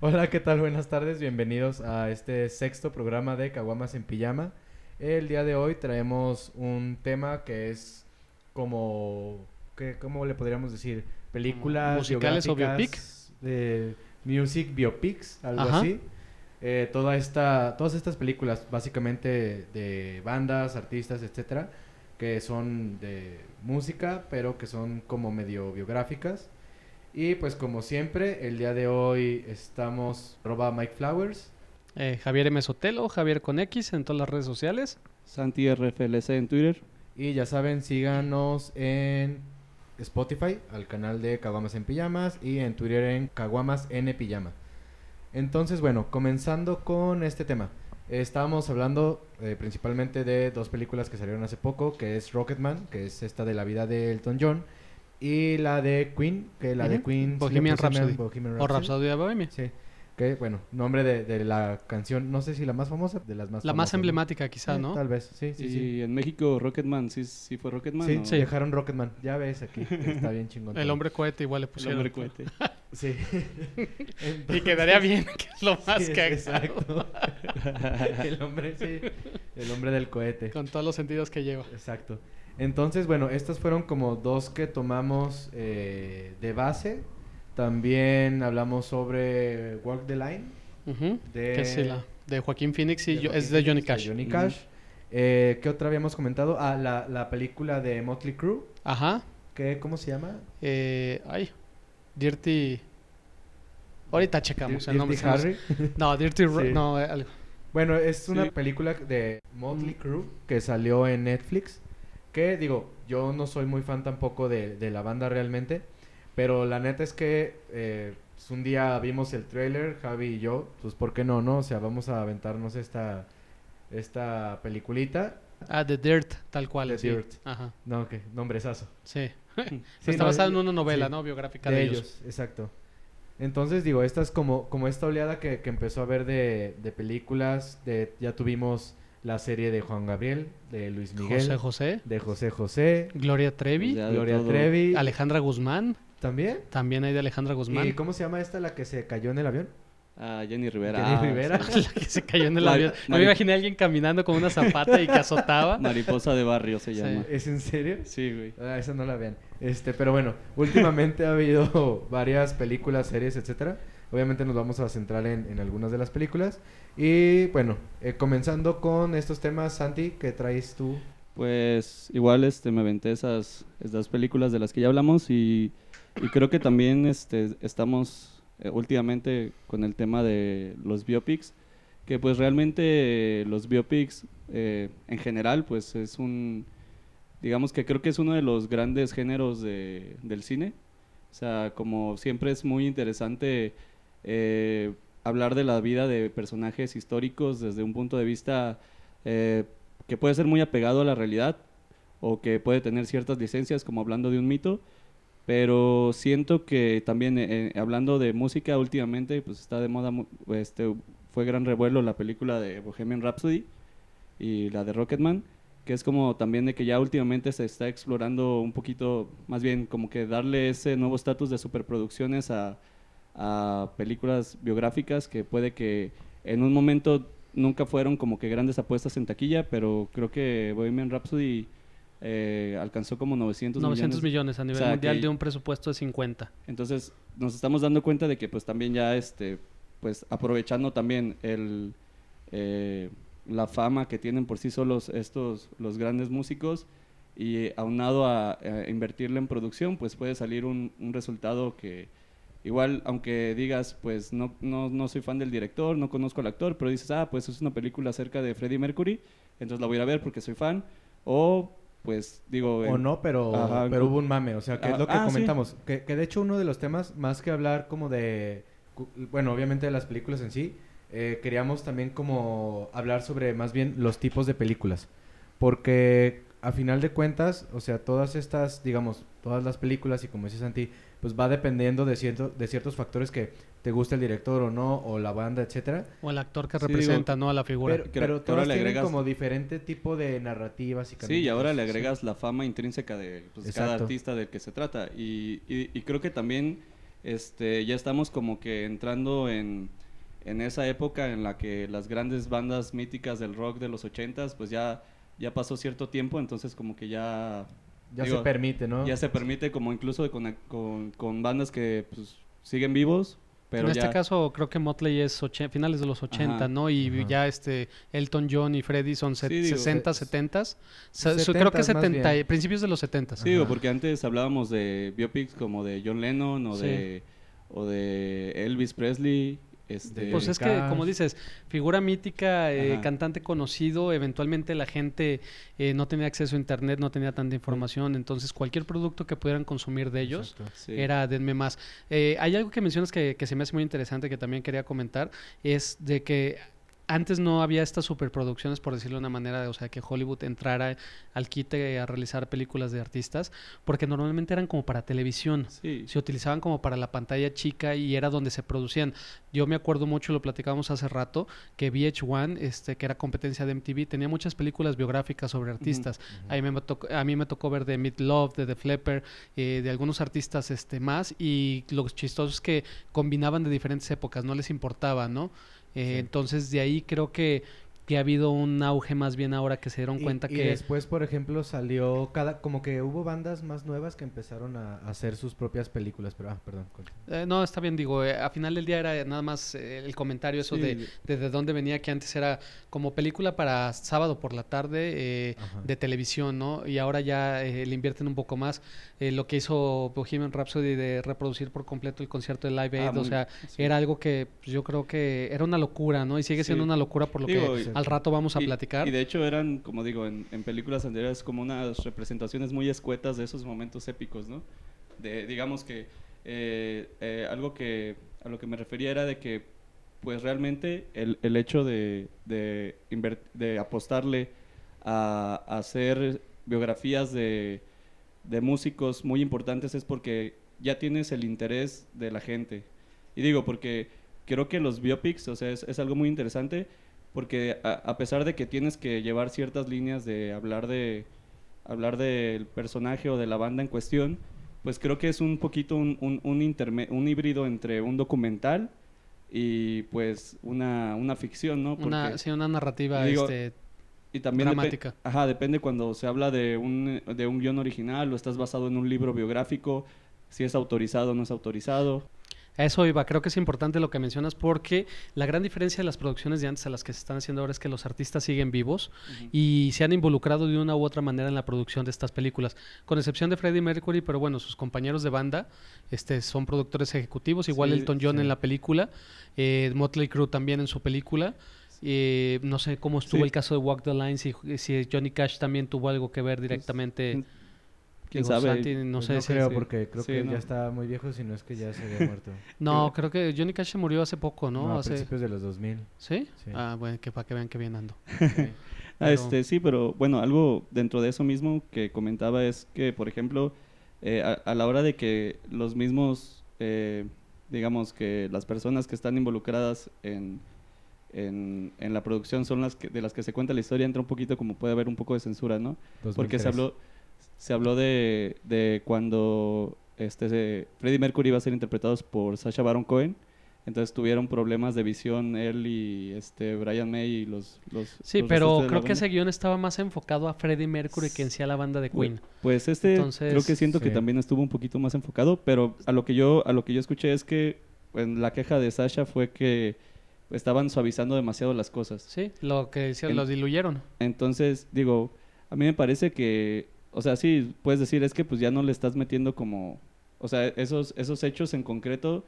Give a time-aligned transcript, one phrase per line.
[0.00, 0.60] Hola, ¿qué tal?
[0.60, 4.52] Buenas tardes, bienvenidos a este sexto programa de Caguamas en Pijama.
[5.00, 8.06] El día de hoy traemos un tema que es
[8.52, 9.44] como,
[9.76, 11.04] ¿qué, ¿cómo le podríamos decir?
[11.32, 15.78] Películas ¿Musicales o biográficas De music biopics, algo Ajá.
[15.78, 16.00] así.
[16.60, 21.70] Eh, toda esta, todas estas películas, básicamente de bandas, artistas, etcétera,
[22.18, 26.50] que son de música, pero que son como medio biográficas.
[27.14, 31.50] Y pues como siempre, el día de hoy estamos roba Mike Flowers.
[31.96, 32.60] Eh, Javier M.
[32.60, 34.98] Sotelo, Javier con X en todas las redes sociales.
[35.24, 36.82] Santi RFLC en Twitter.
[37.16, 39.40] Y ya saben, síganos en
[39.98, 44.52] Spotify, al canal de Caguamas en Pijamas, y en Twitter en Caguamas N Pijama.
[45.32, 47.70] Entonces, bueno, comenzando con este tema.
[48.08, 53.06] Estábamos hablando eh, principalmente de dos películas que salieron hace poco, que es Rocketman, que
[53.06, 54.64] es esta de la vida de Elton John,
[55.20, 57.02] y la de Queen, que la de.
[57.02, 57.38] Queen...
[57.38, 58.14] Bohemian Rhapsody.
[58.14, 59.50] Bohemian O Rhapsody de Bohemia.
[59.50, 59.70] Sí.
[60.18, 63.50] Que, bueno, nombre de, de la canción, no sé si la más famosa, de las
[63.50, 63.96] más La más famosas, ¿no?
[63.98, 64.92] emblemática quizá, Eh, ¿no?
[64.92, 66.02] Tal vez, sí, sí, y sí.
[66.02, 68.06] en México Rocketman, ¿sí, sí fue Rocketman?
[68.06, 69.12] Sí, o- sí, dejaron Rocketman.
[69.22, 70.76] Ya ves aquí, está bien chingón.
[70.76, 71.96] El hombre cohete igual le El pusieron.
[71.98, 72.44] hombre cohete.
[72.90, 73.14] Sí.
[74.48, 76.32] Y quedaría bien, que es lo más Sí, cagado.
[76.34, 77.06] Exacto.
[78.24, 79.00] el hombre, sí.
[79.56, 80.50] El hombre del cohete.
[80.50, 81.64] Con todos los sentidos que lleva.
[81.72, 82.18] Exacto.
[82.58, 87.02] Entonces, bueno, estas fueron como dos que tomamos eh, de base.
[87.62, 90.44] También hablamos sobre Walk the Line.
[91.34, 94.06] De, Que sí, la- de Joaquín Phoenix y de es de Johnny Cash.
[94.06, 94.28] Johnny.
[95.10, 96.56] Eh, ¿Qué otra habíamos comentado?
[96.60, 98.60] Ah, la, la película de Motley Crue.
[98.84, 99.22] Ajá.
[99.54, 100.36] ¿Qué, ¿Cómo se llama?
[100.62, 101.50] Eh, ay.
[102.14, 102.78] Dirty.
[104.12, 105.16] Ahorita checamos el nombre.
[105.16, 105.56] Dirty Harry.
[105.96, 106.44] No, Dirty.
[106.44, 106.68] Ro- Sí.
[106.72, 107.28] No, eh, algo.
[107.72, 108.50] Bueno, es una Sí.
[108.50, 110.00] película de Motley Mm.
[110.00, 111.80] Crue que salió en Netflix.
[112.30, 115.82] Que digo, yo no soy muy fan tampoco de, de la banda realmente.
[116.38, 120.68] Pero la neta es que eh, pues, un día vimos el trailer, Javi y yo.
[120.82, 121.58] Pues, ¿por qué no, no?
[121.58, 123.26] O sea, vamos a aventarnos esta,
[123.90, 125.40] esta peliculita.
[125.68, 126.90] Ah, The Dirt, tal cual.
[126.90, 127.08] The sí.
[127.08, 127.32] Dirt.
[127.44, 127.72] Ajá.
[127.84, 128.86] No, que nombresazo.
[129.02, 129.32] Sí.
[129.56, 131.10] Sí, Está no, basada en una novela, sí.
[131.10, 131.24] ¿no?
[131.24, 131.98] Biográfica de, de, ellos.
[131.98, 132.22] ellos.
[132.24, 132.70] exacto.
[133.40, 136.92] Entonces, digo, esta es como, como esta oleada que, que empezó a ver de, de
[136.92, 137.80] películas.
[137.84, 142.00] De, ya tuvimos la serie de Juan Gabriel, de Luis Miguel, José José.
[142.04, 143.94] de José José, Gloria Trevi.
[143.94, 144.40] Gloria.
[144.44, 144.94] Trevi.
[144.94, 145.96] Alejandra Guzmán.
[146.20, 146.58] ¿También?
[146.70, 147.86] También hay de Alejandra Guzmán.
[147.86, 149.68] ¿Y cómo se llama esta, la que se cayó en el avión?
[150.20, 150.98] Ah, Jenny Rivera.
[151.04, 151.60] Jenny Ah, Rivera.
[151.62, 151.80] sí.
[151.86, 152.92] La que se cayó en el avión.
[153.06, 155.78] No me imaginé a alguien caminando con una zapata y que azotaba.
[155.80, 157.00] Mariposa de barrio se Sí.
[157.00, 157.24] llama.
[157.30, 157.98] ¿Es en serio?
[158.02, 158.52] Sí, güey.
[158.60, 159.36] Ah, esa no la vean.
[159.60, 163.78] Este, pero bueno, últimamente ha habido varias películas, series, etcétera.
[164.10, 166.58] Obviamente nos vamos a centrar en, en algunas de las películas.
[166.96, 170.98] Y bueno, eh, comenzando con estos temas, Santi, ¿qué traes tú?
[171.34, 175.70] Pues igual este me aventé esas, esas películas de las que ya hablamos y,
[176.22, 181.54] y creo que también este, estamos eh, últimamente con el tema de los biopics,
[182.06, 182.82] que pues realmente
[183.42, 186.64] eh, los biopics eh, en general pues es un,
[187.42, 190.72] digamos que creo que es uno de los grandes géneros de- del cine.
[191.30, 193.74] O sea, como siempre es muy interesante
[194.24, 194.92] eh,
[195.24, 198.78] hablar de la vida de personajes históricos desde un punto de vista
[199.24, 201.56] que puede ser muy apegado a la realidad
[202.20, 204.80] o que puede tener ciertas licencias como hablando de un mito,
[205.48, 210.12] pero siento que también eh, eh, hablando de música últimamente pues está de moda,
[210.48, 210.94] este,
[211.32, 213.64] fue gran revuelo la película de Bohemian Rhapsody
[214.38, 215.44] y la de Rocketman,
[215.86, 219.86] que es como también de que ya últimamente se está explorando un poquito, más bien
[219.86, 222.76] como que darle ese nuevo estatus de superproducciones a,
[223.34, 226.12] a películas biográficas que puede que
[226.44, 231.08] en un momento nunca fueron como que grandes apuestas en taquilla, pero creo que Bohemian
[231.08, 231.68] Rhapsody
[232.20, 234.56] eh, alcanzó como 900, 900 millones.
[234.56, 236.50] millones a nivel O sea, mundial que- de un presupuesto de 50.
[236.66, 239.58] Entonces nos estamos dando cuenta de que pues también ya este
[240.00, 241.94] pues aprovechando también el
[242.52, 243.10] eh,
[243.46, 246.86] la fama que tienen por sí solos estos los grandes músicos
[247.36, 252.08] y aunado a, a invertirle en producción pues puede salir un, un resultado que
[252.64, 256.76] igual aunque digas pues no, no, no soy fan del director no conozco al actor
[256.76, 259.20] pero dices ah pues es una película acerca de Freddie Mercury
[259.60, 260.84] entonces la voy a ver porque soy fan
[261.24, 261.72] o
[262.08, 264.98] pues digo O no, pero, Ajá, pero hubo un mame, o sea, que es Ah,
[264.98, 265.30] lo que ah, sí.
[265.30, 265.76] comentamos.
[265.84, 268.64] Que, que de hecho uno de los temas, más que hablar como de,
[269.30, 270.74] bueno, obviamente de las películas en sí,
[271.12, 275.06] eh, queríamos también como hablar sobre más bien los tipos de películas.
[275.58, 280.46] Porque a final de cuentas, o sea, todas estas, digamos, todas las películas y como
[280.46, 280.90] dices Santi,
[281.20, 283.52] pues va dependiendo de, cierto, de ciertos factores que
[283.82, 286.04] te gusta el director o no, o la banda, etcétera.
[286.20, 287.50] O el actor que Sí, representa, digo, ¿no?
[287.50, 287.94] A la figura.
[287.96, 291.34] Pero, pero que ahora todas le tienen agregas- como diferente tipo de narrativas y Sí,
[291.40, 295.10] y ahora le agregas la fama intrínseca de pues, cada artista del que se trata.
[295.16, 296.80] Y, y- y creo que también
[297.22, 299.90] este, ya estamos como que entrando en,
[300.44, 304.54] en esa época en la que las grandes bandas míticas del rock de los ochentas,
[304.54, 305.02] pues ya,
[305.38, 307.66] ya pasó cierto tiempo, entonces como que ya,
[308.14, 309.06] Ya digo, se permite, ¿no?
[309.06, 313.38] ya se permite como incluso de con, con, con bandas que pues, siguen vivos,
[313.70, 314.00] pero en ya...
[314.02, 315.40] este caso creo que Motley es
[315.70, 316.68] finales de los 80, Ajá.
[316.68, 316.88] ¿no?
[316.88, 317.28] Y Ajá.
[317.28, 321.70] ya este Elton John y Freddy son Sí, digo, 60, se- 70, se- su- creo
[321.70, 322.46] que 70s más 70, bien.
[322.46, 323.36] principios de los 70.
[323.36, 326.86] Sí, digo, porque antes hablábamos de biopics como de John Lennon o Sí.
[326.86, 327.22] de
[327.70, 329.58] o de Elvis Presley,
[329.88, 331.36] este Pues es que, como dices,
[331.68, 335.40] figura mítica, eh, cantante conocido, eventualmente la gente
[335.78, 339.64] eh, no tenía acceso a internet, no tenía tanta información, entonces cualquier producto que pudieran
[339.64, 340.92] consumir de ellos sí.
[340.96, 341.78] era denme más.
[342.10, 344.84] Eh, hay algo que mencionas que, que se me hace muy interesante que también quería
[344.84, 345.30] comentar,
[345.62, 346.58] es de que
[347.08, 350.96] antes no había estas superproducciones, por decirlo de una manera, o sea, que Hollywood entrara
[351.32, 353.50] al quite a realizar películas de artistas,
[353.84, 356.04] porque normalmente eran como para televisión Sí.
[356.06, 359.14] se utilizaban como para la pantalla chica y era donde se producían.
[359.52, 363.74] Yo me acuerdo mucho, lo platicábamos hace rato, que VH1, este, que era competencia de
[363.74, 366.20] MTV, tenía muchas películas biográficas sobre artistas.
[366.48, 369.22] a, mí me tocó, a mí me tocó ver de Meat Love, de The Flapper,
[369.56, 374.44] eh, de algunos artistas este, más y lo chistoso es que combinaban de diferentes épocas,
[374.44, 375.50] no les importaba, ¿no?
[375.94, 376.18] Eh.
[376.18, 377.62] Entonces de ahí creo que,
[378.08, 380.64] que ha habido un auge más bien ahora que se dieron Y- cuenta y, que...
[380.70, 385.36] después, por ejemplo, salió cada como que hubo bandas más nuevas que empezaron a, hacer
[385.36, 386.86] sus propias películas, pero ah, perdón.
[387.26, 390.16] Eh, no, está bien, digo, eh, a final del día era nada más eh, el
[390.16, 392.58] comentario eso Sí, de, de, de dónde venía, que antes era
[392.88, 395.12] como película para sábado por la tarde
[395.50, 396.86] eh, de televisión, ¿no?
[396.86, 398.80] Y ahora ya eh, le invierten un poco más.
[399.20, 403.08] Eh, lo que hizo Bohemian Rhapsody de reproducir por completo el concierto de Live Aid,
[403.18, 403.82] Ah, o sea, sí.
[403.82, 406.38] era algo que pues, yo creo que era una locura, ¿no?
[406.38, 406.86] Y sigue siendo Sí.
[406.88, 409.06] una locura por lo Digo, que y- al rato vamos a y, platicar.
[409.08, 413.36] y de hecho eran, como digo, en, en películas anteriores como unas representaciones muy escuetas
[413.36, 414.62] de esos momentos épicos, ¿no?
[415.18, 416.06] De, digamos que
[416.44, 419.62] eh, eh, algo que a lo que me refería era de que
[420.20, 424.48] pues realmente el, el hecho de, de, inver- de apostarle
[425.04, 427.80] a, a hacer biografías de,
[428.44, 432.84] de músicos muy importantes es porque ya tienes el interés de la gente.
[433.36, 434.08] Y digo, porque
[434.46, 436.86] creo que los biopics, o sea, es, es algo muy interesante,
[437.32, 441.26] porque a, a pesar de que tienes que llevar ciertas líneas de hablar de
[441.84, 444.38] hablar del personaje o de la banda en cuestión,
[444.82, 448.90] pues creo que es un poquito un, un, un, interme- un híbrido entre un documental
[449.50, 451.94] y pues una, una ficción, ¿no?
[451.94, 453.72] una, sí, una narrativa digo, este,
[454.32, 455.14] y también dramática.
[455.24, 458.96] ajá, depende cuando se habla de un, de un guion original o estás basado en
[458.98, 460.04] un libro biográfico,
[460.50, 462.22] si es autorizado o no es autorizado.
[462.78, 466.04] A eso iba, creo que es importante lo que mencionas porque la gran diferencia de
[466.04, 468.44] las producciones de antes a las que se están haciendo ahora es que los artistas
[468.44, 469.10] siguen vivos
[469.52, 472.76] y se han involucrado de una u otra manera en la producción de estas películas,
[473.04, 475.68] con excepción de Freddie Mercury, pero bueno, sus compañeros de banda
[476.10, 478.42] este, son productores ejecutivos, igual Sí, Elton John sí.
[478.42, 479.10] en la película,
[479.56, 481.56] eh, Motley Crue también en su película.
[482.00, 483.44] eh, no sé cómo estuvo Sí.
[483.44, 486.60] el caso de Walk the Line, si, si Johnny Cash también tuvo algo que ver
[486.60, 487.42] directamente.
[488.30, 488.74] ¿Quién Digo, sabe?
[488.74, 489.74] Santi, no Pues sé no si- creo sí.
[489.74, 490.52] porque creo Sí, que no.
[490.52, 492.50] ya está muy viejo, si no es que ya se había muerto.
[492.78, 494.88] No, creo que Johnny Cash se murió hace poco, ¿no?
[494.88, 495.98] No, a Hace- principios de los 2000.
[496.18, 496.48] ¿Sí?
[496.64, 496.70] Sí.
[496.74, 498.14] Ah, bueno, que para que vean que bien ando.
[499.20, 503.12] Ah, Pero- este, sí, pero bueno, algo dentro de eso mismo que comentaba es que,
[503.12, 503.72] por ejemplo,
[504.22, 507.26] eh, a, a la hora de que los mismos, eh,
[507.68, 510.60] digamos que las personas que están involucradas en,
[511.32, 514.20] en, en la producción son las que, de las que se cuenta la historia, entra
[514.22, 515.96] un poquito como puede haber un poco de censura, ¿no?
[516.22, 516.62] Porque 2003.
[516.62, 516.94] se habló,
[517.58, 522.82] se habló de, de cuando este, se- Freddie Mercury iba a ser interpretado por Sacha
[522.82, 523.36] Baron Cohen.
[523.86, 527.80] Entonces tuvieron problemas de visión él y este Brian May y los...
[527.90, 531.40] los Sí, los pero creo que ese guion estaba más enfocado a Freddie Mercury que
[531.42, 532.38] en sí a la banda de Queen.
[532.60, 536.12] Pues este Entonces, creo que siento que también estuvo un poquito más enfocado, pero a
[536.12, 537.80] lo que yo a lo que yo escuché es que
[538.12, 539.96] en la queja de Sasha fue que
[540.50, 542.20] estaban suavizando demasiado las cosas.
[542.22, 544.02] Sí, lo que decían, los diluyeron.
[544.18, 545.32] Entonces, digo,
[545.70, 548.82] a mí me parece que, o sea, sí, puedes decir, es que pues ya no
[548.82, 549.98] le estás metiendo como,
[550.38, 552.44] o sea, esos, esos hechos en concreto,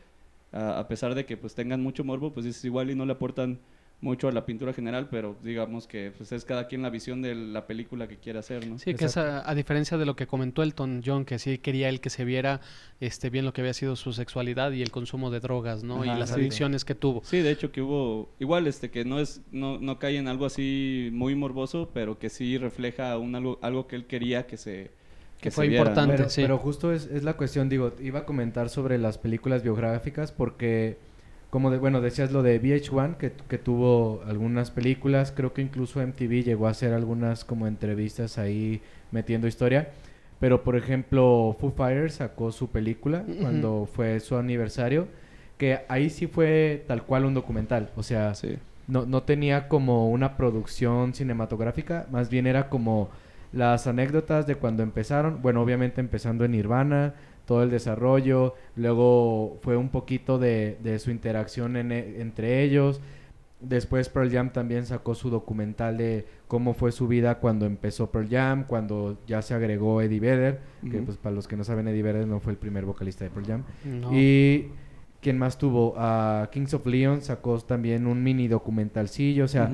[0.52, 3.59] a, pesar de que pues tengan mucho morbo, pues es igual y no le aportan
[4.02, 7.35] mucho a la pintura general, pero digamos que pues es cada quien la visión de
[7.35, 8.78] la película que quiere hacer, ¿no?
[8.78, 11.88] Sí, que es a, a diferencia de lo que comentó Elton John, que sí quería
[11.90, 12.61] él que se viera
[13.00, 16.02] este bien lo que había sido su sexualidad y el consumo de drogas, ¿no?
[16.02, 16.40] Ajá, y las sí.
[16.40, 17.23] adicciones que tuvo.
[17.25, 20.47] Sí, de hecho que hubo igual este que no es no, no cae en algo
[20.47, 24.92] así muy morboso, pero que sí refleja un algo algo que él quería que se
[25.40, 26.04] Que se fue viera, ¿no?
[26.04, 26.16] importante.
[26.16, 26.42] Pero, sí.
[26.42, 30.99] pero justo es, es la cuestión, digo, iba a comentar sobre las películas biográficas porque,
[31.50, 36.00] como de, bueno, decías lo de VH1, que, que tuvo algunas películas, creo que incluso
[36.00, 38.80] MTV llegó a hacer algunas como entrevistas ahí
[39.11, 39.88] metiendo historia.
[40.38, 45.07] Pero, por ejemplo, Foo Fighters sacó su película cuando fue su aniversario,
[45.59, 47.90] que ahí sí fue tal cual un documental.
[47.97, 48.57] O sea, Sí.
[48.87, 53.11] no, no tenía como una producción cinematográfica, más bien era como
[53.52, 57.14] las anécdotas de cuando empezaron, bueno, obviamente empezando en Nirvana,
[57.50, 63.00] todo el desarrollo, luego fue un poquito de, de su interacción en e- entre ellos,
[63.61, 68.28] después Pearl Jam también sacó su documental de cómo fue su vida cuando empezó Pearl
[68.30, 72.04] Jam, cuando ya se agregó Eddie Vedder, que pues para los que no saben Eddie
[72.04, 74.11] Vedder no fue el primer vocalista de Pearl Jam, No.
[74.16, 74.69] y
[75.21, 75.95] ¿quién más tuvo?
[75.99, 79.69] a Kings of Leon sacó también un mini documentalcillo, o sea.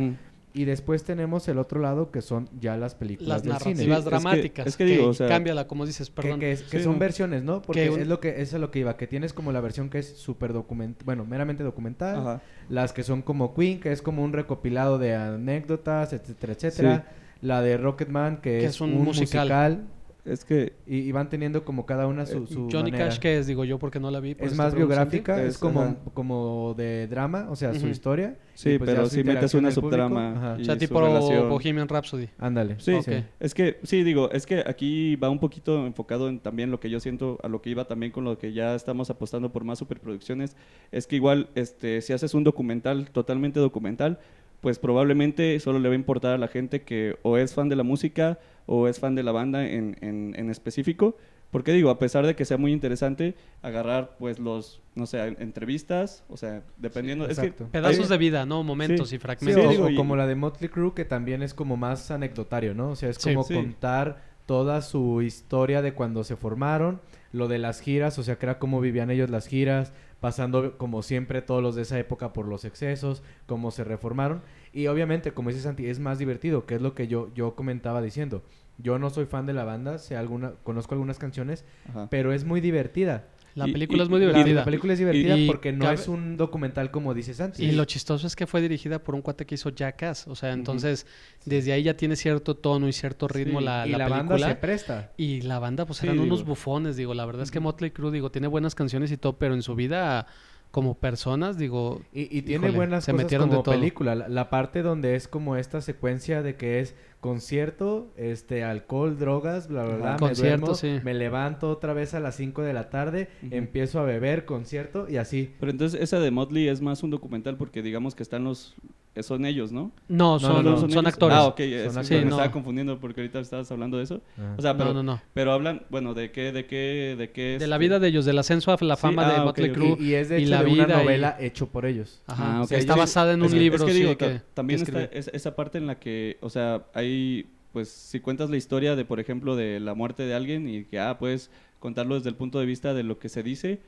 [0.57, 3.85] Y después tenemos el otro lado que son ya las películas las del narrativas cine.
[3.85, 4.67] Sí, es que- dramáticas.
[4.67, 6.41] es que digo, o sea- cámbiala, como dices, Que, perdón.
[6.41, 6.99] que es- que Sí, son no.
[6.99, 7.63] versiones, ¿no?
[7.63, 9.61] Porque Que un- es lo que eso es lo que iba, que tienes como la
[9.61, 12.43] versión que es súper documental, bueno, meramente documental, Ajá.
[12.69, 17.13] las que son como Queen, que es como un recopilado de anécdotas, etcétera, etcétera.
[17.43, 19.43] La de Rocketman, que, Que es, es un un, musical.
[19.49, 19.87] musical.
[20.27, 23.11] Es que y, y van teniendo como cada una su, Eh, su Johnny manera.
[23.11, 23.47] Cash, que es?
[23.47, 24.35] Digo yo porque no la vi.
[24.35, 25.97] por es más biográfica, Es- es, como, ajá.
[26.15, 28.37] como de drama, o sea, su historia.
[28.55, 31.01] sí, pues pero sí metes una subtrama O sea, tipo.
[31.49, 32.29] Bohemian Rhapsody.
[32.39, 32.77] Ándale.
[32.79, 33.09] Sí, Ok.
[33.39, 36.91] es que sí, digo, es que aquí va un poquito enfocado en también lo que
[36.91, 39.79] yo siento, a lo que iba también con lo que ya estamos apostando por más
[39.79, 40.57] superproducciones,
[40.91, 44.19] es que igual, este, si haces un documental, totalmente documental,
[44.61, 47.77] pues probablemente solo le va a importar a la gente que o es fan de
[47.77, 51.17] la música o es fan de la banda en, en, en específico,
[51.51, 56.25] porque digo, a pesar de que sea muy interesante, agarrar pues los, no sé, entrevistas,
[56.29, 57.69] o sea, dependiendo, es que Exacto.
[57.71, 58.63] Pedazos Hay- de vida, ¿no?
[58.63, 59.15] Momentos Sí.
[59.17, 59.65] y Sí, fragmentos.
[59.65, 62.75] o, digo, o y- como la de Motley Crue, que también es como más anecdotario,
[62.75, 62.91] ¿no?
[62.91, 63.31] O sea, es Sí.
[63.33, 63.55] como Sí.
[63.55, 67.01] contar toda su historia de cuando se formaron,
[67.33, 71.03] lo de las giras, o sea, que era cómo vivían ellos las giras, pasando como
[71.03, 74.43] siempre todos los de esa época por los excesos, cómo se reformaron.
[74.73, 78.03] Y obviamente, como dice Santi, es más divertido, que es lo que yo, yo comentaba
[78.03, 78.43] diciendo.
[78.79, 82.09] Yo no soy fan de la banda, sé alguna, conozco algunas canciones, Ajá.
[82.11, 83.25] pero es muy divertida.
[83.57, 84.55] La Y- película y- es muy La, divertida.
[84.57, 87.65] la película es divertida y porque no cabe- es un documental como dice Santi.
[87.65, 90.29] Y lo chistoso es que fue dirigida por un cuate que hizo Jackass.
[90.29, 91.07] O sea, entonces,
[91.47, 94.35] desde ahí ya tiene cierto tono y cierto ritmo Sí, la, y la la, banda
[94.35, 94.49] película.
[94.49, 95.13] se presta.
[95.17, 97.15] Y la banda, pues Sí, eran unos bufones, digo.
[97.15, 99.75] La verdad es que Motley Crue, digo, tiene buenas canciones y todo, pero en su
[99.75, 100.27] vida,
[100.71, 103.75] como personas, digo, Y, y tiene Híjole, buenas se cosas metieron de como todo.
[103.75, 104.15] película.
[104.15, 106.95] La, la parte donde es como esta secuencia de que es
[107.27, 110.13] concierto, este, alcohol, drogas, bla, bla, bla.
[110.13, 111.01] Me Concierto, duermo, sí.
[111.03, 115.17] me levanto otra vez a las 5 de la tarde, empiezo a beber, concierto y
[115.17, 115.53] así.
[115.59, 118.77] Pero entonces esa de Motley es más un documental porque digamos que están los...
[119.23, 119.91] Son ellos, ¿no?
[120.09, 121.37] no, son, no, son, actores.
[121.39, 121.61] Ah, ok.
[121.61, 122.11] es- Son me actores.
[122.25, 122.53] estaba Sí, no.
[122.53, 124.21] confundiendo porque ahorita estabas hablando de eso.
[124.37, 124.55] Ajá.
[124.59, 125.23] O sea, pero, no, no, no.
[125.35, 127.57] pero hablan, bueno, ¿de qué, de qué, de qué?
[127.59, 129.71] De la vida de ellos, del ascenso a la Sí, fama de ah, ok, Motley
[129.71, 129.75] ok.
[129.77, 129.97] Crue.
[130.01, 132.21] Y, y es de y hecho la de una vida y- novela hecho por ellos.
[132.27, 132.59] Ajá.
[132.59, 132.81] Ah, o sea, ok.
[132.81, 135.19] está basada en un es libro, es que sí, digo, que- también que está escribí.
[135.21, 139.05] es- esa parte en la que, o sea, hay, pues, si cuentas la historia de,
[139.05, 142.59] por ejemplo, de la muerte de alguien y que, ah, puedes contarlo desde el punto
[142.61, 143.81] de vista de lo que se dice,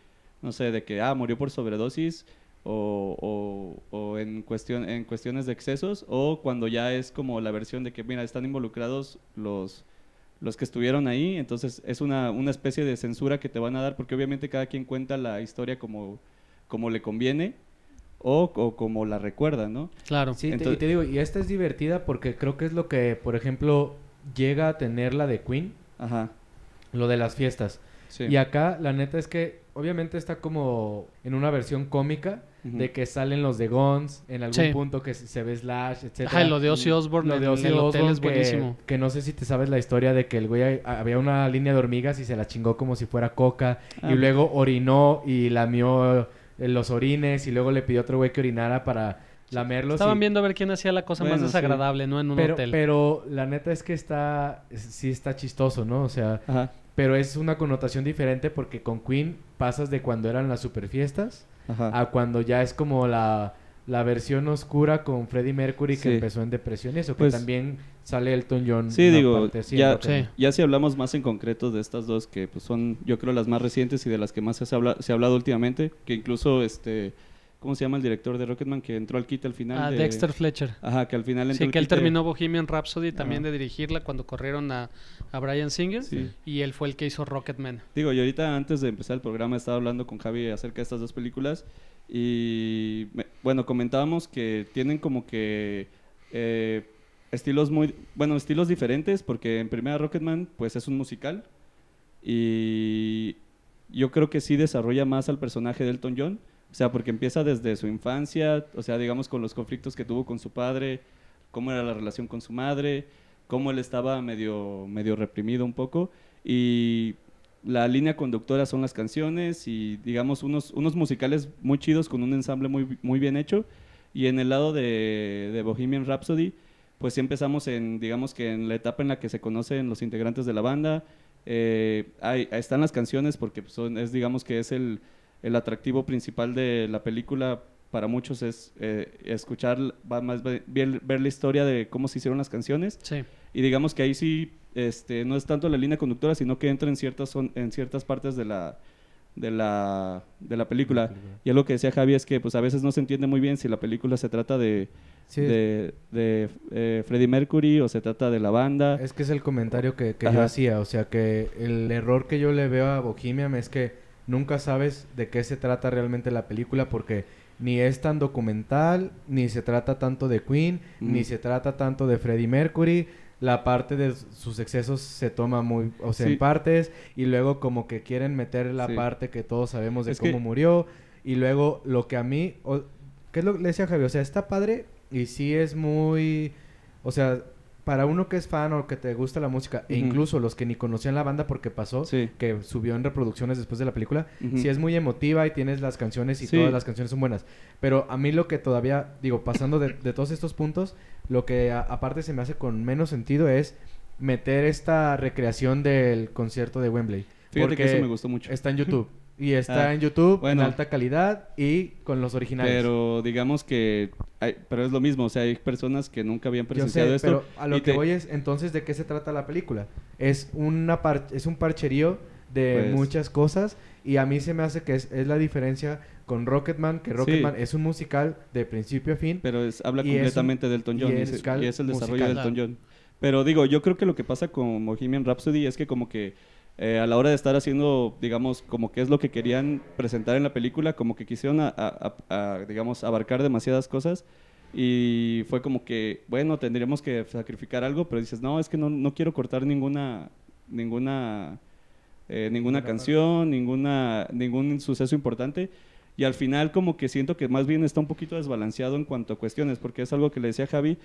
[0.43, 2.25] no sé, de que, ah, murió por sobredosis
[2.71, 3.17] o,
[3.91, 7.83] o, o en, cuestión, en cuestiones de excesos o cuando ya es como la versión
[7.83, 9.85] de que, mira, están involucrados los
[10.41, 13.83] los que estuvieron ahí, entonces es una, una especie de censura que te van a
[13.83, 16.21] dar porque obviamente cada quien cuenta la historia como,
[16.69, 17.55] como le conviene
[18.21, 19.91] o, o como la recuerda, ¿no?
[20.07, 20.35] Claro.
[20.35, 23.17] Sí, Entonces- y te digo, y esta es divertida porque creo que es lo que,
[23.21, 23.97] por ejemplo,
[24.37, 26.31] llega a tener la de Queen, Ajá.
[26.93, 27.81] lo de las fiestas.
[28.09, 28.25] Sí.
[28.27, 33.07] Y acá la neta es que obviamente está como en una versión cómica De que
[33.07, 34.71] salen los de Guns en algún Sí.
[34.73, 36.29] punto que se- se ve Slash, etcétera.
[36.31, 38.77] Ajá, y lo de Ozzy Osbourne Lo de Ozzy el hotel Osbourne es que- buenísimo.
[38.85, 41.49] Que, no sé si te sabes la historia de que el güey a- había una
[41.49, 44.11] línea de hormigas y se la chingó como si fuera coca Ah.
[44.13, 46.29] y luego orinó y lamió
[46.61, 49.95] eh, los orines y luego le pidió a otro güey que orinara para lamerlos.
[49.95, 51.47] Estaban y- viendo a ver quién hacía la cosa más sí.
[51.47, 52.21] desagradable, ¿no?
[52.21, 52.71] En un pero, hotel.
[52.73, 56.03] pero la neta es que está es- sí está chistoso, ¿no?
[56.03, 56.73] O sea, Ajá.
[56.97, 61.47] pero es una connotación diferente porque con Queen pasas de cuando eran las super fiestas
[61.69, 61.99] Ajá.
[62.01, 63.55] a cuando ya es como la,
[63.87, 66.09] la versión oscura con Freddie Mercury que Sí.
[66.15, 68.91] empezó en depresión y eso, que Pues- también sale Elton John.
[68.91, 69.99] Sí, digo, ya.
[70.01, 70.27] Sí.
[70.39, 73.49] ya si hablamos más en concreto de estas dos que pues, son yo creo las
[73.49, 76.15] más recientes y de las que más se ha, habla- se ha hablado últimamente, que
[76.15, 77.13] incluso este
[77.59, 79.79] ¿cómo se llama el director de Rocketman que entró al kit al final?
[79.83, 80.77] Ah, de- Dexter Fletcher.
[80.81, 83.51] Ajá, que al final entró Sí, que él terminó Bohemian Rhapsody también Ajá.
[83.53, 84.91] de dirigirla cuando corrieron a,
[85.33, 86.05] a Brian Singer.
[86.05, 86.31] Sí.
[86.45, 87.83] Y él fue el que hizo Rocketman.
[87.95, 91.01] Digo, y ahorita antes de empezar el programa estaba hablando con Javi acerca de estas
[91.01, 91.65] dos películas
[92.09, 95.89] y me- bueno, comentábamos que tienen como que
[96.33, 96.85] eh,
[97.33, 101.45] estilos muy, bueno, estilos diferentes porque en primera Rocketman pues es un musical
[102.23, 103.37] y
[103.91, 106.39] yo creo que sí desarrolla más al personaje de Elton John,
[106.71, 110.27] o sea, porque empieza desde su infancia, o sea, digamos con los conflictos que tuvo
[110.27, 111.01] con su padre,
[111.51, 113.07] cómo era la relación con su madre,
[113.47, 116.11] cómo él estaba medio, medio reprimido un poco.
[116.45, 117.15] Y
[117.65, 122.35] la línea conductora son las canciones y digamos unos, unos musicales muy chidos con un
[122.35, 123.65] ensamble muy, muy bien hecho.
[124.13, 126.53] Y en el lado de, Bohemian Rhapsody
[126.99, 130.03] pues sí empezamos en digamos que en la etapa en la que se conocen los
[130.03, 131.05] integrantes de la banda.
[131.47, 135.01] Eh, hay, ahí están las canciones porque son, es digamos que es el,
[135.43, 139.79] el atractivo principal de la película para muchos es eh, escuchar
[140.11, 143.25] va más bien ver la historia de cómo se hicieron las canciones Sí.
[143.55, 146.89] y digamos que ahí sí este, no es tanto la línea conductora, sino que entra
[146.89, 148.79] en ciertas, son, en ciertas partes de la,
[149.35, 151.13] de, la, de la película.
[151.45, 153.57] Y algo que decía Javi es que pues a veces no se entiende muy bien
[153.57, 154.89] si la película se trata de,
[155.27, 158.97] Sí, de, de eh, Freddie Mercury o se trata de la banda.
[159.01, 160.79] Es que es el comentario que, que yo hacía.
[160.81, 163.93] O sea, que el error que yo le veo a Bohemian es que
[164.29, 167.25] nunca sabes de qué se trata realmente la película porque
[167.59, 172.19] ni es tan documental, ni se trata tanto de Queen, ni se trata tanto de
[172.19, 173.09] Freddie Mercury.
[173.41, 176.33] La parte de sus excesos se toma muy, o sea, Sí.
[176.35, 178.95] en partes y luego como que quieren meter la Sí.
[178.95, 180.87] parte que todos sabemos de Es que- cómo murió
[181.25, 182.83] y luego lo que a mí, o-
[183.33, 184.05] ¿qué es lo que le decía a Javi?
[184.05, 186.53] O sea, está padre y sí es muy,
[187.03, 187.43] o sea,
[187.89, 190.67] para uno que es fan o que te gusta la música, e incluso los que
[190.67, 192.29] ni conocían la banda porque pasó, Sí.
[192.37, 194.27] que subió en reproducciones después de la película,
[194.57, 196.59] sí es muy emotiva y tienes las canciones y Sí.
[196.59, 197.47] todas las canciones son buenas.
[197.81, 200.97] Pero a mí lo que todavía, digo, pasando de, de todos estos puntos,
[201.31, 203.75] lo que a- aparte se me hace con menos sentido es
[204.19, 207.25] meter esta recreación del concierto de Wembley.
[207.53, 208.53] Fíjate que porque eso me gustó mucho.
[208.53, 209.09] Está en YouTube.
[209.39, 210.63] Y está Ah, en YouTube bueno.
[210.63, 212.73] en alta calidad y con los originales.
[212.75, 216.65] Pero digamos que, hay- pero es lo mismo, o sea, hay personas que nunca habían
[216.67, 217.27] Yo presenciado sé, esto.
[217.29, 219.87] pero a lo que te- voy es, entonces, ¿de qué se trata la película?
[220.19, 222.19] Es, una par- es un parcherío
[222.53, 226.01] de Pues- muchas cosas y a mí se me hace que es, es la diferencia
[226.27, 227.17] con Rocketman, que Sí.
[227.17, 229.39] Rocketman es un musical de principio a fin.
[229.43, 232.25] Pero es, habla es un- completamente de Elton John y, es y es el desarrollo
[232.25, 232.35] musical.
[232.35, 232.79] de Elton John.
[233.21, 236.35] Pero digo, yo creo que lo que pasa con Bohemian Rhapsody es que como que
[236.79, 240.37] eh, a la hora de estar haciendo, digamos, como que es lo que querían presentar
[240.37, 244.25] en la película, como que quisieron, a- a- a- digamos, abarcar demasiadas cosas
[244.73, 248.91] y fue como que, bueno, tendríamos que sacrificar algo, pero dices, no, es que no,
[248.91, 250.29] no quiero cortar ninguna,
[250.69, 251.59] ninguna,
[252.29, 255.71] eh, ninguna canción, ninguna, ningún suceso importante.
[256.17, 259.33] Y al final como que siento que más bien está un poquito desbalanceado en cuanto
[259.35, 260.99] a cuestiones, porque es algo que le decía Javi,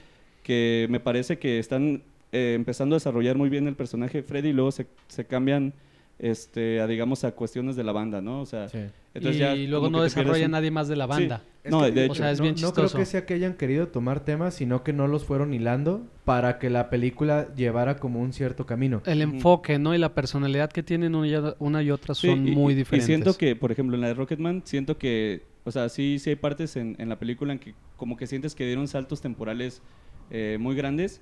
[0.43, 2.01] que me parece que están
[2.34, 5.74] eh, empezando a desarrollar muy bien el personaje de Freddy y luego se, se cambian
[6.19, 8.41] este, a, digamos, a cuestiones de la banda, ¿no?
[8.41, 8.78] O sea, Sí.
[9.13, 11.41] entonces y ya luego no desarrolla un- nadie más de la banda.
[11.63, 12.15] Es No, que, de O hecho.
[12.15, 12.98] sea, es no, bien no creo chistoso.
[12.98, 16.69] que sea que hayan querido tomar temas, sino que no los fueron hilando para que
[16.69, 19.02] la película llevara como un cierto camino.
[19.06, 19.96] El enfoque, ¿no?
[19.96, 23.08] Y la personalidad que tienen una y, o- otra Sí, son y- muy diferentes.
[23.10, 26.30] Y siento que, por ejemplo, en la de Rocketman, siento que, o sea, sí, sí
[26.32, 29.82] hay partes en, en la película en que como que sientes que dieron saltos temporales
[30.32, 31.22] eh, muy grandes,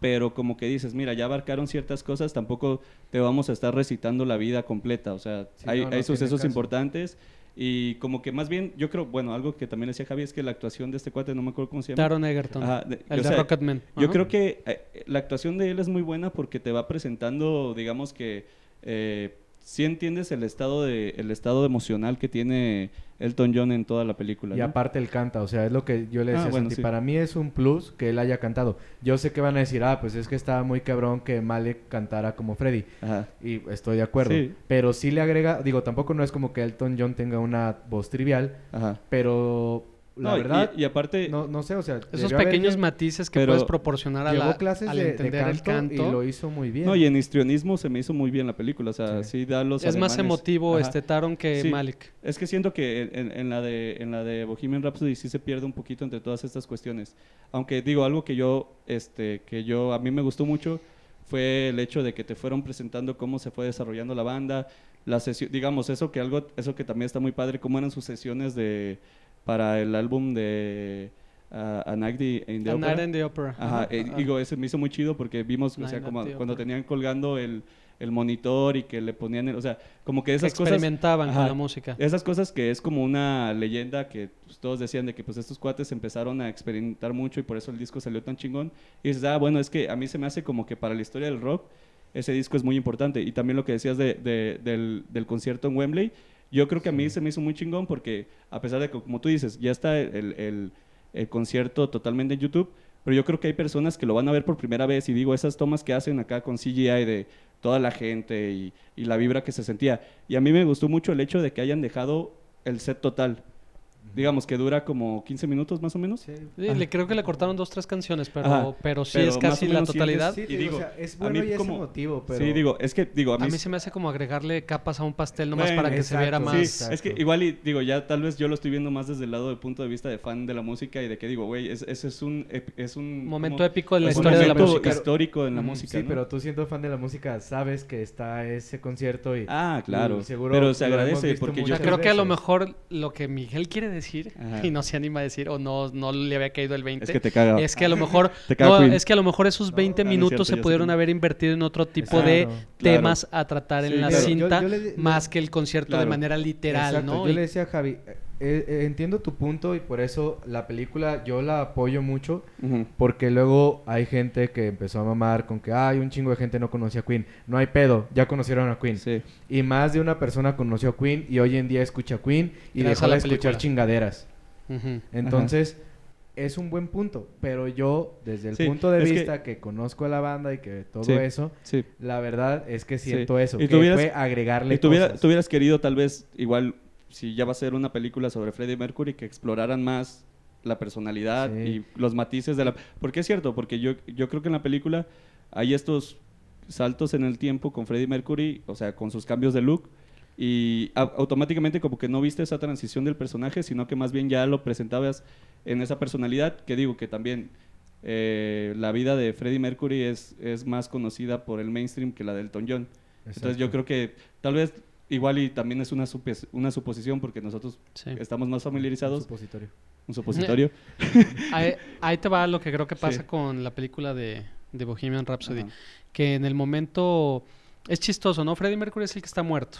[0.00, 2.80] pero como que dices, mira, ya abarcaron ciertas cosas, tampoco
[3.10, 5.90] te vamos a estar recitando la vida completa, o sea, Sí, hay, no, no hay
[5.90, 7.16] tiene sucesos importantes
[7.60, 10.44] y como que más bien, yo creo, bueno, algo que también decía Javi es que
[10.44, 11.96] la actuación de este cuate, no me acuerdo cómo se llama.
[12.04, 13.82] Taron Egerton, Ajá, de- el de sea, Rocketman.
[13.96, 14.12] yo Ajá.
[14.12, 18.12] creo que eh, la actuación de él es muy buena porque te va presentando, digamos
[18.12, 18.46] que
[18.82, 19.36] eh,
[19.68, 24.16] sí entiendes el estado de el estado emocional que tiene Elton John en toda la
[24.16, 24.54] película.
[24.56, 24.64] Y ¿no?
[24.64, 26.76] aparte él canta, o sea, es lo que yo le Ah, decía a bueno, Santi.
[26.76, 26.82] sí.
[26.82, 28.78] Para mí es un plus que él haya cantado.
[29.02, 31.86] Yo sé que van a decir, ah, pues es que está muy cabrón que Malek
[31.88, 32.84] cantara como Freddy.
[33.02, 33.28] Ajá.
[33.42, 34.30] Y estoy de acuerdo.
[34.32, 34.54] Sí.
[34.68, 38.08] Pero sí le agrega, digo, tampoco no es como que Elton John tenga una voz
[38.08, 38.98] trivial, Ajá.
[39.10, 39.84] pero
[40.18, 43.46] la No, verdad, y, aparte no, no sé, o sea, Esos haber pequeños matices que
[43.46, 46.50] puedes proporcionar a llevó la, clases al de, de entender el canto, y lo hizo
[46.50, 46.86] muy bien.
[46.86, 49.44] no, y en histrionismo se me hizo muy bien la película, o sea, sí, Sí.
[49.46, 50.82] da los es más emotivo Ajá.
[50.86, 51.70] este Taron que Sí.
[51.70, 52.12] Malik.
[52.22, 55.28] Es que siento que en, en- en la de en la de Bohemian Rhapsody sí
[55.28, 57.14] se pierde un poquito entre todas estas cuestiones.
[57.52, 60.80] Aunque digo algo que yo este que yo a mí me gustó mucho
[61.26, 64.66] fue el hecho de que te fueron presentando cómo se fue desarrollando la banda,
[65.04, 68.04] la sesión, digamos eso que algo eso que también está muy padre cómo eran sus
[68.04, 68.98] sesiones de
[69.48, 71.08] para el álbum de
[71.50, 71.54] uh,
[71.90, 72.94] A Night in the A Opera.
[72.94, 73.54] Night in the Opera.
[73.58, 73.88] Ajá, Ajá.
[73.90, 77.38] eh, digo, ese me hizo muy chido porque vimos, o sea, como cuando tenían colgando
[77.38, 77.62] el,
[77.98, 80.74] el monitor y que le ponían, el- o sea, como que esas cosas...
[80.74, 81.96] experimentaban con la música.
[81.98, 85.58] Esas cosas que es como una leyenda que pues, todos decían de que pues estos
[85.58, 88.70] cuates empezaron a experimentar mucho y por eso el disco salió tan chingón.
[89.02, 91.00] Y dices, ah, bueno, es que a mí se me hace como que para la
[91.00, 91.62] historia del rock
[92.12, 93.22] ese disco es muy importante.
[93.22, 96.12] Y también lo que decías de, de- del, del concierto en Wembley,
[96.50, 99.00] yo creo que a mí se me hizo muy chingón porque a pesar de que,
[99.00, 100.72] como tú dices, ya está el, el-
[101.14, 102.70] el concierto totalmente en YouTube,
[103.04, 105.14] pero yo creo que hay personas que lo van a ver por primera vez y
[105.14, 107.26] digo, esas tomas que hacen acá con CGI de
[107.60, 110.02] toda la gente y, y la vibra que se sentía.
[110.28, 112.32] Y a mí me gustó mucho el hecho de que hayan dejado
[112.64, 113.42] el set total.
[114.14, 116.20] Digamos que dura como 15 minutos más o menos.
[116.20, 116.32] Sí.
[116.56, 118.76] Sí, le creo que le cortaron dos, tres canciones, pero, Ajá.
[118.82, 120.34] pero sí Pero es casi la totalidad.
[120.34, 122.44] Sí, Y digo, o sea, es a bueno mí y es como- emotivo, pero...
[122.44, 124.98] Sí, digo, es que digo, a A mí, mí se me hace como agregarle capas
[125.00, 126.54] a un pastel nomás Bueno, para que se exacto, viera sí, más.
[126.54, 126.94] Sí, Exacto.
[126.94, 129.30] es que igual y digo, ya tal vez yo lo estoy viendo más desde el
[129.30, 131.68] lado del punto de vista de fan de la música y de que digo, güey,
[131.68, 134.54] es- ese es un es un Momento como- épico en la es historia de la
[134.54, 134.88] momento música.
[134.90, 136.08] histórico en la Mm, música, Sí, ¿no?
[136.08, 139.44] pero tú siendo fan de la música sabes que está ese concierto y...
[139.48, 140.18] Ah, claro.
[140.20, 143.68] y seguro pero se agradece porque yo creo que a lo mejor lo que Miguel
[143.68, 143.97] quiere decir
[144.38, 144.66] Ajá.
[144.66, 147.10] y no se anima a decir o no, no le había caído el 20 es
[147.10, 147.60] que te caga.
[147.60, 150.10] es que a lo mejor no, es que a lo mejor esos 20 Ah, no
[150.10, 152.26] es minutos cierto, se pudieron haber invertido en otro tipo Exacto.
[152.30, 152.44] de
[152.78, 152.96] Claro.
[152.98, 154.24] temas a tratar Sí, en la claro.
[154.24, 157.24] Cinta yo le- le- más que el concierto de manera literal, Exacto, ¿no?
[157.24, 157.96] Yo Y- le decía a Javi,
[158.40, 162.44] eh, eh, entiendo tu punto y por eso la película yo la apoyo mucho
[162.96, 166.58] porque luego hay gente que empezó a mamar con que hay un chingo de gente
[166.60, 167.26] no conocía a Queen.
[167.46, 168.98] No hay pedo, ya conocieron a Queen.
[168.98, 169.22] Sí.
[169.48, 172.52] Y más de una persona conoció a Queen y hoy en día escucha a Queen
[172.74, 174.26] y Gracias dejó a la de escuchar chingaderas.
[175.12, 175.76] Entonces,
[176.36, 179.58] es un buen punto, pero yo desde el Sí, punto de que- vista que...
[179.58, 181.12] conozco a la banda y que todo Sí.
[181.12, 181.84] eso, Sí.
[181.98, 183.10] la verdad es que Sí.
[183.10, 185.20] siento eso, Y que tuvieras- fue agregarle Y tuviera, cosas.
[185.20, 186.76] tuvieras querido tal vez igual
[187.10, 190.24] si ya va a ser una película sobre Freddie Mercury que exploraran más
[190.64, 191.58] la personalidad Sí.
[191.68, 194.62] y los matices de la porque es cierto porque yo yo creo que en la
[194.62, 195.06] película
[195.50, 196.16] hay estos
[196.68, 199.88] saltos en el tiempo con Freddie Mercury o sea con sus cambios de look
[200.36, 204.28] y au- automáticamente como que no viste esa transición del personaje sino que más bien
[204.28, 205.22] ya lo presentabas
[205.64, 207.50] en esa personalidad que digo que también
[208.02, 212.34] eh, la vida de Freddie Mercury es, es más conocida por el mainstream que la
[212.34, 212.88] del Elton John
[213.26, 214.72] entonces yo creo que tal vez
[215.08, 216.04] igual y también es una,
[216.52, 218.10] una suposición porque nosotros Sí.
[218.18, 219.22] estamos más Un familiarizados.
[219.24, 219.68] supositorio.
[220.06, 220.70] Un supositorio.
[221.52, 223.26] Ahí, ahí te va lo que creo que pasa Sí.
[223.26, 225.60] con la película de, de Bohemian Rhapsody.
[225.60, 225.70] Ajá.
[226.12, 227.44] Que en el momento
[227.86, 228.56] es chistoso, ¿no?
[228.56, 229.78] Freddie Mercury es el que está muerto.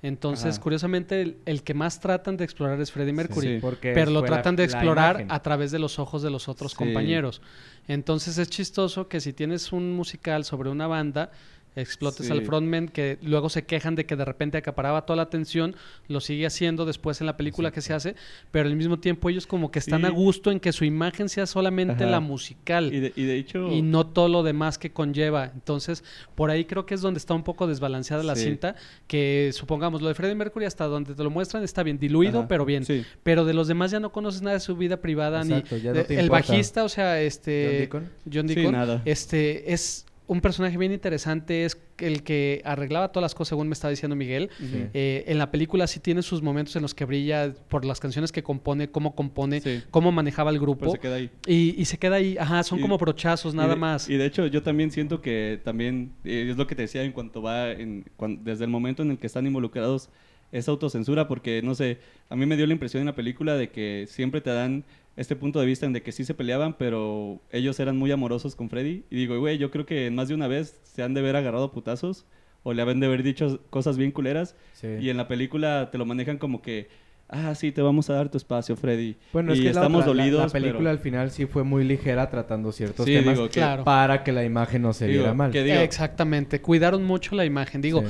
[0.00, 0.62] Entonces, Ajá.
[0.62, 3.54] curiosamente, el, el que más tratan de explorar es Freddie Mercury.
[3.56, 3.58] Sí.
[3.60, 6.70] Porque Pero lo la- tratan de explorar a través de los ojos de los otros
[6.72, 6.76] Sí.
[6.78, 7.42] compañeros.
[7.88, 11.32] Entonces es chistoso que si tienes un musical sobre una banda,
[11.80, 12.32] explotes Sí.
[12.32, 15.76] al frontman que luego se quejan de que de repente acaparaba toda la atención,
[16.08, 18.14] lo sigue haciendo después en la película que se hace,
[18.50, 20.06] pero al mismo tiempo ellos como que están Sí.
[20.06, 22.10] a gusto en que su imagen sea solamente Ajá.
[22.12, 25.50] la musical Y de, y de hecho, y no todo lo demás que conlleva.
[25.54, 28.44] Entonces, por ahí creo que es donde está un poco desbalanceada la Sí.
[28.44, 28.74] cinta,
[29.06, 32.48] que supongamos lo de Freddie Mercury hasta donde te lo muestran está bien diluido, Ajá.
[32.48, 32.84] pero bien.
[32.84, 33.04] Sí.
[33.22, 35.92] Pero de los demás ya no conoces nada de su vida privada Exacto, ni ya
[35.92, 36.46] no de- el importa.
[36.52, 38.10] bajista, o sea, este John Deacon.
[38.32, 39.02] John Sí, Deacon, nada.
[39.04, 43.72] este es un personaje bien interesante, es el que arreglaba todas las cosas según me
[43.72, 44.50] estaba diciendo Miguel.
[44.58, 44.84] Sí.
[44.94, 48.30] Eh, en la película sí tiene sus momentos en los que brilla por las canciones
[48.30, 49.82] que compone, cómo compone, Sí.
[49.90, 50.90] cómo manejaba el Pero grupo.
[50.92, 51.30] se queda ahí.
[51.46, 54.08] Y, y se queda ahí, ajá, son Y- como brochazos, Y nada de- más.
[54.08, 57.12] Y de hecho, yo también siento que también, eh, es lo que te decía en
[57.12, 58.04] cuanto va, en,
[58.44, 60.10] desde el momento en el que están involucrados,
[60.52, 61.98] es autocensura, porque no sé,
[62.30, 64.84] a mí me dio la impresión en la película de que siempre te dan
[65.18, 68.54] este punto de vista en de que sí se peleaban, pero ellos eran muy amorosos
[68.54, 69.04] con Freddy.
[69.10, 71.36] Y digo, güey, yo creo que en más de una vez se han de haber
[71.36, 72.24] agarrado putazos
[72.62, 74.54] o le han de haber dicho cosas bien culeras.
[74.74, 74.86] Sí.
[75.00, 76.88] Y en la película te lo manejan como que,
[77.28, 79.16] ah, sí, te vamos a dar tu espacio, Freddy.
[79.32, 80.90] Bueno, es y que la estamos la- dolidos, La, película pero...
[80.90, 83.84] al final sí fue muy ligera tratando ciertos Sí, temas digo que- Claro.
[83.84, 85.50] para que la imagen no se Digo, viera mal.
[85.50, 87.80] que digo- Exactamente, cuidaron mucho la imagen.
[87.80, 88.06] Digo, Sí.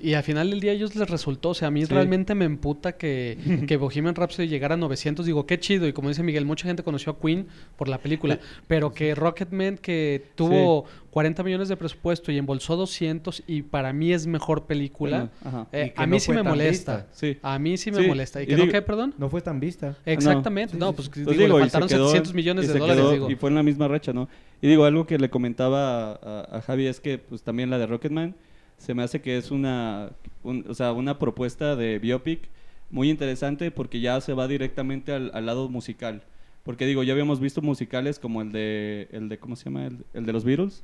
[0.00, 1.92] Y al final del día a ellos les resultó, o sea, a mí Sí.
[1.92, 3.36] realmente me emputa que,
[3.68, 5.24] que Bohemian Rhapsody llegara a 900.
[5.26, 5.86] Digo, qué chido.
[5.88, 8.38] Y como dice Miguel, mucha gente conoció a Queen por la película.
[8.68, 14.12] Pero que Rocketman, que tuvo 40 millones de presupuesto y embolsó 200, y para mí
[14.12, 15.30] es mejor película.
[15.42, 17.06] Bueno, eh, a no mí sí me molesta.
[17.12, 17.38] Sí.
[17.42, 18.40] A mí sí me Sí, molesta.
[18.40, 19.14] ¿Y y que no qué, perdón?
[19.18, 19.96] No fue tan vista.
[20.06, 20.74] Exactamente.
[20.74, 21.20] Sí, no, sí, pues sí.
[21.20, 23.02] digo, digo, le faltaron quedó- 700 millones de dólares.
[23.02, 23.30] quedó- digo.
[23.30, 24.28] Y fue en la misma racha, ¿no?
[24.60, 27.86] Y digo, algo que le comentaba a, a Javi es que pues también la de
[27.86, 28.34] Rocketman
[28.78, 30.10] se me hace que es una,
[30.42, 32.48] un- o sea, una propuesta de biopic
[32.90, 36.22] muy interesante porque ya se va directamente al, al lado musical.
[36.62, 39.86] Porque digo, ya habíamos visto musicales como el de, el de ¿cómo se llama?
[39.86, 40.82] El, el de los Beatles.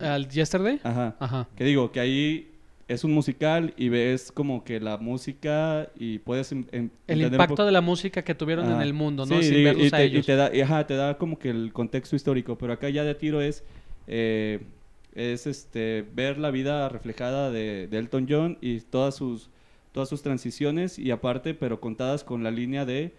[0.00, 0.80] ¿Al Yesterday?
[0.82, 1.16] Ajá.
[1.18, 1.48] Ajá.
[1.56, 2.50] Que digo, que ahí
[2.88, 7.64] es un musical y ves como que la música y puedes em- em- El impacto
[7.64, 9.36] de la música que tuvieron en el mundo, ¿no?
[9.40, 10.26] Sí, Sin verlos y a te, y ellos.
[10.26, 13.14] te da, y, ajá, te da como que el contexto histórico, pero acá ya de
[13.14, 13.64] tiro es
[14.08, 14.60] eh,
[15.16, 19.50] es este ver la vida reflejada de, de Elton John y todas sus
[19.92, 23.14] todas sus transiciones y aparte pero contadas con la línea de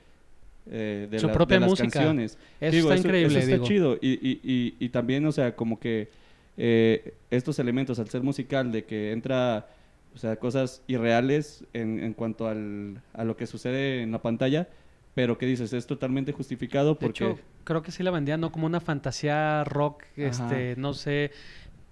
[0.69, 1.89] eh, de, Su la- propia de las música.
[1.89, 3.65] canciones Eso Digo, está increíble, eso está digo.
[3.67, 6.09] chido y, y, y, y también o sea como que
[6.57, 9.67] eh, estos elementos al ser musical de que entra
[10.15, 14.67] o sea cosas irreales en, en cuanto al, a lo que sucede en la pantalla
[15.13, 18.51] pero que dices es totalmente justificado De porque hecho, creo que sí la vendían, ¿no?
[18.51, 20.27] Como una fantasía rock, Ajá.
[20.27, 21.31] este, no sé.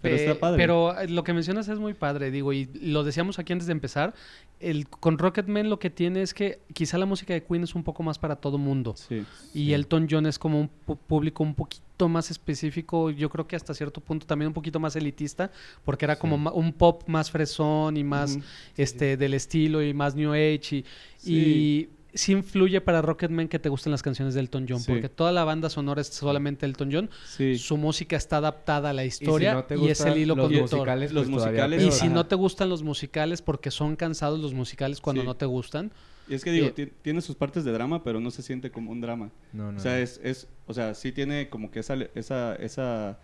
[0.06, 0.58] Pero Pe- está padre.
[0.58, 3.74] pero, eh, lo que mencionas es muy padre, digo, y lo decíamos aquí antes de
[3.74, 4.14] empezar.
[4.60, 7.84] El, con Rocketman lo que tiene es que quizá la música de Queen es un
[7.84, 8.96] poco más para todo mundo.
[8.96, 13.56] sí Y Elton John es como un público un poquito más específico, yo creo que
[13.56, 15.52] hasta cierto punto también un poquito más elitista,
[15.84, 16.56] porque era como Sí.
[16.56, 18.38] un pop más fresón y más
[18.78, 20.84] este del estilo y más New Age
[21.24, 24.92] y, y sí influye para Rocketman que te gusten las canciones de Elton John, Sí.
[24.92, 28.94] porque toda la banda sonora es solamente Elton John, sí su música está adaptada a
[28.94, 30.80] la Y si historia no te y, es el hilo los conductor.
[30.80, 32.14] musicales, Los pues todavía musicales, Y si Ajá.
[32.16, 35.28] no te gustan los musicales, porque son cansados los musicales cuando Sí.
[35.28, 35.92] no te gustan,
[36.28, 38.72] Y es que digo, Eh, ti- tiene sus partes de drama, pero no se siente
[38.72, 39.30] como un drama.
[39.54, 43.20] No, no, O sea, es, es, o sea, sí tiene como que esa, esa, esa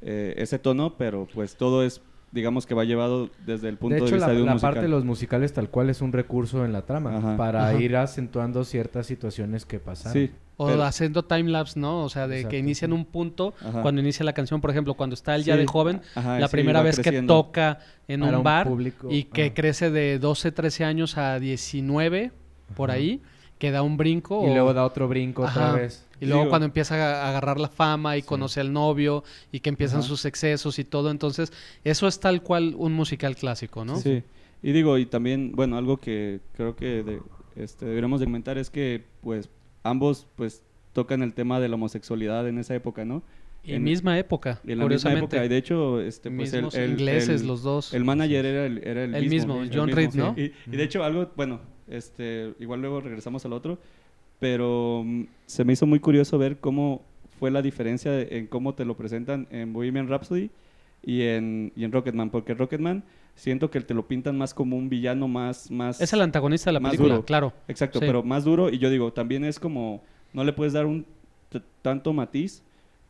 [0.00, 2.00] eh, ese tono, pero pues todo es,
[2.32, 4.52] digamos que va llevado desde el punto de de, hecho, vista la, de un la
[4.54, 4.72] musical.
[4.74, 7.36] parte de los musicales tal cual es un recurso en la trama Ajá.
[7.36, 7.80] para Ajá.
[7.80, 10.12] ir acentuando ciertas situaciones que pasaron.
[10.14, 12.02] Sí, o pero- haciendo timelapse, ¿no?
[12.04, 12.50] O sea, de Exacto.
[12.52, 13.82] que inician un punto Ajá.
[13.82, 16.48] cuando inicia la canción, por ejemplo, cuando está él ya Sí, de joven, ajá, la
[16.48, 17.20] sí, primera vez creciendo.
[17.20, 19.54] que toca en un un bar público, y que ajá.
[19.54, 22.32] crece de 12, 13 años a 19,
[22.74, 22.98] por Ajá.
[22.98, 23.20] ahí,
[23.58, 24.44] que da un brinco.
[24.46, 26.06] Y o- luego da otro brinco otra vez.
[26.22, 28.26] Y luego Digo- cuando empieza a agarrar la fama y Sí.
[28.28, 30.08] conoce al novio y que empiezan Ajá.
[30.08, 33.96] sus excesos y todo, entonces eso es tal cual un musical clásico, ¿no?
[33.98, 34.22] Sí.
[34.62, 37.20] Y digo, y también, bueno, algo que creo que de-
[37.56, 39.50] este, deberíamos de comentar es que, pues,
[39.82, 43.22] ambos, pues, tocan el tema de la homosexualidad en esa época, ¿no?
[43.64, 45.44] Y en misma época, En la misma época.
[45.44, 47.92] Y de hecho, este, pues, el, ingleses el- los dos.
[47.94, 50.34] El manager era el, era el, mismo, el John Reed, ¿no?
[50.36, 53.78] Y, y de hecho, algo, bueno, este, igual luego regresamos al otro,
[54.42, 57.02] pero mm, se me hizo muy curioso ver cómo
[57.38, 60.50] fue la diferencia de- en cómo te lo presentan en Bohemian Rhapsody
[61.04, 63.04] y en, y en Rocketman, porque Rocketman
[63.36, 65.70] siento que te lo pintan más como un villano más...
[65.70, 67.24] más Es el antagonista de la más película, duro.
[67.24, 67.52] claro.
[67.68, 68.04] Exacto, Sí.
[68.06, 70.02] pero más duro y yo digo, también es como,
[70.32, 71.06] no le puedes dar un
[71.82, 72.64] tanto matiz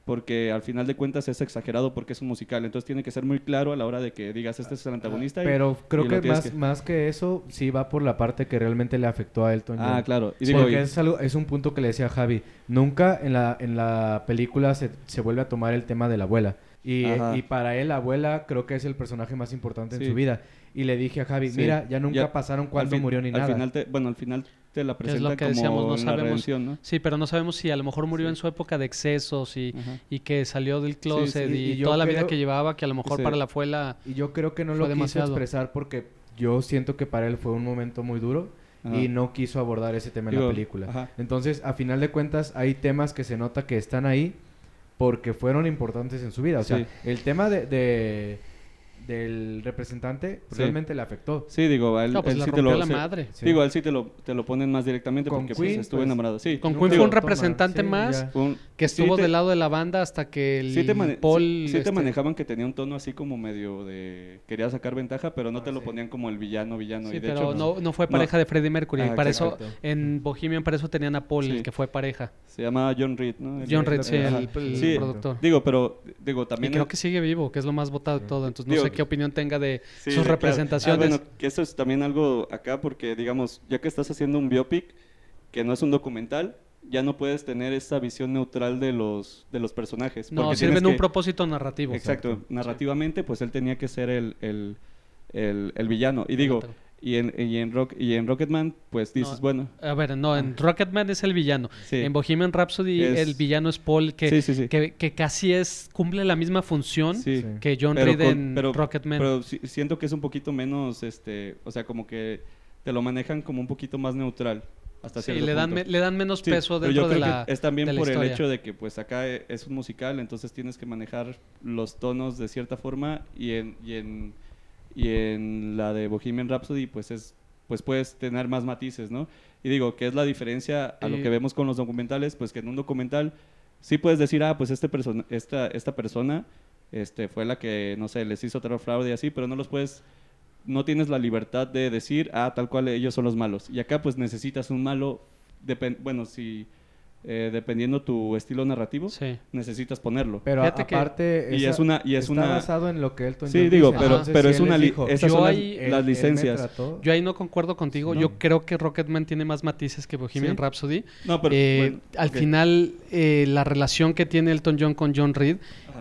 [0.05, 3.25] porque al final de cuentas es exagerado porque es un musical, entonces tiene que ser
[3.25, 5.43] muy claro a la hora de que digas este es el antagonista.
[5.43, 8.47] y- Pero creo y que más, que- más que eso, sí va por la parte
[8.47, 9.87] que realmente le afectó a Elton John.
[9.89, 10.35] Ah, claro.
[10.41, 12.43] Y digo, Porque es, algo, es un punto que le decía a Javi.
[12.69, 16.25] Nunca en la, en la película se, se vuelve a tomar el tema de la
[16.25, 16.57] abuela.
[16.85, 17.05] Y,
[17.37, 20.41] y para él, la abuela creo que es el personaje más importante en su vida.
[20.75, 23.55] Y le dije a Javi, mira, ya nunca Ya, pasaron fin- murió ni al nada.
[23.55, 26.49] Final te, bueno, al final te la es lo que como decíamos, no sabemos.
[26.81, 28.31] Sí, pero no sabemos si a lo mejor murió Sí.
[28.31, 29.75] en su época de excesos y,
[30.09, 32.95] y que salió del closet sí, y, toda la vida que llevaba, que a lo
[32.95, 33.97] mejor para la fue la...
[34.07, 35.27] Y yo creo que no lo demasiado.
[35.29, 36.07] quiso expresar porque
[36.39, 38.49] yo siento que para él fue un momento muy duro
[38.85, 38.97] Ajá.
[38.97, 40.87] y no quiso abordar ese tema en Digo, la película.
[40.89, 41.11] ajá.
[41.19, 44.35] Entonces, a final de cuentas, hay temas que se nota que están ahí
[44.99, 46.61] porque fueron importantes en su vida.
[46.61, 48.39] O sea, el tema de, de-
[49.07, 50.59] del representante Sí.
[50.59, 51.47] realmente le afectó.
[51.49, 52.75] Sí, digo, a él, No, pues él la sí te lo...
[52.77, 53.29] la madre.
[53.33, 53.45] Sí.
[53.47, 55.79] Digo, a él sí te lo, te lo ponen más directamente Con porque Queen, pues,
[55.87, 56.39] estuvo pues, enamorado.
[56.39, 59.49] Sí, Con Queen fue un representante Sí, más un- que sí estuvo te- del lado
[59.51, 61.41] de la banda hasta que el Sí te, mane- Paul...
[61.43, 64.41] sí- sí te este, manejaban que tenía un tono así como medio de...
[64.47, 67.11] Quería sacar ventaja, pero no Ah, te lo ponían como el villano, villano.
[67.11, 68.11] Sí, y de pero hecho, no, no fue no.
[68.13, 69.03] pareja de Freddie Mercury.
[69.03, 71.51] Ah, para eso, en Bohemian, para eso tenían a Paul, Sí.
[71.51, 72.33] el que fue pareja.
[72.47, 73.65] Se llama John Reed, ¿no?
[73.69, 74.49] John Reed, sí, el,
[74.99, 75.39] productor.
[75.41, 76.73] Digo, pero digo también...
[76.73, 78.47] creo que sigue vivo, que es lo más votado de todo.
[78.47, 80.31] Entonces no sé qué opinión tenga de Sí, sus claro.
[80.31, 81.07] representaciones.
[81.07, 84.49] Ah, bueno, que eso es también algo acá porque, digamos, ya que estás haciendo un
[84.49, 84.95] biopic,
[85.51, 86.57] que no es un documental,
[86.89, 90.33] ya no puedes tener esa visión neutral de los, de los personajes.
[90.33, 91.95] no, porque sirven tienes un que- propósito narrativo.
[91.95, 92.53] Exacto, Exacto.
[92.55, 94.77] narrativamente, pues él tenía que ser el, el,
[95.33, 96.25] el, el villano.
[96.29, 96.61] Y digo,
[97.03, 100.37] y en, y en, Rock, y en Rocketman, pues dices, No, bueno, A ver, no,
[100.37, 101.69] en Rocketman es el villano.
[101.85, 101.97] sí.
[101.97, 104.69] En Bohemian Rhapsody Es- el villano es Paul, que, sí, sí, sí.
[104.69, 108.73] que, que casi es cumple la misma función que John Pero Reed con- en pero-
[108.73, 109.19] Rocketman.
[109.19, 112.41] Pero siento que es un poquito menos, este, o sea, como que
[112.85, 114.63] te lo manejan como un poquito más neutral.
[115.03, 117.17] Hasta sí, cierto le dan, me- le dan menos Sí, peso pero dentro yo de
[117.17, 117.45] creo la...
[117.45, 120.21] que es también de la por el hecho de que pues acá es un musical,
[120.21, 124.33] entonces tienes que manejar los tonos de cierta forma y en y en
[124.95, 127.35] y en la de Bohemian Rhapsody pues es
[127.69, 129.29] pues puedes tener más matices, ¿no?
[129.63, 132.59] Y digo, que es la diferencia a lo que vemos con los documentales, pues que
[132.59, 133.33] en un documental
[133.81, 136.45] sí puedes decir, ah, pues este persona esta esta persona
[136.91, 139.69] este fue la que no sé, les hizo tal fraude y así, pero no los
[139.69, 140.03] puedes
[140.65, 143.69] no tienes la libertad de decir, ah, tal cual ellos son los malos.
[143.71, 145.23] Y acá pues necesitas un malo,
[146.01, 146.67] bueno, si
[147.25, 149.39] eh, dependiendo tu estilo narrativo, Sí.
[149.53, 150.41] necesitas ponerlo.
[150.45, 151.49] Pero Fíjate aparte...
[151.53, 153.87] Y es una- y es está una- basado en lo que Elton Sí, John digo,
[153.89, 153.99] dice.
[154.01, 156.71] pero- Entonces, pero si es una li- esas Yo son las, ahí- él- las licencias.
[157.03, 158.15] Yo ahí no concuerdo contigo.
[158.15, 158.21] No.
[158.21, 160.63] Yo creo que Rocketman tiene más matices que Bohemian ¿Sí?
[160.63, 161.05] Rhapsody.
[161.25, 165.33] No, pero Eh, bueno, al final, eh, la relación que tiene Elton John con John
[165.35, 165.59] Reed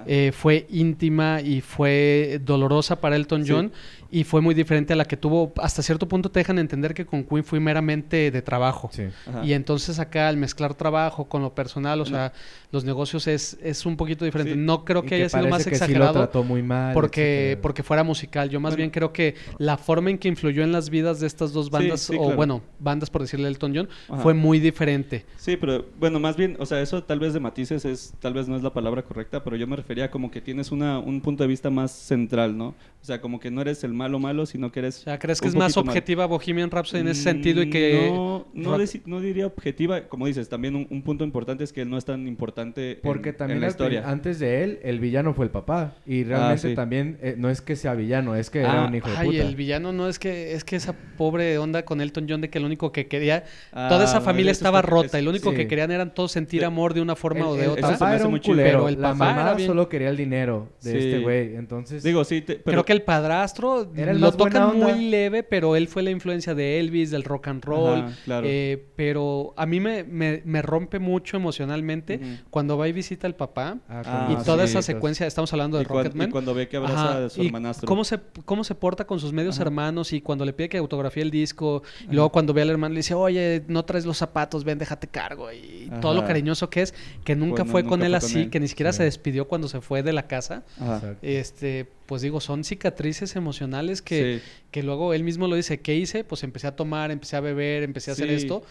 [0.08, 3.52] eh, fue íntima y fue dolorosa para Elton Sí.
[3.52, 3.72] John
[4.12, 5.54] y fue muy diferente a la que tuvo.
[5.58, 8.90] Hasta cierto punto te dejan entender que con Queen fue meramente de trabajo.
[8.92, 9.04] Sí.
[9.44, 12.10] Y entonces acá al mezclar trabajo con lo personal, o No.
[12.10, 12.34] sea,
[12.72, 14.54] los negocios es, es un poquito diferente.
[14.54, 14.60] Sí.
[14.60, 17.22] No creo Y que haya sido más que sí lo exagerado trató muy mal, porque,
[17.44, 17.62] etcétera.
[17.62, 18.50] porque fuera musical.
[18.50, 18.78] Yo más Bueno.
[18.78, 22.02] bien creo que la forma en que influyó en las vidas de estas dos bandas,
[22.02, 22.36] sí, o claro.
[22.36, 24.22] bueno, bandas por decirle Elton John, Ajá.
[24.22, 25.26] fue muy diferente.
[25.38, 28.48] Sí, pero bueno, más bien, o sea, eso tal vez de matices es, tal vez
[28.50, 31.44] no es la palabra correcta, pero yo me refería como que tienes una, un punto
[31.44, 32.68] de vista más central, ¿no?
[33.02, 35.00] O sea, como que no eres el malo malo, sino que eres...
[35.00, 35.86] O sea, ¿crees que es más mal.
[35.88, 38.10] objetiva Bohemian Rhapsody en ese sentido y Mm, que...
[38.12, 41.90] No, no, no diría objetiva, como dices, también un, un punto importante es que él
[41.90, 44.10] no es tan importante en- Porque en, también la al pri- historia.
[44.10, 45.96] antes de él, el villano fue el papá.
[46.06, 46.76] Y realmente sí.
[46.76, 49.28] también eh, no es que sea villano, es que era Ah, un hijo de Ay,
[49.28, 49.44] puta.
[49.44, 52.60] el villano no es que es que esa pobre onda con Elton John de que
[52.60, 55.58] lo único que quería Ah, toda esa familia estaba rota es- y lo único sí.
[55.58, 57.88] que querían eran todos sentir amor de una forma El, o de el otra.
[57.90, 58.68] me papá era un culero.
[58.80, 61.56] Pero el la papá mamá era solo quería el dinero de este güey.
[61.56, 62.42] Entonces, Digo, sí.
[62.42, 64.96] Creo que el padrastro Era el lo más buena tocan onda.
[64.96, 68.00] muy leve, pero él fue la influencia de Elvis, del rock and roll.
[68.00, 68.48] Ajá, claro.
[68.50, 73.36] eh, pero a mí me, me, me rompe mucho emocionalmente cuando va y visita al
[73.36, 73.78] papá.
[73.90, 76.30] ah, Ah, y toda esa secuencia, estamos hablando de Rocketman.
[76.30, 77.88] y cuando ve que abraza Ajá, a su hermanastro.
[77.88, 79.64] ¿Cómo se, ¿Cómo se porta con sus medios Ajá.
[79.64, 80.14] hermanos?
[80.14, 83.00] Y cuando le pide que autografíe el disco, y luego cuando ve al hermano le
[83.00, 85.52] dice, oye, no traes los zapatos, ven, déjate cargo.
[85.52, 88.26] Y todo lo cariñoso que es, que nunca Bueno, fue nunca con él fue con
[88.30, 88.50] así, él.
[88.50, 88.98] que ni siquiera Sí.
[88.98, 90.64] se despidió cuando se fue de la casa.
[90.80, 91.16] Ajá.
[91.22, 94.50] Este, pues digo, son cicatrices emocionales que, Sí.
[94.70, 96.26] que luego él mismo lo dice, ¿qué hice?
[96.26, 98.34] Pues empecé a tomar, empecé a beber, empecé a hacer Sí.
[98.36, 98.64] esto,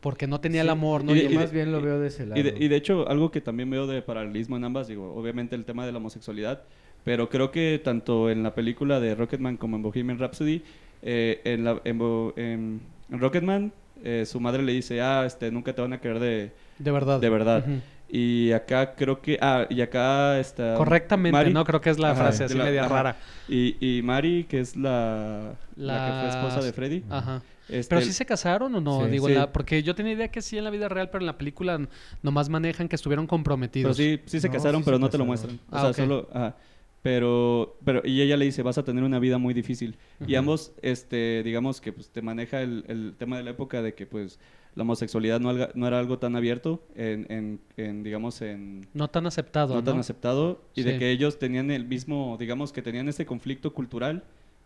[0.00, 1.10] porque no tenía el amor, ¿no?
[1.10, 2.38] Y de- Y- más bien lo veo de ese lado.
[2.40, 5.56] Y de, y de hecho, algo que también veo de paralelismo en ambas, digo, obviamente
[5.56, 6.62] el tema de la homosexualidad,
[7.02, 10.62] pero creo que tanto en la película de Rocketman como en Bohemian Rhapsody,
[11.02, 12.80] eh, en, la, en, Bo- en-
[13.10, 13.72] en Rocketman,
[14.04, 17.18] eh, su madre le dice, ah, este, nunca te van a querer de, de verdad.
[17.20, 17.64] de verdad.
[18.08, 20.74] Y acá creo que, ah, y acá está...
[20.76, 21.64] Correctamente, Mari- ¿no?
[21.64, 22.94] Creo que es la Ajá, frase así la- media ajá.
[22.94, 23.16] rara.
[23.48, 26.06] Y, y Mari, que es la, la...
[26.06, 27.02] que fue esposa de Freddy.
[27.10, 27.42] Ajá.
[27.68, 29.10] este, Pero sí se casaron o no, Sí.
[29.10, 29.34] digo, Sí.
[29.34, 31.80] la- porque yo tenía idea que sí en la vida real, pero en la película
[32.22, 33.96] nomás manejan que estuvieron Pero comprometidos.
[33.96, 35.56] sí, sí se No, casaron, sí pero se no te lo muestran.
[35.70, 35.96] O Ah, sea, ok.
[35.96, 36.28] solo...
[36.32, 36.56] ajá.
[37.02, 39.98] Pero, pero, y ella le dice, vas a tener una vida muy difícil.
[40.26, 43.92] Y ambos, este, digamos que pues te maneja el, el tema de la época de
[43.94, 44.38] que pues
[44.74, 48.86] la homosexualidad no, alga- no era algo tan abierto en, en, en, digamos, en...
[48.92, 49.84] No tan aceptado, No ¿no?
[49.84, 50.62] tan aceptado.
[50.74, 50.88] Y Sí.
[50.90, 54.24] de que ellos tenían el mismo, digamos que tenían este conflicto cultural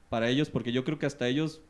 [0.09, 1.61] para ellos, porque yo creo que hasta ellos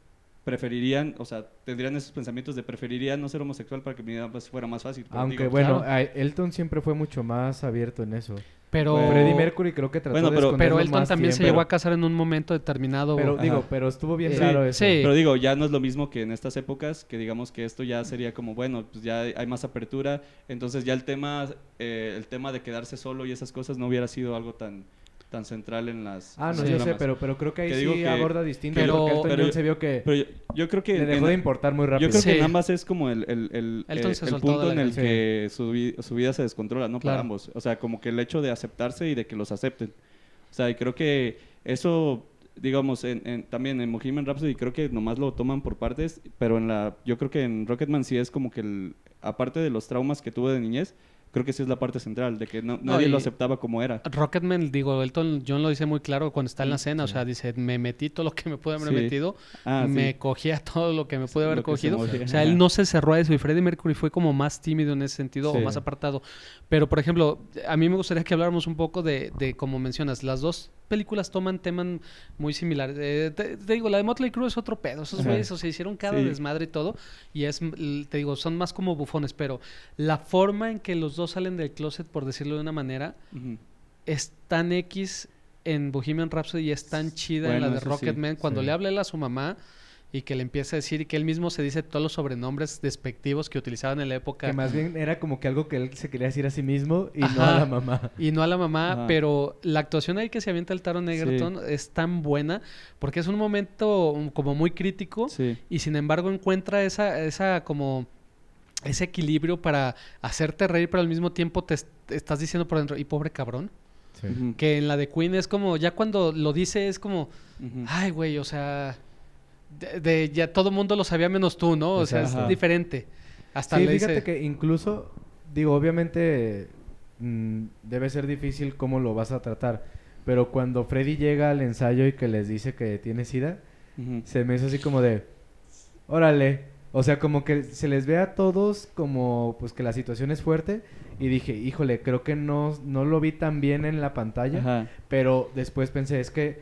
[0.45, 4.29] preferirían, o sea, tendrían esos pensamientos de preferirían no ser homosexual para que mi vida
[4.51, 5.05] fuera más fácil.
[5.11, 6.11] Aunque digo, bueno, claro.
[6.15, 8.35] Elton siempre fue mucho más abierto en eso.
[8.71, 11.43] Pero, Bueno, Freddie Mercury creo que trató Bueno, de pero- pero Elton más también se
[11.43, 13.17] llegó a casar en un momento determinado.
[13.17, 13.43] Pero Ajá.
[13.43, 14.81] digo, pero estuvo bien Sí, raro eso.
[14.85, 14.99] sí.
[15.03, 17.83] Pero digo, ya no es lo mismo que en estas épocas, que digamos que esto
[17.83, 22.27] ya sería como, bueno, pues ya hay más apertura, entonces ya el tema, eh, el
[22.27, 24.85] tema de quedarse solo y esas cosas no hubiera sido algo tan,
[25.31, 26.35] tan central en las...
[26.39, 28.81] Ah, no, yo sé, pero, pero creo que ahí Que sí digo que- aborda distinto.
[28.81, 30.95] Pero- porque Elton pero John se vio que Pero yo, yo creo que...
[30.95, 32.09] le en- dejó de importar muy rápido.
[32.11, 34.95] Yo creo que en ambas es como el, el, el, eh, el punto en el
[34.95, 36.99] que su, su vida se descontrola, ¿no?
[36.99, 37.21] Para Claro.
[37.21, 37.51] ambos.
[37.55, 39.93] O sea, como que el hecho de aceptarse y de que los acepten.
[40.51, 42.25] O sea, y creo que eso,
[42.57, 46.57] digamos, en, en- también en Bohemian Rhapsody creo que nomás lo toman por partes, pero
[46.57, 49.89] en la, yo creo que en Rocketman sí es como que, el, aparte de los
[49.89, 50.95] traumas que tuvo de niñez,
[51.31, 54.03] creo que sí es la parte central, de que no, nadie lo aceptaba como era.
[54.05, 57.25] Rocketman, digo, Elton John lo dice muy claro cuando está en la cena, o sea,
[57.25, 58.95] dice, me metí todo lo que me pude haber Sí.
[58.95, 60.19] metido, Ah, me sí.
[60.19, 62.25] cogía todo lo que me pude haber Lo que se cogido.
[62.25, 64.93] O sea, él no se cerró a eso y Freddie Mercury fue como más tímido
[64.93, 65.59] en ese sentido Sí.
[65.59, 66.23] o más apartado.
[66.69, 70.23] Pero, por ejemplo, a mí me gustaría que habláramos un poco de, de como mencionas,
[70.23, 71.87] las dos películas toman temas
[72.39, 72.97] muy similares.
[72.99, 75.03] Eh, te, te digo, la de Motley Crue es otro pedo.
[75.03, 76.25] Esos güeyes, o sea, hicieron cada Sí.
[76.25, 76.97] desmadre y todo.
[77.33, 77.61] Y es,
[78.09, 79.33] te digo, son más como bufones.
[79.33, 79.61] Pero
[79.97, 83.15] la forma en que los dos salen del closet, por decirlo de una manera,
[84.07, 85.29] es tan X
[85.65, 88.37] en Bohemian Rhapsody y es tan chida en la de eso sí, Rocketman.
[88.37, 88.67] Cuando sí.
[88.67, 89.57] le habla él a su mamá
[90.11, 92.81] y que le empieza a decir y que él mismo se dice todos los sobrenombres
[92.81, 94.47] despectivos que utilizaban en la época.
[94.47, 97.11] Que más bien era como que algo que él se quería decir a sí mismo
[97.15, 98.11] y no a la mamá.
[98.19, 99.07] Y no a la mamá, Ajá.
[99.07, 102.63] pero la actuación ahí que se avienta el Taron Egerton es tan buena
[102.99, 105.59] porque es un momento um, como muy crítico Sí.
[105.69, 108.07] y sin embargo encuentra esa, esa como
[108.85, 112.79] ese equilibrio para hacerte reír, pero al mismo tiempo te, est- te estás diciendo por
[112.79, 113.71] dentro, y pobre cabrón.
[114.21, 114.55] Sí.
[114.57, 117.29] Que en la de Queen es como, ya cuando lo dice es como,
[117.87, 118.97] ay, güey, o sea,
[119.71, 121.95] de, de- ya todo mundo lo sabía menos tú, ¿no?
[121.95, 123.07] O sea, es diferente.
[123.55, 125.11] Hasta Sí, le fíjate dice, que incluso
[125.55, 126.69] digo, obviamente
[127.19, 129.85] mm, debe ser difícil cómo lo vas a tratar,
[130.25, 133.59] pero cuando Freddy llega al ensayo y que les dice que tiene sida,
[134.25, 135.25] se me hizo así como de,
[136.07, 140.31] órale, o sea, como que se les ve a todos como, pues que la situación
[140.31, 140.83] es fuerte
[141.19, 144.87] y dije, híjole, creo que no, no lo vi tan bien en la pantalla, Ajá.
[145.09, 146.61] pero después pensé, es que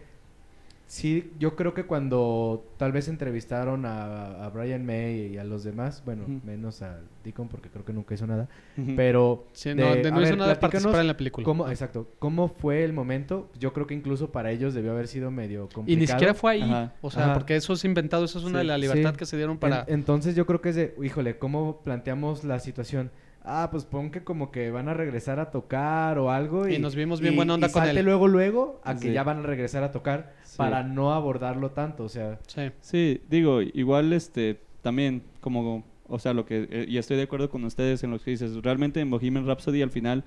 [0.86, 5.64] sí, yo creo que cuando tal vez entrevistaron a, a Brian May y a los
[5.64, 8.48] demás, bueno, menos a Deacon porque creo que nunca hizo nada,
[8.94, 9.46] pero...
[9.52, 11.44] Sí, no, de- no hizo ver, nada participar en la película.
[11.44, 13.50] ¿Cómo, exacto, ¿cómo fue el momento?
[13.58, 15.92] Yo creo que incluso para ellos debió haber sido medio complicado.
[15.92, 16.62] Y ni siquiera fue ahí.
[16.62, 16.94] Ajá.
[17.00, 17.34] O sea, Ajá.
[17.34, 18.58] porque eso es inventado, eso es una Sí.
[18.58, 19.16] de la libertad Sí.
[19.18, 19.84] que se dieron En- para...
[19.88, 23.10] entonces yo creo que es de, híjole, ¿cómo planteamos la situación?
[23.48, 26.68] Ah, pues pon que como que van a regresar a tocar o algo.
[26.68, 28.04] Y, Y nos vimos bien y- buena onda y con salte él.
[28.06, 29.12] luego, luego a que Sí.
[29.12, 30.56] ya van a regresar a tocar Sí.
[30.58, 32.02] para no abordarlo tanto.
[32.04, 32.62] O sea, Sí.
[32.80, 37.48] Sí, digo, igual este también como o sea, lo que eh, y estoy de acuerdo
[37.50, 40.24] con ustedes en lo que dices, realmente en Bohemian Rhapsody al final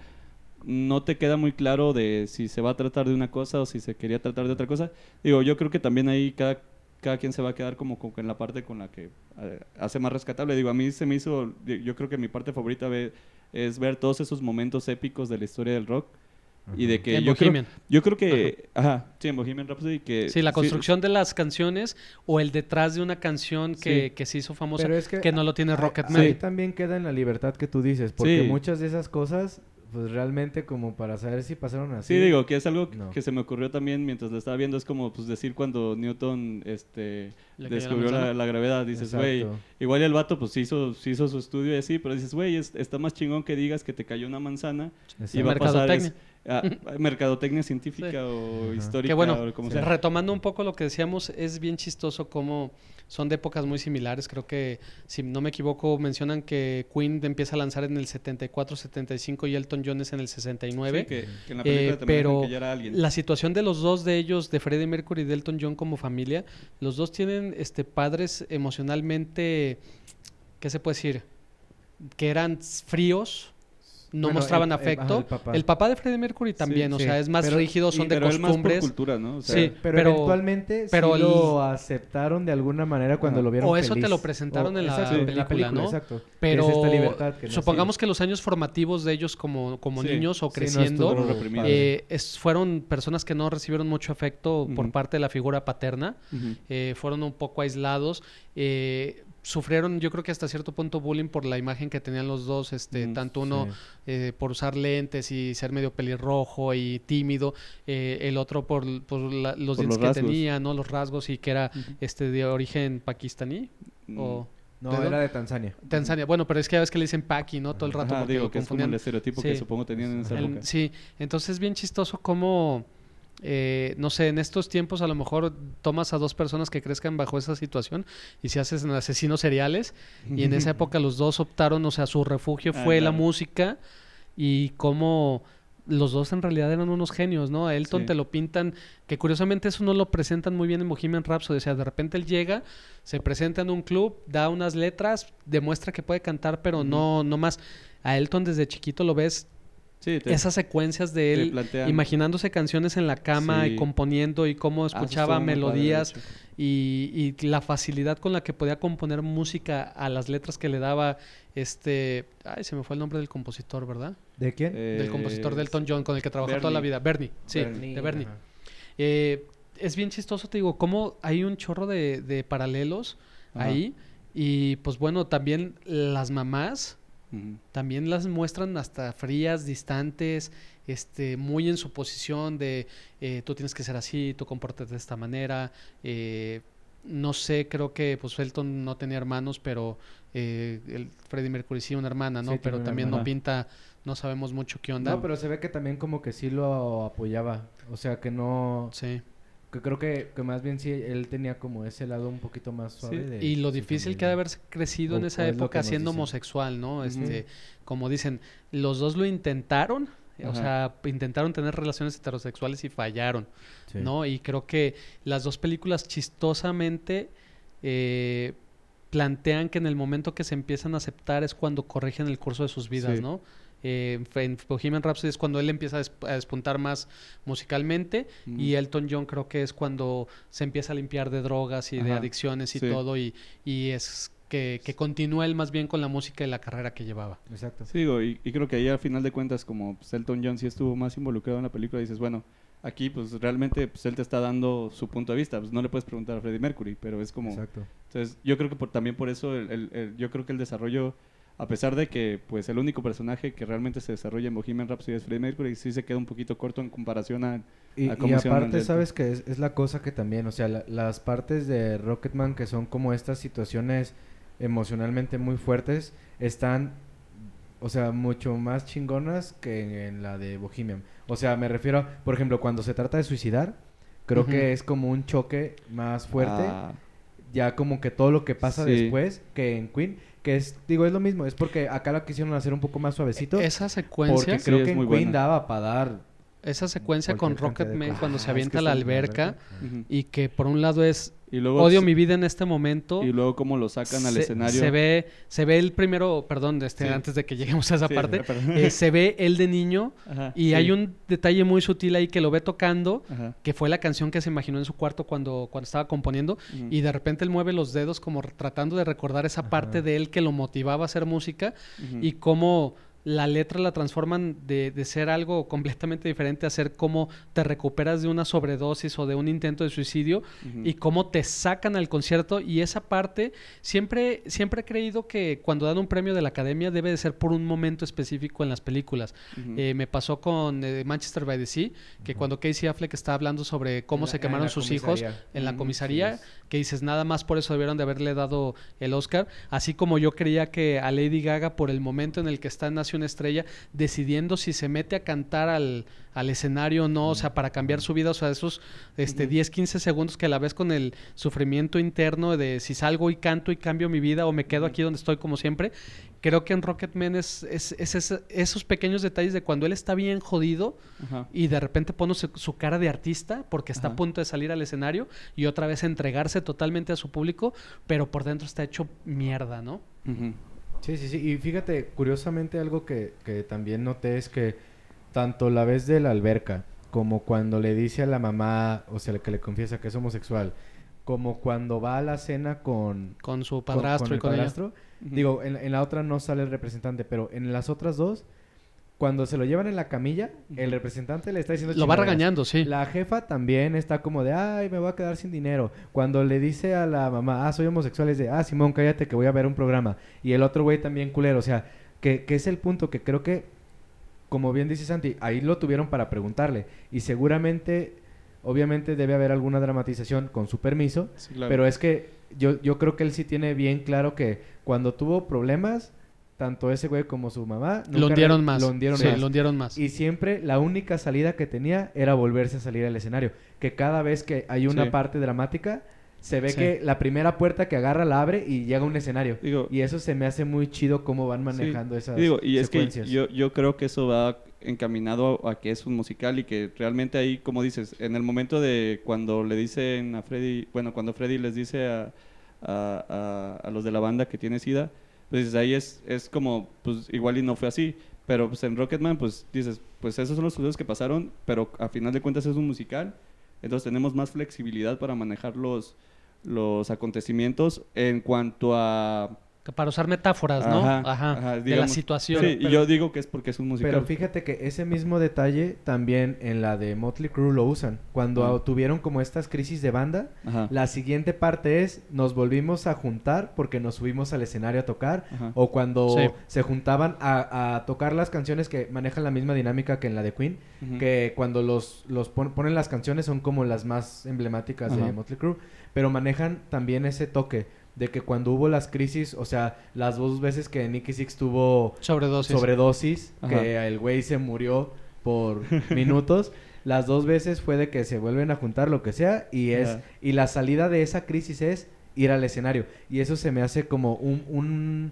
[0.65, 3.65] no te queda muy claro de si se va a tratar de una cosa o
[3.65, 4.91] si se quería tratar de otra cosa.
[5.23, 6.59] Digo, yo creo que también ahí cada
[7.01, 9.09] cada quien se va a quedar como, que en la parte con la que
[9.41, 10.55] eh, hace más rescatable.
[10.55, 13.13] Digo, a mí se me hizo, yo creo que mi parte favorita ve-
[13.53, 16.07] es ver todos esos momentos épicos de la historia del rock
[16.77, 17.65] y de que En yo creo, Bohemian.
[17.89, 21.97] yo creo que, ajá, sí, en Bohemian Rhapsody que Sí, la construcción de las canciones
[22.27, 24.09] o el detrás de una canción que, Sí.
[24.11, 26.21] que se hizo famosa, pero que, es que, no lo tiene Rocketman.
[26.21, 28.47] Ahí también queda en la libertad que tú dices, porque Sí.
[28.47, 29.61] muchas de esas cosas,
[29.91, 32.13] pues realmente como para saber si pasaron así.
[32.15, 33.09] Sí, digo que es algo No.
[33.11, 34.77] que se me ocurrió también mientras lo estaba viendo.
[34.77, 38.85] Es como pues decir cuando Newton este, la descubrió la, la gravedad.
[38.85, 39.45] Dices, güey,
[39.79, 42.75] igual el vato pues hizo, sí hizo su estudio y así, pero dices, güey, es-
[42.75, 44.91] está más chingón que digas que te cayó una manzana
[45.33, 46.13] y va a pasar es,
[46.45, 46.89] Mercadotecnia.
[46.93, 48.17] ah, mercadotecnia científica Sí.
[48.17, 48.75] o Ajá.
[48.75, 49.73] histórica Que bueno, o como sí.
[49.75, 49.85] sea.
[49.85, 52.71] retomando un poco lo que decíamos, es bien chistoso cómo
[53.09, 54.27] son de épocas muy similares.
[54.29, 59.49] Creo que, si no me equivoco, mencionan que Queen empieza a lanzar en el 74-75
[59.49, 60.99] y Elton John es en el 69.
[60.99, 63.01] Sí, que, que en la Eh, película también pero dicen que ya era alguien.
[63.01, 65.97] La situación de los dos de ellos, de Freddie Mercury y de Elton John como
[65.97, 66.45] familia,
[66.79, 69.79] los dos tienen este padres emocionalmente,
[70.59, 71.23] ¿qué se puede decir?
[72.15, 73.51] Que eran fríos,
[74.11, 75.25] no Bueno, mostraban el- el- afecto.
[75.29, 75.89] ajá, El, el papá.
[75.89, 77.03] de Freddie Mercury también, o sí.
[77.05, 78.79] sea, es más Pero- rígido, son Y- de pero él más por costumbres.
[78.81, 79.37] cultura, ¿no?
[79.37, 79.71] O sea, Sí.
[79.81, 83.95] Pero, pero- eventualmente pero sí lo aceptaron de alguna manera cuando lo vieron O eso
[83.95, 85.83] te lo presentaron en la exacto, película, ¿no?
[85.85, 86.19] exacto.
[86.19, 89.79] Que Pero es esta libertad que no supongamos que los años formativos de ellos como,
[89.79, 90.09] como Sí.
[90.09, 91.15] niños o no creciendo
[91.65, 96.17] eh, es- fueron personas que no recibieron mucho afecto por parte de la figura paterna.
[96.69, 98.23] eh, fueron un poco aislados.
[98.55, 102.45] eh, sufrieron, yo creo que hasta cierto punto, bullying por la imagen que tenían los
[102.45, 102.71] dos.
[102.73, 103.71] Este, Mm, tanto uno Sí.
[104.07, 107.53] eh, por usar lentes y ser medio pelirrojo y tímido,
[107.87, 110.25] eh, el otro por, por la- los Por dientes los que rasgos.
[110.31, 110.73] tenía, ¿no?
[110.73, 113.69] Los rasgos y que era este de origen pakistaní
[114.07, 114.17] Mm.
[114.19, 114.47] o
[114.81, 115.75] No, ¿De era de Tanzania.
[115.89, 116.25] Tanzania.
[116.25, 117.73] Bueno, pero es que ya ves que le dicen Paki, ¿no?
[117.75, 118.95] Todo el rato Ajá, porque digo lo que es como el confundían.
[118.95, 120.61] estereotipo que supongo tenían en esa El- época.
[120.61, 120.89] sí,
[121.19, 122.85] entonces es bien chistoso cómo,
[123.41, 127.15] eh, no sé, en estos tiempos a lo mejor tomas a dos personas que crezcan
[127.17, 128.05] bajo esa situación
[128.43, 129.93] y se hacen asesinos seriales
[130.35, 133.77] y en esa época los dos optaron, o sea, su refugio Ah, fue la música
[134.35, 135.43] y cómo
[135.87, 137.65] los dos en realidad eran unos genios, ¿no?
[137.65, 138.05] A Elton Sí.
[138.07, 138.75] te lo pintan,
[139.07, 142.15] que curiosamente eso no lo presentan muy bien en Bohemian Rhapsody, o sea, de repente
[142.15, 142.63] él llega,
[143.03, 147.37] se presenta en un club, da unas letras, demuestra que puede cantar, pero no, no
[147.37, 147.59] más.
[148.03, 149.47] A Elton desde chiquito lo ves
[149.99, 154.55] Sí, te- esas secuencias de él plantean- imaginándose canciones en la cama y componiendo y
[154.55, 156.13] cómo Ah, escuchaba padre, melodías
[156.57, 160.79] y, y la facilidad con la que podía componer música a las letras que le
[160.79, 161.17] daba
[161.55, 164.71] este ay se me fue el nombre del compositor verdad ¿De quién?
[164.73, 166.99] del Eh, compositor de Elton John con el que trabajó toda la vida.
[166.99, 168.27] Bernie sí de Bernie.
[168.97, 169.45] Eh,
[169.77, 173.17] es bien chistoso te digo cómo hay un chorro de, de paralelos
[173.53, 173.65] Ajá.
[173.65, 173.93] ahí
[174.33, 176.97] y pues bueno también las mamás
[177.71, 180.51] También las muestran hasta frías, distantes,
[180.87, 182.87] este, muy en su posición de
[183.21, 185.71] eh, tú tienes que ser así, tú comportas de esta manera.
[186.03, 186.61] eh,
[187.03, 189.97] no sé, creo que pues Elton no tenía hermanos, pero
[190.33, 192.51] eh, el Freddie Mercury sí una hermana, ¿no?
[192.51, 193.67] Sí, pero también no pinta,
[194.05, 195.11] no sabemos mucho qué onda.
[195.11, 197.67] No, pero se ve que también como que sí lo apoyaba.
[197.91, 198.89] O sea, que no...
[198.93, 199.21] Sí.
[199.71, 202.93] Que creo que, que más bien sí, él tenía como ese lado un poquito más
[202.93, 203.17] suave.
[203.17, 206.19] Sí, de Y lo difícil que ha de haber crecido en esa época siendo dicen.
[206.19, 207.03] homosexual, ¿no?
[207.03, 207.45] Este,
[207.85, 208.39] como dicen,
[208.71, 210.09] los dos lo intentaron,
[210.43, 213.47] o sea, intentaron tener relaciones heterosexuales y fallaron.
[213.91, 213.99] Sí.
[214.01, 214.25] ¿no?
[214.25, 217.29] Y creo que las dos películas chistosamente
[217.83, 218.53] eh,
[219.09, 222.63] plantean que en el momento que se empiezan a aceptar es cuando corrigen el curso
[222.63, 223.21] de sus vidas, Sí.
[223.21, 223.41] ¿no?
[223.83, 227.07] Eh, en Bohemian Rhapsody es cuando él empieza a, des- a despuntar más
[227.45, 232.01] musicalmente y Elton John creo que es cuando se empieza a limpiar de drogas y
[232.01, 232.89] de adicciones y sí.
[232.89, 233.33] todo y,
[233.65, 237.05] y es que, que continúa él más bien con la música y la carrera que
[237.05, 237.39] llevaba.
[237.51, 237.85] Exacto.
[237.85, 240.57] Sí, digo, y, y creo que ahí al final de cuentas, como pues, Elton John
[240.57, 242.43] sí estuvo más involucrado en la película, dices, bueno,
[242.81, 245.89] aquí pues realmente pues, él te está dando su punto de vista, pues no le
[245.89, 247.49] puedes preguntar a Freddie Mercury, pero es como...
[247.51, 247.85] Exacto.
[248.07, 250.57] Entonces, yo creo que por, también por eso, el, el- el- yo creo que el
[250.57, 251.13] desarrollo,
[251.59, 255.15] a pesar de que pues el único personaje que realmente se desarrolla en Bohemian Rhapsody
[255.15, 257.61] es Freddie Mercury, sí se queda un poquito corto en comparación a...
[257.95, 260.67] Y, a y cómo aparte, sabes que es, es la cosa que también, o sea,
[260.69, 264.13] la- las partes de Rocketman que son como estas situaciones
[264.59, 266.93] emocionalmente muy fuertes, están,
[267.81, 271.03] o sea, mucho más chingonas que en la de Bohemian.
[271.27, 273.75] O sea, me refiero, a, por ejemplo, cuando se trata de suicidar,
[274.25, 276.93] creo que es como un choque más fuerte, a-
[277.51, 278.91] ya como que todo lo que pasa Sí.
[278.91, 282.53] después que en Queen, que es, digo, es lo mismo, es porque acá lo quisieron
[282.53, 283.59] hacer un poco más suavecito.
[283.59, 285.39] Esa porque secuencia, Sí, creo es que en muy Queen buena.
[285.39, 286.19] daba para dar
[286.61, 289.55] esa secuencia con Rocketman cuando Ah, se es avienta a la alberca
[290.09, 293.23] y que por un lado es Y luego, odio se- mi vida en este momento.
[293.23, 294.79] y luego cómo lo sacan al se, escenario.
[294.79, 297.13] se ve se ve el primero perdón este Sí.
[297.13, 298.41] antes de que lleguemos a esa Sí, parte
[298.87, 300.73] eh, se ve él de niño Ajá, y sí.
[300.75, 304.31] hay un detalle muy sutil ahí que lo ve tocando Ajá, que fue la canción
[304.31, 306.87] que se imaginó en su cuarto cuando cuando estaba componiendo ujú.
[306.91, 309.69] y de repente él mueve los dedos como tratando de recordar esa Ajá.
[309.69, 311.73] parte de él que lo motivaba a hacer música
[312.21, 312.95] y cómo
[313.25, 318.21] la letra la transforman de, de ser algo completamente diferente a ser cómo te recuperas
[318.21, 320.81] de una sobredosis o de un intento de suicidio Ujú.
[320.85, 323.51] y cómo te sacan al concierto y esa parte
[323.81, 327.37] siempre siempre he creído que cuando dan un premio de la academia debe de ser
[327.37, 329.73] por un momento específico en las películas Ujú.
[329.77, 331.89] Eh, me pasó con eh, Manchester by the Sea
[332.23, 335.43] que cuando Casey Affleck está hablando sobre cómo la- se quemaron sus hijos comisaría.
[335.53, 339.13] en la comisaría sí que dices nada más por eso debieron de haberle dado el
[339.13, 342.67] Oscar así como yo creía que a Lady Gaga por el momento en el que
[342.67, 347.29] está en Una estrella decidiendo si se mete a cantar al, al escenario o no,
[347.29, 348.81] o sea, para cambiar su vida, o sea, esos
[349.17, 349.51] este, Ujú.
[349.51, 353.71] 10, 15 segundos que la ves con el sufrimiento interno de si salgo y canto
[353.71, 355.91] y cambio mi vida o me quedo aquí donde estoy como siempre.
[356.41, 360.39] Creo que en Rocketman es, es, es esos pequeños detalles de cuando él está bien
[360.39, 361.49] jodido Ajá.
[361.51, 364.71] y de repente pone su, su cara de artista porque está a punto de salir
[364.71, 367.73] al escenario y otra vez entregarse totalmente a su público,
[368.07, 369.99] pero por dentro está hecho mierda, ¿no?
[371.01, 371.37] Sí, sí, sí.
[371.37, 374.75] Y fíjate, curiosamente algo que, que también noté es que
[375.31, 379.37] tanto la vez de la alberca, como cuando le dice a la mamá, o sea,
[379.39, 380.73] que le confiesa que es homosexual,
[381.23, 384.93] como cuando va a la cena con, Con su padrastro con y con padrastro.
[385.19, 388.45] Digo, en, en la otra no sale el representante, pero en las otras dos,
[389.19, 392.63] cuando se lo llevan en la camilla, el representante le está diciendo Lo va regañando,
[392.63, 392.85] sí.
[392.85, 395.91] La jefa también está como de, ay, me voy a quedar sin dinero.
[396.13, 399.35] Cuando le dice a la mamá, ah, soy homosexual, es de, ah, Simón, cállate que
[399.35, 400.15] voy a ver un programa.
[400.41, 401.59] Y el otro güey también culero.
[401.59, 401.91] O sea,
[402.21, 403.65] que, que es el punto que creo que,
[404.47, 406.85] como bien dice Santi, ahí lo tuvieron para preguntarle.
[407.11, 408.15] Y seguramente,
[408.63, 411.27] obviamente debe haber alguna dramatización con su permiso.
[411.35, 411.69] Sí, claro.
[411.69, 415.45] Pero es que yo, yo creo que él sí tiene bien claro que cuando tuvo
[415.45, 416.13] problemas,
[416.59, 418.03] tanto ese güey como su mamá...
[418.11, 418.81] Lo nunca hundieron re- más.
[418.81, 419.39] Lo hundieron sí, más.
[419.39, 419.97] lo hundieron más.
[419.97, 423.53] Y siempre la única salida que tenía era volverse a salir al escenario.
[423.79, 425.09] Que cada vez que hay una Sí.
[425.09, 426.03] parte dramática,
[426.41, 426.75] se ve Sí.
[426.77, 429.57] que la primera puerta que agarra la abre y llega a un escenario.
[429.61, 431.65] Digo, Y eso se me hace muy chido cómo van Sí.
[431.65, 433.29] manejando esas digo, y es que secuencias.
[433.29, 436.91] yo, yo creo que eso va encaminado a, a que es un musical y que
[436.97, 441.31] realmente ahí, como dices, en el momento de cuando le dicen a Freddy, bueno, cuando
[441.33, 442.33] Freddy les dice a,
[442.81, 443.25] a-
[443.81, 445.09] a- a los de la banda que tiene SIDA,
[445.49, 448.15] pues ahí es, es como, pues igual y no fue así.
[448.45, 452.09] Pero pues en Rocketman, pues dices, pues esos son los sucesos que pasaron, pero a
[452.09, 453.35] final de cuentas es un musical.
[453.81, 456.15] Entonces tenemos más flexibilidad para manejar los,
[456.63, 459.59] los acontecimientos en cuanto a
[459.95, 460.99] Para usar metáforas, ¿no?
[460.99, 461.51] Ajá, Ajá.
[461.53, 462.61] ajá, de la situación.
[462.63, 464.11] Sí, pero- y yo digo que es porque es un musical.
[464.11, 468.19] Pero fíjate que ese mismo detalle también en la de Motley Crue lo usan.
[468.31, 470.87] Cuando tuvieron como estas crisis de banda, Ajá.
[470.91, 475.45] la siguiente parte es nos volvimos a juntar porque nos subimos al escenario a tocar.
[475.53, 475.71] Ajá.
[475.75, 476.49] O cuando Sí.
[476.67, 480.43] se juntaban a, a tocar las canciones que manejan la misma dinámica que en la
[480.43, 480.77] de Queen.
[481.17, 485.31] Que cuando los, los pon- ponen las canciones son como las más emblemáticas de.
[485.31, 485.77] Motley Crue.
[486.13, 487.85] Pero manejan también ese toque
[488.19, 492.15] de que cuando hubo las crisis, o sea, las dos veces que Nicky Six tuvo
[492.19, 492.75] Sobredosis.
[492.75, 493.79] sobredosis, Ajá.
[493.79, 495.11] que el güey se murió
[495.41, 495.81] por
[496.13, 496.71] minutos.
[497.05, 500.17] Las dos veces fue de que se vuelven a juntar lo que sea y es
[500.41, 504.05] y la salida de esa crisis es ir al escenario y eso se me hace
[504.07, 505.31] como un un,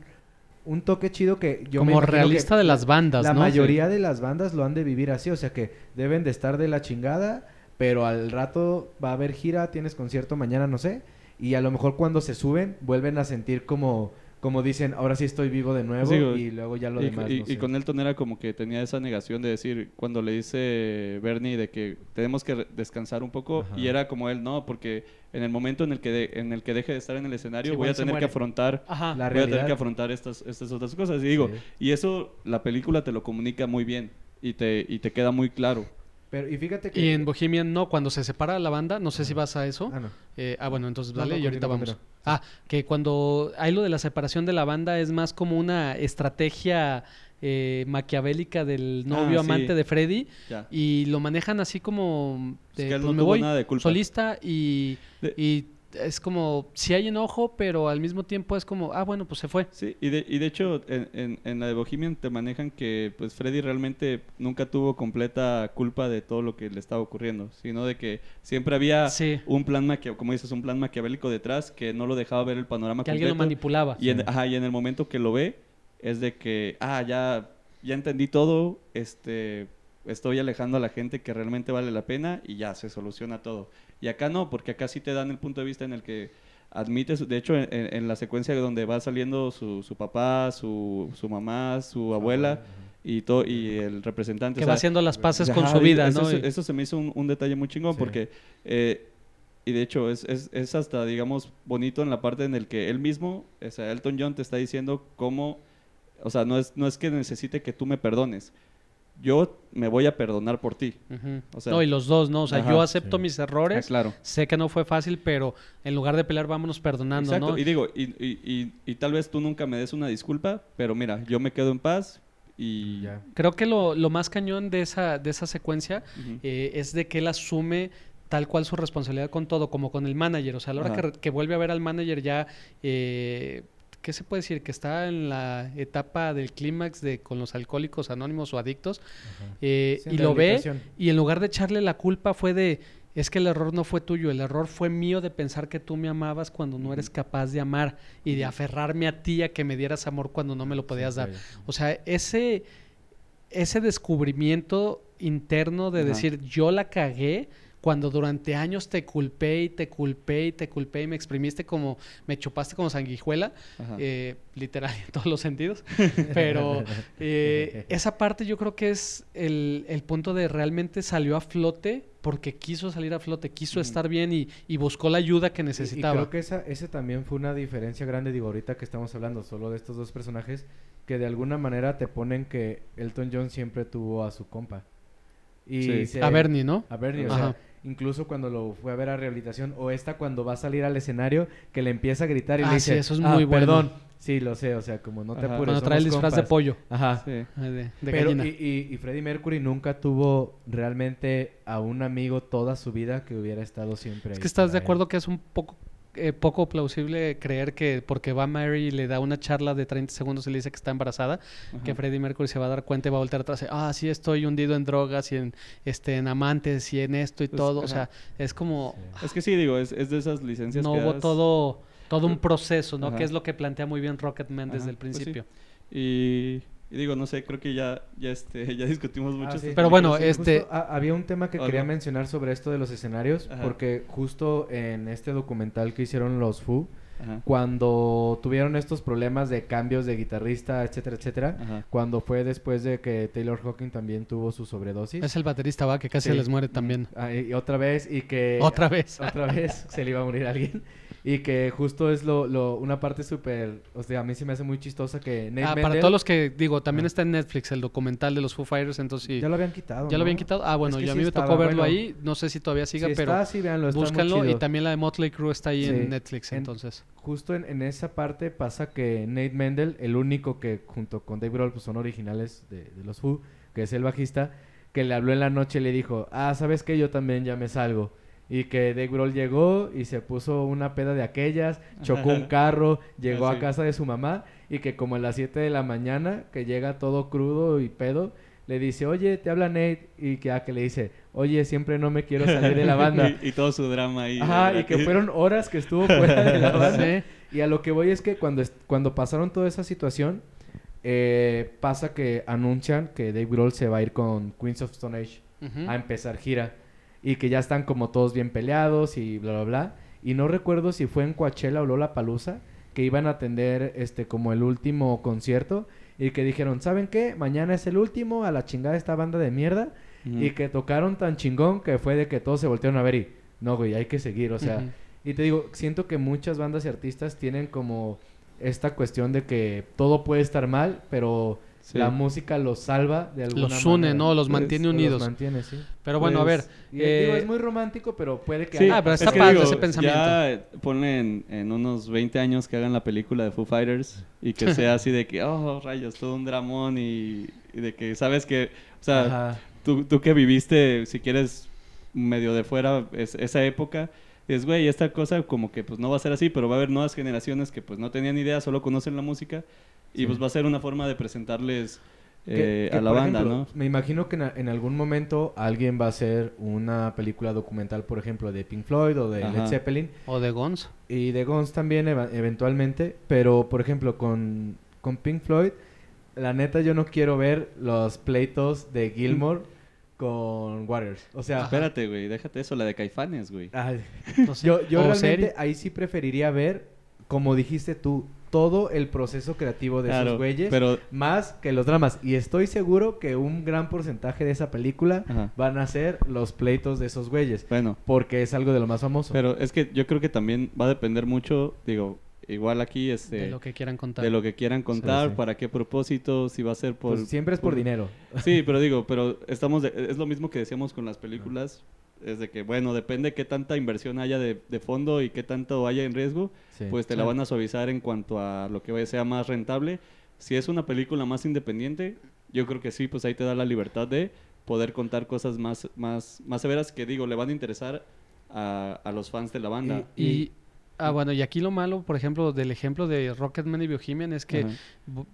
[0.66, 3.42] un toque chido que yo Como realista que de las bandas, la ¿no?
[3.42, 6.58] mayoría de las bandas lo han de vivir así, o sea que deben de estar
[6.58, 11.02] de la chingada, pero al rato va a haber gira, tienes concierto mañana, no sé,
[11.40, 15.26] y a lo mejor cuando se suben vuelven a sentir como como dicen, ahora sí
[15.26, 17.30] estoy vivo de nuevo y luego ya lo y, demás.
[17.30, 17.58] y- no y sé.
[17.58, 21.72] con Elton era como que tenía esa negación de decir, cuando le dice Bernie de
[21.72, 23.80] que tenemos que descansar un poco, Ajá.
[23.80, 26.62] y era como él, no, porque en el momento en el que, de- en el
[26.62, 29.16] que deje de estar en el escenario, Sí, voy a tener que afrontar Ajá.
[29.16, 31.22] La voy a tener que afrontar estas, estas otras cosas.
[31.24, 31.60] Y digo, Sí.
[31.88, 34.12] y eso la película te lo comunica muy bien
[34.42, 35.86] y te, y te queda muy claro.
[36.30, 37.00] Pero, y fíjate que...
[37.00, 39.42] Y en Bohemian no, cuando se separa la banda, no sé si Ajá.
[39.42, 39.90] vas a eso.
[39.94, 40.10] Ah, no.
[40.36, 41.96] Eh, ah, bueno, entonces dale no, y ahorita vamos.
[42.26, 45.96] Ah, que cuando hay lo de la separación de la banda es más como una
[45.96, 47.06] estrategia
[47.42, 49.50] eh, maquiavélica del novio Ah, sí.
[49.50, 50.68] amante de Freddy Ya.
[50.72, 53.56] y lo manejan así como Es de, que él pues no me tuvo voy nada
[53.56, 53.84] de culpa.
[53.84, 58.94] solista y, De- y es como si hay enojo, pero al mismo tiempo es como,
[58.94, 59.68] ah, bueno, pues se fue.
[59.72, 63.14] Sí, y de, y de hecho en, en- en la de Bohemian te manejan que
[63.18, 67.86] pues Freddy realmente nunca tuvo completa culpa de todo lo que le estaba ocurriendo, sino
[67.86, 69.40] de que siempre había Sí.
[69.46, 73.04] un plan como dices, un plan maquiavélico detrás que no lo dejaba ver el panorama
[73.04, 73.98] Que alguien lo manipulaba.
[74.00, 74.24] Y en, Sí.
[74.28, 75.56] ajá, y en el momento que lo ve,
[76.00, 77.50] es de que, ah, ya,
[77.82, 79.68] ya entendí todo, este,
[80.06, 83.70] estoy alejando a la gente que realmente vale la pena y ya se soluciona todo.
[84.02, 86.32] Y acá no, porque acá sí te dan el punto de vista en el que
[86.70, 91.82] admites, de hecho, en, la secuencia donde va saliendo su, su papá, su, su mamá,
[91.82, 92.62] su abuela
[93.04, 94.60] y, todo y el representante.
[94.60, 96.30] que o va haciendo las paces con Ajá, su vida, eso, ¿no?
[96.30, 98.00] Eso, se me hizo un, un detalle muy chingón Sí.
[98.00, 98.30] porque,
[98.66, 99.08] eh,
[99.66, 102.90] y de hecho, es, es, es hasta, digamos, bonito en la parte en el que
[102.90, 105.60] él mismo, o sea, Elton John te está diciendo cómo,
[106.22, 108.54] o sea, no es, no es que necesite que tú me perdones,
[109.22, 110.96] yo me voy a perdonar por ti.
[111.10, 111.42] Ujú.
[111.56, 112.44] o sea- no, y los dos, ¿no?
[112.44, 113.24] O sea, Ajá, yo acepto sí.
[113.24, 114.14] mis Ah, errores, claro.
[114.22, 117.58] sé que no fue fácil, pero en lugar de pelear, vámonos perdonando, Exacto, ¿no?
[117.58, 120.96] y digo, y, y, y, y tal vez tú nunca me des una disculpa, pero
[120.96, 122.22] mira, yo me quedo en paz
[122.58, 123.02] y...
[123.02, 123.22] Ya.
[123.34, 126.04] Creo que lo, lo más cañón de esa, de esa secuencia
[126.44, 127.92] eh, es de que él asume
[128.30, 130.56] tal cual su responsabilidad con todo, como con el manager.
[130.56, 132.48] O sea, a la hora que, que vuelve a ver al manager ya,
[132.84, 133.64] eh,
[134.08, 134.64] ¿qué se puede decir?
[134.64, 139.02] Que está en la etapa del clímax de con los alcohólicos anónimos o adictos,
[139.60, 140.62] eh, Sí, y lo ve,
[140.98, 142.80] y en lugar de echarle la culpa fue de,
[143.16, 145.98] es que el error no fue tuyo, el error fue mío de pensar que tú
[145.98, 149.66] me amabas cuando no eres capaz de amar y de aferrarme a ti a que
[149.66, 151.30] me dieras amor cuando no me lo podías dar.
[151.66, 152.64] O sea, ese,
[153.50, 156.08] ese descubrimiento interno de Ajá.
[156.08, 157.50] decir yo la cagué
[157.88, 161.98] cuando durante años te culpé y te culpé y te culpé y me exprimiste como,
[162.26, 163.54] me chupaste como sanguijuela,
[163.98, 165.86] eh, literal en todos los sentidos.
[166.34, 166.84] Pero
[167.18, 172.04] eh, esa parte yo creo que es el, el punto de realmente salió a flote
[172.20, 176.14] porque quiso salir a flote, quiso estar bien y, y buscó la ayuda que necesitaba.
[176.14, 179.46] Y creo que esa, ese también fue una diferencia grande, digo, ahorita que estamos hablando
[179.46, 180.66] solo de estos dos personajes,
[181.06, 184.84] que de alguna manera te ponen que Elton John siempre tuvo a su compa.
[185.70, 186.08] Y Sí.
[186.08, 186.86] se- A Bernie, ¿no?
[186.90, 187.54] A Bernie, o Ajá.
[187.54, 190.84] sea, incluso cuando lo fue a ver a rehabilitación, o esta cuando va a salir
[190.84, 193.34] al escenario, que le empieza a gritar y Ah, le sí, dice, eso es "Ah,
[193.34, 193.66] muy bueno".
[193.66, 194.08] perdón.
[194.20, 195.54] Sí, lo sé, o sea, como no te Ajá.
[195.56, 196.50] apures, Cuando trae el disfraz de compas".
[196.50, 197.22] pollo, Ajá.
[197.24, 197.32] Sí.
[197.32, 198.46] de, de Pero, gallina.
[198.48, 198.50] y,
[198.90, 203.62] y, y Freddie Mercury nunca tuvo realmente a un amigo toda su vida que hubiera
[203.62, 204.82] estado siempre Es ahí que estás de él.
[204.84, 205.76] acuerdo que es un poco
[206.18, 210.14] eh, poco plausible creer que porque va Mary y le da una charla de 30
[210.14, 211.40] segundos y le dice que está embarazada,
[211.84, 211.96] que.
[211.96, 213.62] Freddie Mercury se va a dar cuenta y va a voltear atrás.
[213.64, 215.54] y, Ah, sí, estoy hundido en drogas y en,
[215.86, 217.80] este, en amantes y en esto y Pues, todo.
[217.82, 218.96] O sea, es como...
[219.20, 219.26] Sí.
[219.28, 222.28] Es que sí, digo, es, es de esas licencias no que hubo das- todo, todo
[222.28, 223.08] un proceso, ¿no?
[223.08, 223.18] Ajá.
[223.18, 225.24] Que es lo que plantea muy bien Rocketman desde Ajá, el pues sí.
[225.24, 225.46] principio.
[225.92, 229.56] Y, y digo, no sé, creo que ya, ya, este, ya discutimos mucho.
[229.56, 229.72] Ah, sí.
[229.76, 230.12] Pero bueno.
[230.12, 231.88] Justo este- ha- había un tema que ¿O quería no?
[231.88, 233.64] mencionar sobre esto de los escenarios, Ajá.
[233.64, 236.88] porque justo en este documental que hicieron los Foo,
[237.20, 237.42] Ajá.
[237.46, 241.86] cuando tuvieron estos problemas de cambios de guitarrista, etcétera, etcétera, Ajá.
[241.90, 245.24] cuando fue después de que Taylor Hawking también tuvo su sobredosis.
[245.24, 246.38] Es el baterista, va, que casi Sí.
[246.38, 247.08] les muere también.
[247.16, 248.60] Ah, y, y otra vez, y que...
[248.62, 249.20] Otra vez.
[249.20, 250.84] Otra vez se le iba a morir alguien.
[251.30, 253.82] Y que justo es lo, lo una parte súper...
[253.94, 256.24] O sea, a mí se me hace muy chistosa que Nate Ah, para todos los
[256.24, 257.08] que, digo, también Ah.
[257.08, 259.42] está en Netflix el documental de los Foo Fighters, entonces sí.
[259.42, 260.24] Ya lo habían quitado, ¿Ya lo ¿no?
[260.24, 260.64] habían quitado?
[260.64, 261.84] Ah, bueno, Es que yo a mí me tocó verlo bueno.
[261.84, 262.16] ahí.
[262.24, 264.46] No sé si todavía siga, Si pero está, sí, véanlo, está muy búscanlo.
[264.50, 267.04] Y también la de Motley Crue está ahí en Netflix, En- entonces.
[267.16, 271.52] Justo en, en esa parte pasa que Nate Mendel, el único que junto con Dave
[271.54, 273.42] Grohl pues, son originales de, de los Foo,
[273.76, 274.54] que es el bajista,
[274.94, 276.98] que le habló en la noche y le dijo, ah, ¿sabes qué?
[276.98, 278.14] Yo también ya me salgo.
[278.50, 283.00] Y que Dave Grohl llegó y se puso una peda de aquellas, chocó un carro,
[283.20, 285.84] llegó Ah, a casa de su mamá y que como a las 7 de la
[285.84, 288.34] mañana, que llega todo crudo y pedo,
[288.68, 290.10] le dice, oye, te habla Nate.
[290.18, 293.30] Y que, ah, que le dice, oye, siempre no me quiero salir de la banda.
[293.42, 294.40] y, y todo su drama ahí.
[294.42, 297.24] Ajá, y que fueron horas que estuvo fuera de la banda.
[297.52, 297.58] Sí.
[297.58, 300.42] Y a lo que voy es que cuando, est- cuando pasaron toda esa situación,
[301.04, 305.18] eh, pasa que anuncian que Dave Grohl se va a ir con Queens of Stone
[305.18, 305.42] Age
[305.88, 306.76] a empezar gira.
[307.24, 309.96] Y que ya están como todos bien peleados y bla, bla, bla.
[310.24, 312.62] Y no recuerdo si fue en Coachella o Lola Palusa
[312.98, 315.88] que iban a atender este como el último concierto
[316.18, 317.36] y que dijeron, ¿saben qué?
[317.36, 319.94] Mañana es el último, a la chingada esta banda de mierda
[320.26, 323.28] y que tocaron tan chingón que fue de que todos se voltearon a ver y
[323.62, 324.84] no, güey, hay que seguir, o sea,
[325.24, 328.18] y te digo, siento que muchas bandas y artistas tienen como
[328.60, 331.60] esta cuestión de que todo puede estar mal, pero
[331.90, 331.98] Sí.
[331.98, 334.14] la música los salva de alguna Los une, manera.
[334.16, 334.34] ¿no?
[334.34, 335.20] Los Pues, mantiene unidos.
[335.22, 335.82] Los mantiene, sí.
[336.04, 336.60] Pero bueno, a ver.
[336.60, 338.78] Pues, Y, digo, eh, es muy romántico, pero puede que...
[338.78, 340.18] Sí, haya- Ah, pero es está que padre digo, ese pensamiento.
[340.20, 344.22] Ya eh, ponle en, en unos 20 años que hagan la película de Foo Fighters
[344.42, 348.16] y que sea así de que, oh, rayos, todo un dramón y, y de que
[348.16, 348.70] sabes que,
[349.00, 349.22] o sea,
[349.52, 349.60] Ajá.
[349.86, 351.70] tú, tú que viviste, si quieres,
[352.14, 354.10] medio de fuera es- esa época,
[354.48, 356.78] es, güey, esta cosa como que pues no va a ser así, pero va a
[356.78, 359.64] haber nuevas generaciones que pues no tenían idea, solo conocen la música
[360.14, 360.26] y Sí.
[360.28, 362.00] pues va a ser una forma de presentarles
[362.46, 363.68] Que- eh, que, a la banda, ejemplo, ¿no?
[363.76, 368.54] Me imagino que en, algún momento alguien va a hacer una película documental, por ejemplo,
[368.54, 369.64] de Pink Floyd o de Ajá.
[369.64, 370.90] Led Zeppelin O de Guns.
[371.10, 375.72] y de Guns también eva- eventualmente, pero por ejemplo con, con Pink Floyd,
[376.38, 379.62] la neta yo no quiero ver los pleitos de Gilmore
[380.18, 381.26] con Waters.
[381.34, 383.70] O sea, Espérate, güey, déjate eso, la de Caifanes, güey.
[383.74, 384.04] ay,
[384.48, 384.66] No sé.
[384.68, 385.54] yo, yo realmente serie.
[385.58, 386.88] ahí sí preferiría ver,
[387.28, 390.70] como dijiste tú, todo el proceso creativo de Claro, esos güeyes.
[390.70, 392.18] pero Más que los dramas.
[392.24, 395.52] Y estoy seguro que un gran porcentaje de esa película Ajá.
[395.58, 397.68] van a ser los pleitos de esos güeyes.
[397.70, 399.34] bueno, Porque es algo de lo más famoso.
[399.34, 403.36] Pero es que yo creo que también va a depender mucho, digo, igual aquí este
[403.38, 404.24] de lo que quieran contar.
[404.24, 405.36] de lo que quieran contar, sí.
[405.36, 408.10] para qué propósito, si va a ser por Pues siempre es por dinero.
[408.44, 411.84] Sí, pero digo, pero estamos de- es lo mismo que decíamos con las películas,
[412.26, 415.86] es de que bueno, depende qué tanta inversión haya de, de fondo y qué tanto
[415.88, 416.86] haya en riesgo, Sí.
[416.90, 417.28] pues te la Sí.
[417.28, 420.00] van a suavizar en cuanto a lo que sea más rentable.
[420.40, 422.18] Si es una película más independiente,
[422.54, 424.32] yo creo que sí, pues ahí te da la libertad de
[424.66, 428.06] poder contar cosas más más más severas que digo, le van a interesar
[428.50, 430.04] a, a los fans de la banda.
[430.16, 430.52] Y- Y,
[430.98, 434.46] ah, bueno, y aquí lo malo, por ejemplo, del ejemplo de Rocketman y Bohemian es
[434.46, 434.66] que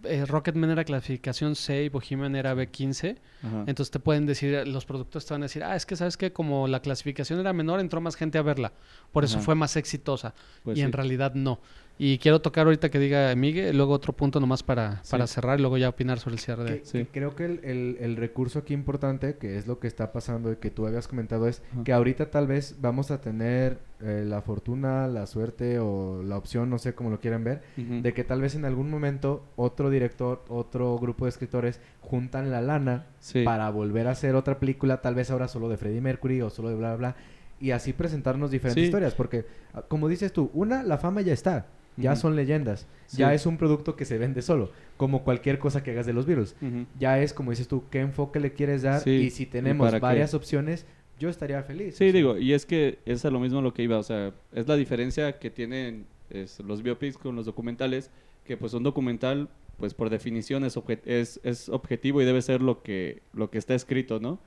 [0.03, 3.17] eh, Rocketman era clasificación C y Bohemian era B15.
[3.43, 3.63] ajá.
[3.67, 6.33] Entonces te pueden decir, los productores te van a decir, ah, es que sabes que
[6.33, 8.73] como la clasificación era menor, entró más gente a verla.
[9.11, 10.33] Por eso fue más exitosa.
[10.63, 11.59] Pues y en realidad no.
[11.99, 15.11] Y quiero tocar ahorita que diga Miguel, luego otro punto nomás para, Sí.
[15.11, 16.79] para cerrar y luego ya opinar sobre el cierre de...
[16.79, 16.97] Que- Sí.
[16.99, 20.51] que creo que el, el- el recurso aquí importante, que es lo que está pasando
[20.51, 21.83] y que tú habías comentado, es Ajá.
[21.83, 26.69] que ahorita tal vez vamos a tener eh, la fortuna, la suerte o la opción,
[26.69, 30.43] no sé cómo lo quieran ver, de que tal vez en algún momento otro director,
[30.49, 33.43] otro grupo de escritores juntan la lana Sí.
[33.45, 36.67] para volver a hacer otra película, tal vez ahora solo de Freddie Mercury o solo
[36.69, 37.15] de bla, bla, bla,
[37.61, 38.85] y así presentarnos diferentes Sí.
[38.87, 41.67] historias, porque ah, como dices tú, una, la fama ya está,
[41.97, 43.17] ya son leyendas, Sí.
[43.17, 46.25] ya es un producto que se vende solo, como cualquier cosa que hagas de los.
[46.27, 46.85] Ujú.
[46.99, 49.91] Ya es, como dices tú, qué enfoque le quieres dar Sí, y si ¿y tenemos
[49.91, 49.99] qué?
[49.99, 50.85] varias opciones,
[51.19, 51.95] yo estaría feliz.
[51.95, 52.13] Sí, o sea.
[52.13, 54.75] digo, y es que es a lo mismo lo que iba, o sea, es la
[54.75, 58.09] diferencia que tienen es, los biopics con los documentales,
[58.45, 62.61] que pues un documental, pues por definición es, obje- es, es objetivo y debe ser
[62.61, 64.39] lo que, lo que está escrito, ¿no?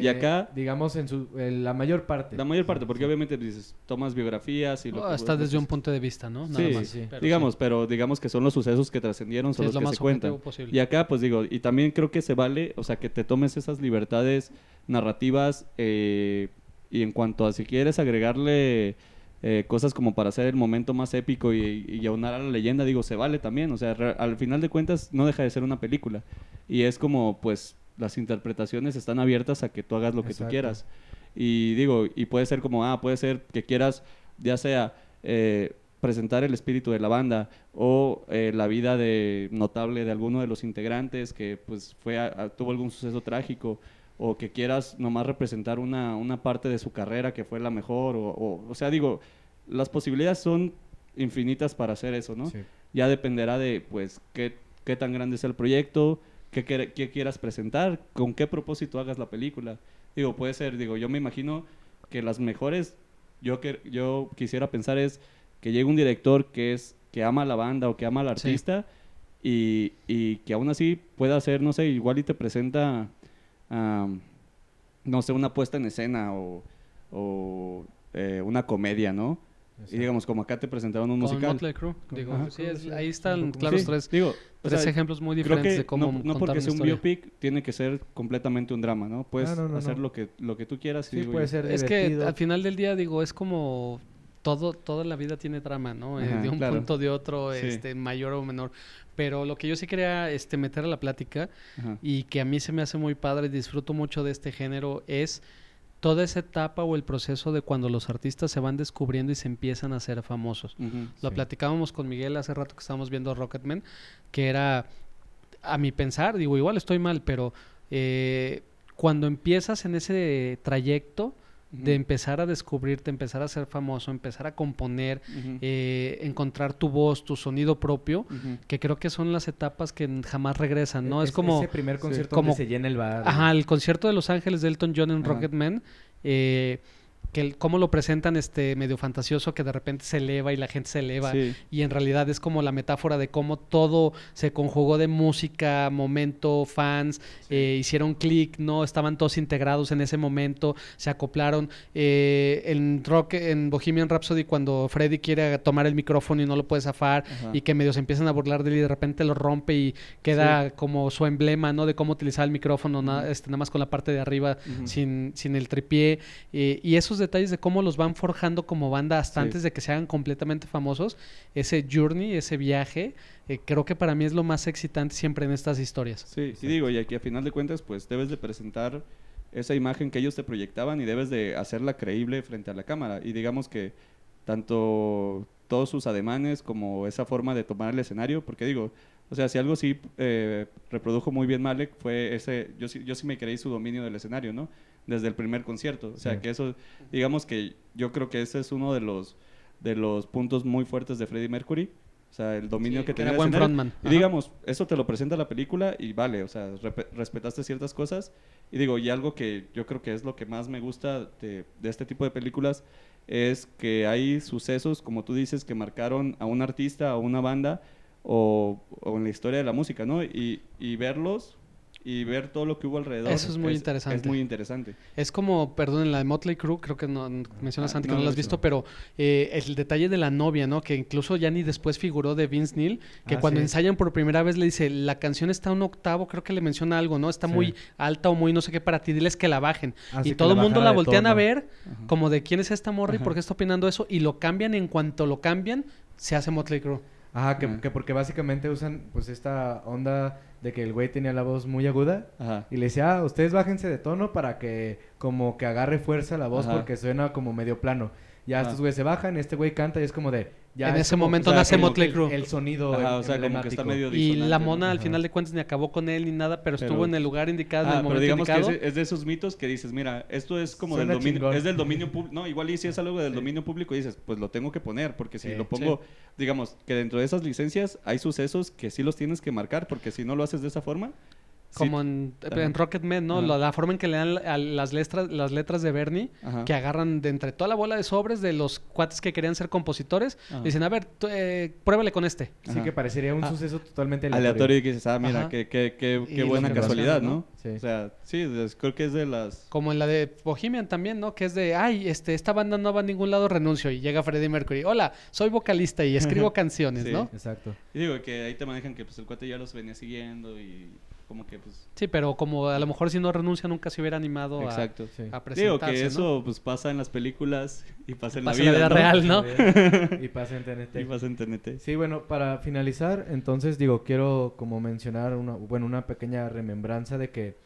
[0.00, 2.36] Y Eh, acá- Digamos, en su, en la mayor parte.
[2.36, 5.66] La mayor parte, porque obviamente dices, tomas biografías y lo Oh, que- está desde un
[5.66, 6.46] punto de vista, ¿no?
[6.46, 6.88] Nada Sí, más.
[6.88, 7.06] sí.
[7.08, 9.94] Pero digamos, pero digamos que son los sucesos que trascendieron, son los lo que más
[9.96, 10.38] se cuentan.
[10.38, 10.74] posible.
[10.74, 13.56] Y acá, pues digo, y también creo que se vale, o sea, que te tomes
[13.56, 14.50] esas libertades
[14.86, 16.48] narrativas eh,
[16.90, 18.96] y en cuanto a si quieres agregarle
[19.46, 22.84] eh, cosas como para hacer el momento más épico y, y aunar a la leyenda,
[22.86, 23.70] digo, se vale también.
[23.72, 26.22] O sea, re- al final de cuentas no deja de ser una película.
[26.66, 30.44] Y es como, pues, las interpretaciones están abiertas a que tú hagas lo que tú
[30.50, 30.84] quieras.
[31.36, 34.02] Y digo, y puede ser como, ah, puede ser que quieras,
[34.38, 40.04] ya sea eh, presentar el espíritu de la banda o eh, la vida de notable
[40.04, 43.80] de alguno de los integrantes que pues fue a- a- tuvo algún suceso trágico
[44.18, 48.16] o que quieras nomás representar una, una parte de su carrera que fue la mejor
[48.16, 49.20] o, o, o sea digo
[49.66, 50.72] las posibilidades son
[51.16, 52.58] infinitas para hacer eso no Sí.
[52.92, 56.20] ya dependerá de pues qué, qué tan grande sea el proyecto
[56.62, 59.78] qué, quieras presentar con qué propósito hagas la película
[60.14, 61.64] digo puede ser digo yo me imagino
[62.10, 62.94] que las mejores
[63.40, 65.20] yo que yo quisiera pensar es
[65.60, 68.38] que llegue un director que es que ama a la banda o que ama al
[68.38, 68.48] Sí.
[68.48, 68.84] artista
[69.42, 73.08] y, y que aún así pueda hacer no sé igual y te presenta
[75.04, 76.62] no sé una puesta en escena o,
[77.12, 77.84] o,
[78.14, 79.38] eh, una comedia no
[79.90, 82.62] y digamos como acá te presentaron un Con musical Motley Crue, Con- digo, ajá, sí,
[82.62, 84.28] con- es- ahí están claros Sí, tres, digo
[84.62, 86.94] o tres sea, ejemplos muy creo diferentes que de cómo no, porque sea un historia.
[86.94, 90.02] biopic tiene que ser completamente un drama no puedes Ah, no, no, hacer no.
[90.04, 92.62] lo que lo que tú quieras y Sí, digo puede ser Es que al final
[92.62, 94.00] del día, digo, es como
[94.42, 96.20] todo, toda la vida tiene drama, ¿no?
[96.20, 96.74] Eh, Ajá, de un claro.
[96.76, 97.66] punto de otro, Sí.
[97.66, 98.72] este, mayor o menor.
[99.16, 101.48] Pero lo que yo sí quería este, meter a la plática
[101.78, 101.96] Ajá.
[102.02, 105.42] y que a mí se me hace muy padre, disfruto mucho de este género, es
[106.04, 109.48] toda esa etapa o el proceso de cuando los artistas se van descubriendo y se
[109.48, 110.76] empiezan a hacer famosos.
[111.22, 111.34] Lo Sí.
[111.34, 113.82] platicábamos con Miguel hace rato que estábamos viendo Rocketman,
[114.30, 114.84] que era,
[115.62, 117.54] a mi pensar, digo, igual estoy mal, pero
[117.90, 118.62] eh,
[118.96, 121.32] cuando empiezas en ese trayecto
[121.82, 125.20] de empezar a descubrirte, empezar a ser famoso, empezar a componer,
[125.60, 128.26] eh, encontrar tu voz, tu sonido propio,
[128.66, 131.22] que creo que son las etapas que jamás regresan, ¿no?
[131.22, 131.58] Es, Es- como...
[131.58, 133.22] Ese primer concierto como- donde se llena el bar.
[133.26, 135.24] Ajá, el concierto de Los Ángeles de Elton John en.
[135.24, 135.82] Rocketman,
[136.22, 136.80] eh,
[137.34, 140.68] que el- cómo lo presentan este medio fantasioso que de repente se eleva y la
[140.68, 141.32] gente se eleva.
[141.32, 141.54] Sí.
[141.70, 146.64] y en realidad es como la metáfora de cómo todo se conjugó de música, momento,
[146.64, 147.20] fans,
[147.50, 151.68] eh, hicieron clic, no estaban todos integrados en ese momento, se acoplaron.
[151.94, 156.66] Eh, en rock en Bohemian Rhapsody cuando Freddy quiere tomar el micrófono y no lo
[156.68, 157.50] puede zafar Ajá.
[157.52, 159.94] y que medio se empiezan a burlar de él y de repente lo rompe y
[160.22, 161.84] queda como su emblema, ¿no?
[161.86, 165.32] De cómo utilizar el micrófono, na- este, nada más con la parte de arriba sin,
[165.34, 166.20] sin el tripié.
[166.52, 169.46] Eh, y esos detalles de cómo los van forjando como banda hasta Sí.
[169.46, 171.16] antes de que se hagan completamente famosos,
[171.54, 173.14] ese journey, ese viaje,
[173.48, 176.20] eh, creo que para mí es lo más excitante siempre en estas historias.
[176.28, 179.02] Sí, sí digo, y aquí a final de cuentas, pues debes de presentar
[179.52, 183.20] esa imagen que ellos te proyectaban y debes de hacerla creíble frente a la cámara.
[183.22, 183.92] Y digamos que
[184.44, 188.92] tanto todos sus ademanes como esa forma de tomar el escenario, porque digo,
[189.30, 193.14] o sea, si algo sí eh, reprodujo muy bien Malek fue ese, yo sí, yo
[193.14, 194.68] sí me creí su dominio del escenario, ¿no?
[195.06, 196.12] Desde el primer concierto.
[196.14, 196.38] O sea, Sí.
[196.40, 196.74] que eso,
[197.12, 199.36] digamos que yo creo que ese es uno de los,
[199.80, 201.90] de los puntos muy fuertes de Freddie Mercury.
[202.30, 203.92] O sea, el dominio Sí, que que tenía era buen frontman.
[204.02, 206.72] Y digamos, eso te lo presenta la película y vale, o sea,
[207.12, 208.32] respetaste ciertas cosas.
[208.72, 211.64] Y digo, y algo que yo creo que es lo que más me gusta de,
[211.80, 212.82] de este tipo de películas
[213.28, 217.82] es que hay sucesos, como tú dices, que marcaron a un artista, a una banda
[218.24, 220.24] o, o en la historia de la música, ¿no?
[220.24, 221.56] Y, y verlos
[222.06, 223.32] y ver todo lo que hubo alrededor.
[223.32, 224.16] Eso es muy interesante.
[224.18, 224.94] Es muy interesante.
[225.16, 227.30] Es como, perdón, en la de Motley Crue, creo que no,
[227.62, 228.60] mencionas Ah, antes no, que no lo has visto, no.
[228.60, 228.84] pero
[229.16, 230.82] eh, el detalle de la novia, ¿no?
[230.82, 233.62] Que incluso ya ni después figuró de Vince Neil, que Ah, cuando sí.
[233.62, 236.98] ensayan por primera vez le dice, la canción está un octavo, creo que le menciona
[236.98, 237.30] algo, ¿no?
[237.30, 237.54] Está Sí.
[237.54, 239.94] muy alta o muy no sé qué para ti, diles que la bajen.
[240.12, 242.06] Así y todo el la mundo la voltean a ver Ajá.
[242.06, 243.24] como de quién es esta morra y Ajá.
[243.24, 245.86] por qué está opinando eso, y lo cambian en cuanto lo cambian,
[246.18, 247.00] se hace Motley Crue.
[247.34, 247.78] Ajá, que, Ah.
[247.82, 251.86] que porque básicamente usan pues esta onda de que el güey tenía la voz muy
[251.86, 252.66] aguda Ajá.
[252.70, 256.46] y le decía, ah, ustedes bájense de tono para que como que agarre fuerza la
[256.46, 256.76] voz Ajá.
[256.76, 258.12] porque suena como medio plano.
[258.46, 258.68] Ya Ajá.
[258.68, 260.52] estos güeyes se bajan, este güey canta y es como de...
[260.76, 262.26] Ya En es ese como- momento o sea, nace Motley Crue.
[262.26, 265.04] El, el sonido Ajá, o sea, como que está medio Y la mona al Ajá.
[265.04, 267.48] final de cuentas ni acabó con él ni nada, pero, Pero- estuvo en el lugar
[267.48, 268.68] indicado, en Ah, el pero momento digamos indicado.
[268.70, 271.54] que es, es de esos mitos que dices, mira, esto es como del dominio, chingón.
[271.54, 273.36] es del dominio público, no, igual y si es algo del Sí.
[273.36, 275.54] dominio público y dices, pues lo tengo que poner, porque si Sí.
[275.54, 276.00] lo pongo,
[276.36, 280.10] digamos, que dentro de esas licencias hay sucesos que sí los tienes que marcar, porque
[280.10, 281.12] si no lo haces de esa forma,
[281.74, 283.42] sí- Como en, en Rocketman, ¿no?
[283.42, 286.64] La, la forma en que le dan a las letras, las letras de Bernie, Ajá.
[286.64, 289.68] que agarran de entre toda la bola de sobres de los cuates que querían ser
[289.68, 292.52] compositores, dicen, a ver, tú, eh, pruébale con este.
[292.62, 292.84] Sí Ajá.
[292.84, 293.48] que parecería un Ah.
[293.50, 294.50] suceso totalmente aleatorio.
[294.50, 297.44] aleatorio y que dices, ah, mira, qué, qué, qué, buena casualidad, ¿no?
[297.62, 297.70] Sí.
[297.70, 298.46] O sea, sí,
[298.78, 299.66] creo que es de las...
[299.70, 301.34] Como en la de Bohemian también, ¿no?
[301.34, 303.90] Que es de, ay, este, esta banda no va a ningún lado, renuncio.
[303.90, 307.12] Y llega Freddie Mercury, hola, soy vocalista y escribo canciones, Sí.
[307.12, 307.30] ¿no?
[307.32, 307.74] Exacto.
[307.94, 310.90] Y digo que ahí te manejan que pues el cuate ya los venía siguiendo y
[311.34, 311.88] como que pues...
[311.96, 315.08] Sí, pero como a lo mejor si no renuncia nunca se hubiera animado a, Exacto.
[315.16, 315.22] Sí.
[315.22, 316.06] a Digo presentarse, que ¿no?
[316.06, 318.94] eso pues pasa en las películas y pasa en Pasa la vida, ¿no?
[318.94, 319.44] real, ¿no?
[320.22, 321.00] y pasa en TNT.
[321.00, 321.80] Y pasa en TNT.
[321.80, 327.30] Sí, bueno, para finalizar, entonces digo, quiero como mencionar una, bueno, una pequeña remembranza de
[327.30, 327.56] que,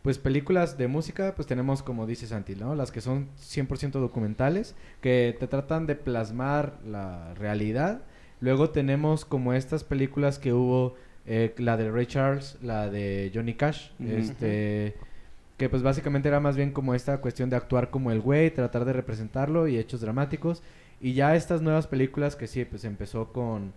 [0.00, 2.74] pues películas de música, pues tenemos como dice Santi, ¿no?
[2.74, 8.00] Las que son 100% documentales, que te tratan de plasmar la realidad.
[8.40, 10.94] Luego tenemos como estas películas que hubo,
[11.28, 14.94] eh, la de Ray Charles, la de Johnny Cash, este...
[15.58, 18.84] Que pues básicamente era más bien como esta cuestión de actuar como el güey, tratar
[18.84, 20.62] de representarlo y hechos dramáticos.
[21.00, 23.72] Y ya estas nuevas películas que sí, pues empezó con,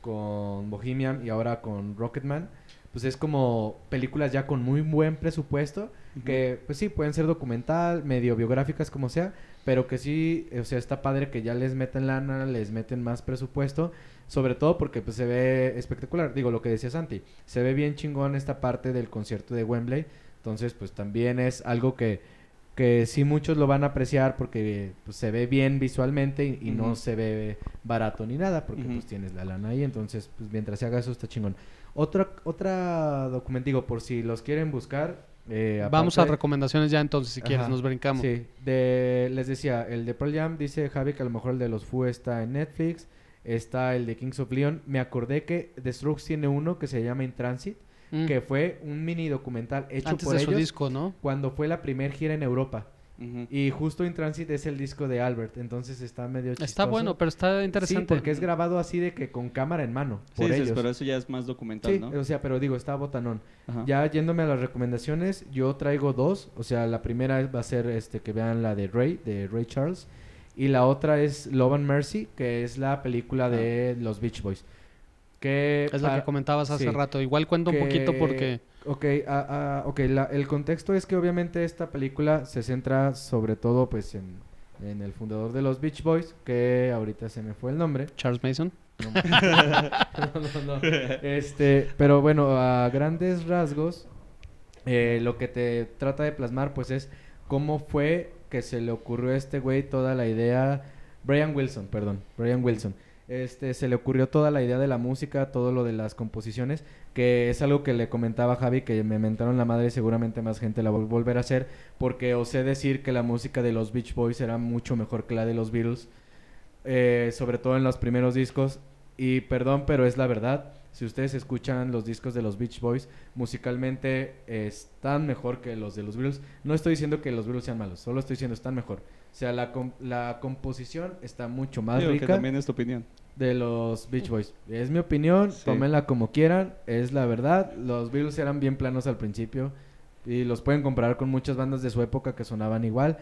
[0.00, 2.48] con Bohemian y ahora con Rocketman,
[2.92, 5.92] pues es como películas ya con muy buen presupuesto,
[6.24, 9.34] que pues sí, pueden ser documental, medio biográficas como sea,
[9.64, 13.20] pero que sí, o sea, está padre que ya les meten lana, les meten más
[13.22, 13.92] presupuesto,
[14.28, 17.96] sobre todo porque pues se ve espectacular, digo lo que decía Santi, se ve bien
[17.96, 20.06] chingón esta parte del concierto de Wembley,
[20.36, 22.38] entonces pues también es algo que
[22.78, 26.70] que sí muchos lo van a apreciar porque pues, se ve bien visualmente y, y
[26.70, 29.82] no se ve barato ni nada porque pues tienes la lana ahí.
[29.82, 31.56] Entonces pues mientras se haga eso está chingón.
[31.94, 37.32] Otra otra documento digo por si los quieren buscar eh, Vamos a recomendaciones ya entonces,
[37.32, 38.22] si quieres, Ajá, nos brincamos.
[38.22, 41.58] Sí, de, les decía, el de Pearl Jam, dice Javi que a lo mejor el
[41.58, 43.08] de los Foo está en Netflix,
[43.54, 44.82] está el de Kings of Leon.
[44.86, 47.76] Me acordé que The Strokes tiene uno que se llama In Transit,
[48.10, 48.24] Mm.
[48.24, 51.14] que fue un mini documental hecho Antes por de su ellos disco, ¿no?
[51.20, 52.86] cuando fue la primer gira en Europa.
[53.50, 56.64] Y justo In Transit es el disco de Albert, entonces está medio chistoso.
[56.64, 58.02] Está bueno, pero está interesante.
[58.02, 60.70] Sí, porque es grabado así de que con cámara en mano, Sí, por sí, ellos.
[60.72, 62.10] pero eso ya es más documental, Sí, ¿no?
[62.10, 63.40] o sea, pero digo, está botanón.
[63.66, 63.82] Ajá.
[63.88, 66.48] Ya yéndome a las recomendaciones, yo traigo dos.
[66.56, 69.64] O sea, la primera va a ser este que vean la de Ray, de Ray
[69.66, 70.06] Charles.
[70.58, 74.64] Y la otra es Love and Mercy, que es la película de los Beach Boys.
[75.38, 76.90] Que Es la que comentabas hace sí.
[76.90, 77.20] rato.
[77.22, 78.60] Igual cuento un poquito porque...
[78.84, 83.54] Ok, ah, ah, ok, la- el contexto es que obviamente esta película se centra sobre
[83.54, 84.24] todo pues en,
[84.82, 88.06] en el fundador de los Beach Boys, que ahorita se me fue el nombre.
[88.16, 88.72] Charles Mason.
[89.04, 89.10] No,
[90.64, 90.80] no, no.
[91.22, 94.08] Este, pero bueno, a grandes rasgos,
[94.86, 97.08] eh, lo que te trata de plasmar, pues es
[97.46, 100.82] cómo fue que se le ocurrió a este güey toda la idea.
[101.24, 102.94] Brian Wilson, perdón, Brian Wilson.
[103.28, 106.82] Este, se le ocurrió toda la idea de la música, todo lo de las composiciones,
[107.12, 110.40] que es algo que le comentaba a Javi, que me mentaron la madre y seguramente
[110.40, 111.68] más gente la va a volver a hacer,
[111.98, 115.44] porque osé decir que la música de los Beach Boys era mucho mejor que la
[115.44, 116.08] de los Beatles,
[116.84, 118.80] eh, sobre todo en los primeros discos,
[119.18, 120.77] y perdón, pero es la verdad.
[120.92, 125.94] Si ustedes escuchan los discos de los Beach Boys, musicalmente eh, están mejor que los
[125.94, 126.40] de los Beatles.
[126.64, 128.98] No estoy diciendo que los Beatles sean malos, solo estoy diciendo están mejor.
[128.98, 132.72] O sea, la, com- la composición está mucho más Digo que rica también es tu
[132.72, 133.04] opinión.
[133.36, 134.54] de los Beach Boys.
[134.68, 135.62] Es mi opinión, Sí.
[135.64, 137.72] tómenla como quieran, es la verdad.
[137.76, 139.72] Los Beatles eran bien planos al principio
[140.26, 143.18] y los pueden comparar con muchas bandas de su época que sonaban igual.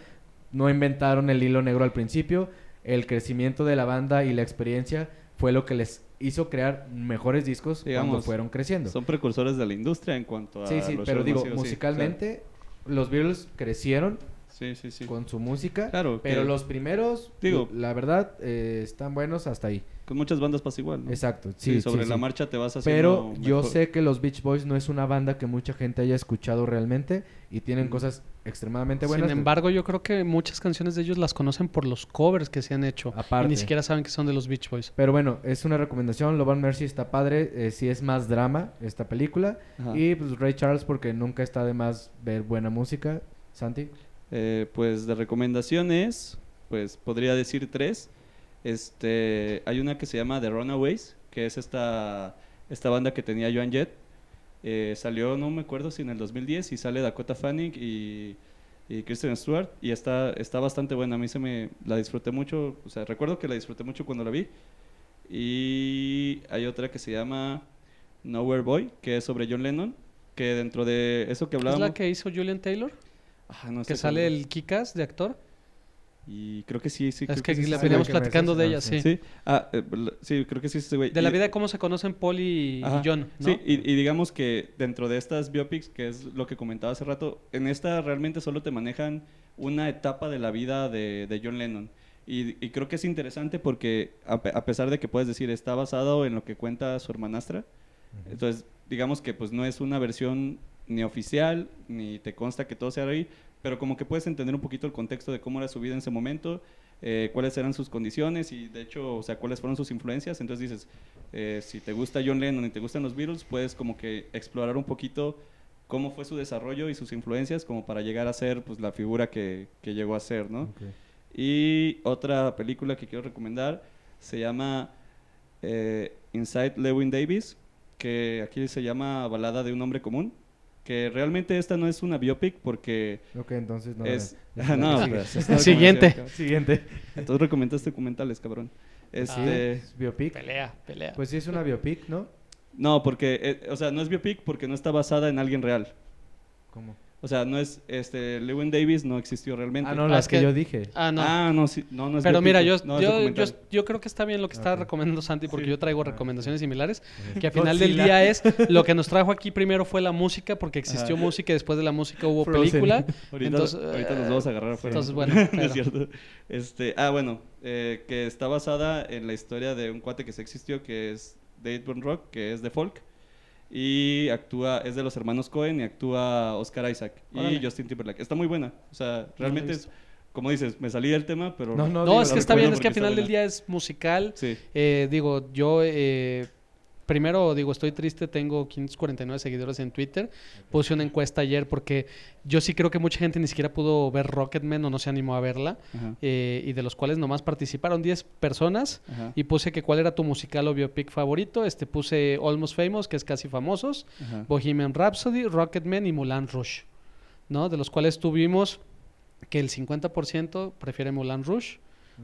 [0.52, 2.48] No inventaron el hilo negro al principio.
[2.84, 7.44] El crecimiento de la banda y la experiencia fue lo que les hizo crear mejores
[7.44, 8.90] discos cuando Digamos, fueron creciendo.
[8.90, 11.64] Son precursores de la industria en cuanto a Sí, sí, los pero digo, masivos, sí,
[11.64, 12.42] musicalmente
[12.86, 14.18] los Beatles crecieron.
[14.48, 15.04] Sí, sí, sí.
[15.04, 19.66] con su música, Claro, pero que- los primeros, Digo- la verdad, eh, están buenos hasta
[19.68, 19.82] ahí.
[20.06, 21.10] Con muchas bandas pasa igual, ¿no?
[21.10, 22.20] Exacto, Sí, sí, sobre sí, la sí.
[22.20, 22.96] marcha te vas haciendo
[23.34, 23.70] Pero yo mejor.
[23.72, 27.24] sé que los Beach Boys no es una banda que mucha gente haya escuchado realmente
[27.50, 27.90] y tienen Mm.
[27.90, 29.28] cosas extremadamente buenas.
[29.28, 32.62] Sin embargo, yo creo que muchas canciones de ellos las conocen por los covers que
[32.62, 33.12] se han hecho.
[33.16, 33.46] Aparte.
[33.46, 34.92] Y ni siquiera saben que son de los Beach Boys.
[34.94, 36.38] Pero bueno, es una recomendación.
[36.38, 37.50] Love and Mercy está padre.
[37.56, 39.58] Eh, sí es más drama esta película.
[39.78, 39.98] Ajá.
[39.98, 43.22] Y pues Ray Charles porque nunca está de más ver buena música.
[43.52, 43.88] Santi.
[44.30, 46.38] Eh, pues de recomendaciones,
[46.68, 48.08] pues podría decir tres.
[48.66, 52.34] Este, hay una que se llama The Runaways, que es esta,
[52.68, 53.90] esta banda que tenía Joan Jett.
[54.64, 58.36] Eh, salió, no me acuerdo si en el 2010, y sale Dakota Fanning y,
[58.88, 59.68] y Kristen Stewart.
[59.80, 61.14] Y está, está bastante buena.
[61.14, 62.76] A mí se me la disfruté mucho.
[62.84, 64.48] O sea, recuerdo que la disfruté mucho cuando la vi.
[65.28, 67.62] Y hay otra que se llama
[68.24, 69.96] Nowhere Boy, que es sobre John Lennon.
[70.34, 71.88] Que dentro de eso que ¿Es hablábamos.
[71.88, 72.92] la que hizo Julian Taylor?
[73.48, 74.36] Ah, no que estoy sale seguro.
[74.36, 75.38] el Kikas de actor.
[76.28, 77.24] Y creo que sí, sí.
[77.24, 79.00] es creo que, sí sí, veníamos que platicando de ah, ella, sí.
[79.00, 79.14] sí.
[79.14, 81.10] Sí, ah, eh, la- sí, creo que sí ese güey.
[81.10, 83.00] De la Y- vida de cómo se conocen Paul y, Ajá.
[83.04, 83.46] John, ¿no?
[83.46, 87.04] Sí, y, y digamos que dentro de estas biopics, que es lo que comentaba hace
[87.04, 89.22] rato, en esta realmente solo te manejan
[89.56, 91.90] una etapa de la vida de, de John Lennon.
[92.26, 95.76] Y, y creo que es interesante porque a, a pesar de que puedes decir está
[95.76, 97.64] basado en lo que cuenta su hermanastra,
[98.30, 100.58] entonces digamos que pues no es una versión
[100.88, 103.28] ni oficial, ni te consta que todo sea ahí,
[103.66, 105.98] pero como que puedes entender un poquito el contexto de cómo era su vida en
[105.98, 106.62] ese momento,
[107.02, 110.40] eh, cuáles eran sus condiciones y de hecho, o sea, cuáles fueron sus influencias.
[110.40, 110.88] Entonces dices,
[111.32, 114.76] eh, si te gusta John Lennon y te gustan los Beatles, puedes como que explorar
[114.76, 115.36] un poquito
[115.88, 119.30] cómo fue su desarrollo y sus influencias como para llegar a ser pues la figura
[119.30, 120.62] que, que llegó a ser, ¿no?
[120.62, 120.82] Ok.
[121.34, 123.82] Y otra película que quiero recomendar
[124.20, 124.90] se llama
[125.60, 127.56] eh, Inside Lewin Davis,
[127.98, 130.32] que aquí se llama Balada de un hombre común,
[130.86, 134.06] que realmente esta no es una biopic porque Ok, entonces no.
[134.06, 134.36] es...
[134.58, 135.24] Ah, no, una
[135.58, 136.16] Siguiente.
[136.28, 136.84] Siguiente.
[137.14, 138.70] Entonces recomendaste documentales, cabrón.
[139.12, 140.32] Este, ¿Es biopic?
[140.32, 141.12] Pelea, pelea.
[141.12, 142.28] Pues sí es una biopic, ¿no?
[142.72, 145.92] No, porque, eh, o sea, no es biopic porque no está basada en alguien real.
[146.70, 146.96] ¿Cómo?
[147.22, 149.90] O sea, no es, este, Lewin Davis no existió realmente.
[149.90, 150.82] Ah, no, Ah, las es que, que- yo dije.
[150.94, 151.22] ah, no.
[151.24, 153.30] Ah, no, sí, no, no es Pero mira, yo, no, yo,
[153.70, 155.70] yo, creo que está bien lo que está recomendando Santi, porque Sí.
[155.70, 157.02] yo traigo Ah, recomendaciones similares.
[157.40, 160.56] Que al final del día es lo que nos trajo aquí primero fue la música,
[160.56, 162.70] porque existió música y después de la música hubo Frozen.
[162.70, 162.96] película.
[163.32, 164.94] Ahorita, Entonces, ahorita eh, nos vamos a agarrar afuera.
[164.94, 166.08] entonces, bueno, No pero- es cierto.
[166.50, 170.42] Este, ah, bueno, eh, que está basada en la historia de un cuate que se
[170.42, 173.02] existió, que es Dave Rock, que es de folk.
[173.70, 177.54] Y actúa, es de los hermanos Cohen y actúa Oscar Isaac Órale.
[177.56, 178.20] y Justin Timberlake.
[178.22, 178.72] Está muy buena.
[178.90, 179.88] O sea, realmente es,
[180.32, 181.74] como dices, me salí del tema, pero...
[181.74, 183.64] No, no, No, digo, es que está bien, es que al final del día es
[183.66, 184.32] musical.
[184.36, 184.56] Sí.
[184.74, 186.46] Eh, digo, yo eh,
[187.06, 190.30] primero digo, estoy triste, tengo 549 seguidores en Twitter.
[190.70, 192.06] Puse una encuesta ayer porque
[192.44, 195.36] yo sí creo que mucha gente ni siquiera pudo ver Rocketman o no se animó
[195.36, 195.78] a verla.
[196.20, 199.00] Eh, y de los cuales nomás participaron 10 personas.
[199.10, 201.64] ajá, Y puse que cuál era tu musical o biopic favorito.
[201.64, 204.06] Este puse Almost Famous, que es casi famosos.
[204.22, 204.44] ajá.
[204.48, 206.80] Bohemian Rhapsody, Rocketman y Mulan Rush,
[207.48, 207.68] ¿no?
[207.68, 208.80] De los cuales tuvimos
[209.50, 211.78] que el 50% prefiere Moulin Rouge.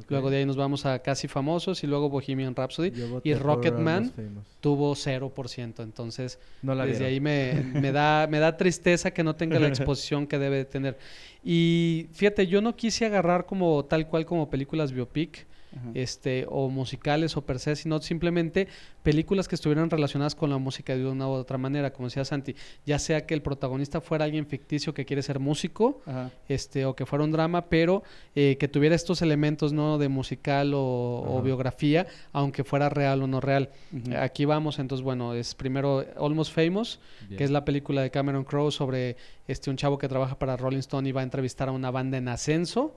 [0.08, 2.92] Luego de ahí nos vamos a Casi Famosos y luego Bohemian Rhapsody.
[3.24, 4.12] Y Rocketman.
[4.60, 5.82] Tuvo 0%.
[5.82, 9.68] Entonces, No la desde ahí me, me da, me da tristeza que no tenga la
[9.68, 10.98] exposición que debe de tener.
[11.44, 15.90] Y fíjate, yo no quise agarrar como tal cual como películas biopic Ajá.
[15.94, 18.68] este, o musicales o per se, sino simplemente
[19.02, 22.54] películas que estuvieran relacionadas con la música de una u otra manera, como decía Santi,
[22.86, 26.30] ya sea que el protagonista fuera alguien ficticio que quiere ser músico, Ajá.
[26.48, 28.02] este, o que fuera un drama, pero
[28.34, 29.98] eh, que tuviera estos elementos, ¿no?
[29.98, 33.70] De musical o, biografía, aunque fuera real o no real.
[34.16, 37.38] Aquí vamos, entonces, bueno, es primero Almost Famous, Bien.
[37.38, 39.16] que es la película de Cameron Crowe sobre
[39.48, 42.18] este un chavo que trabaja para Rolling Stone y va a entrevistar a una banda
[42.18, 42.94] en ascenso.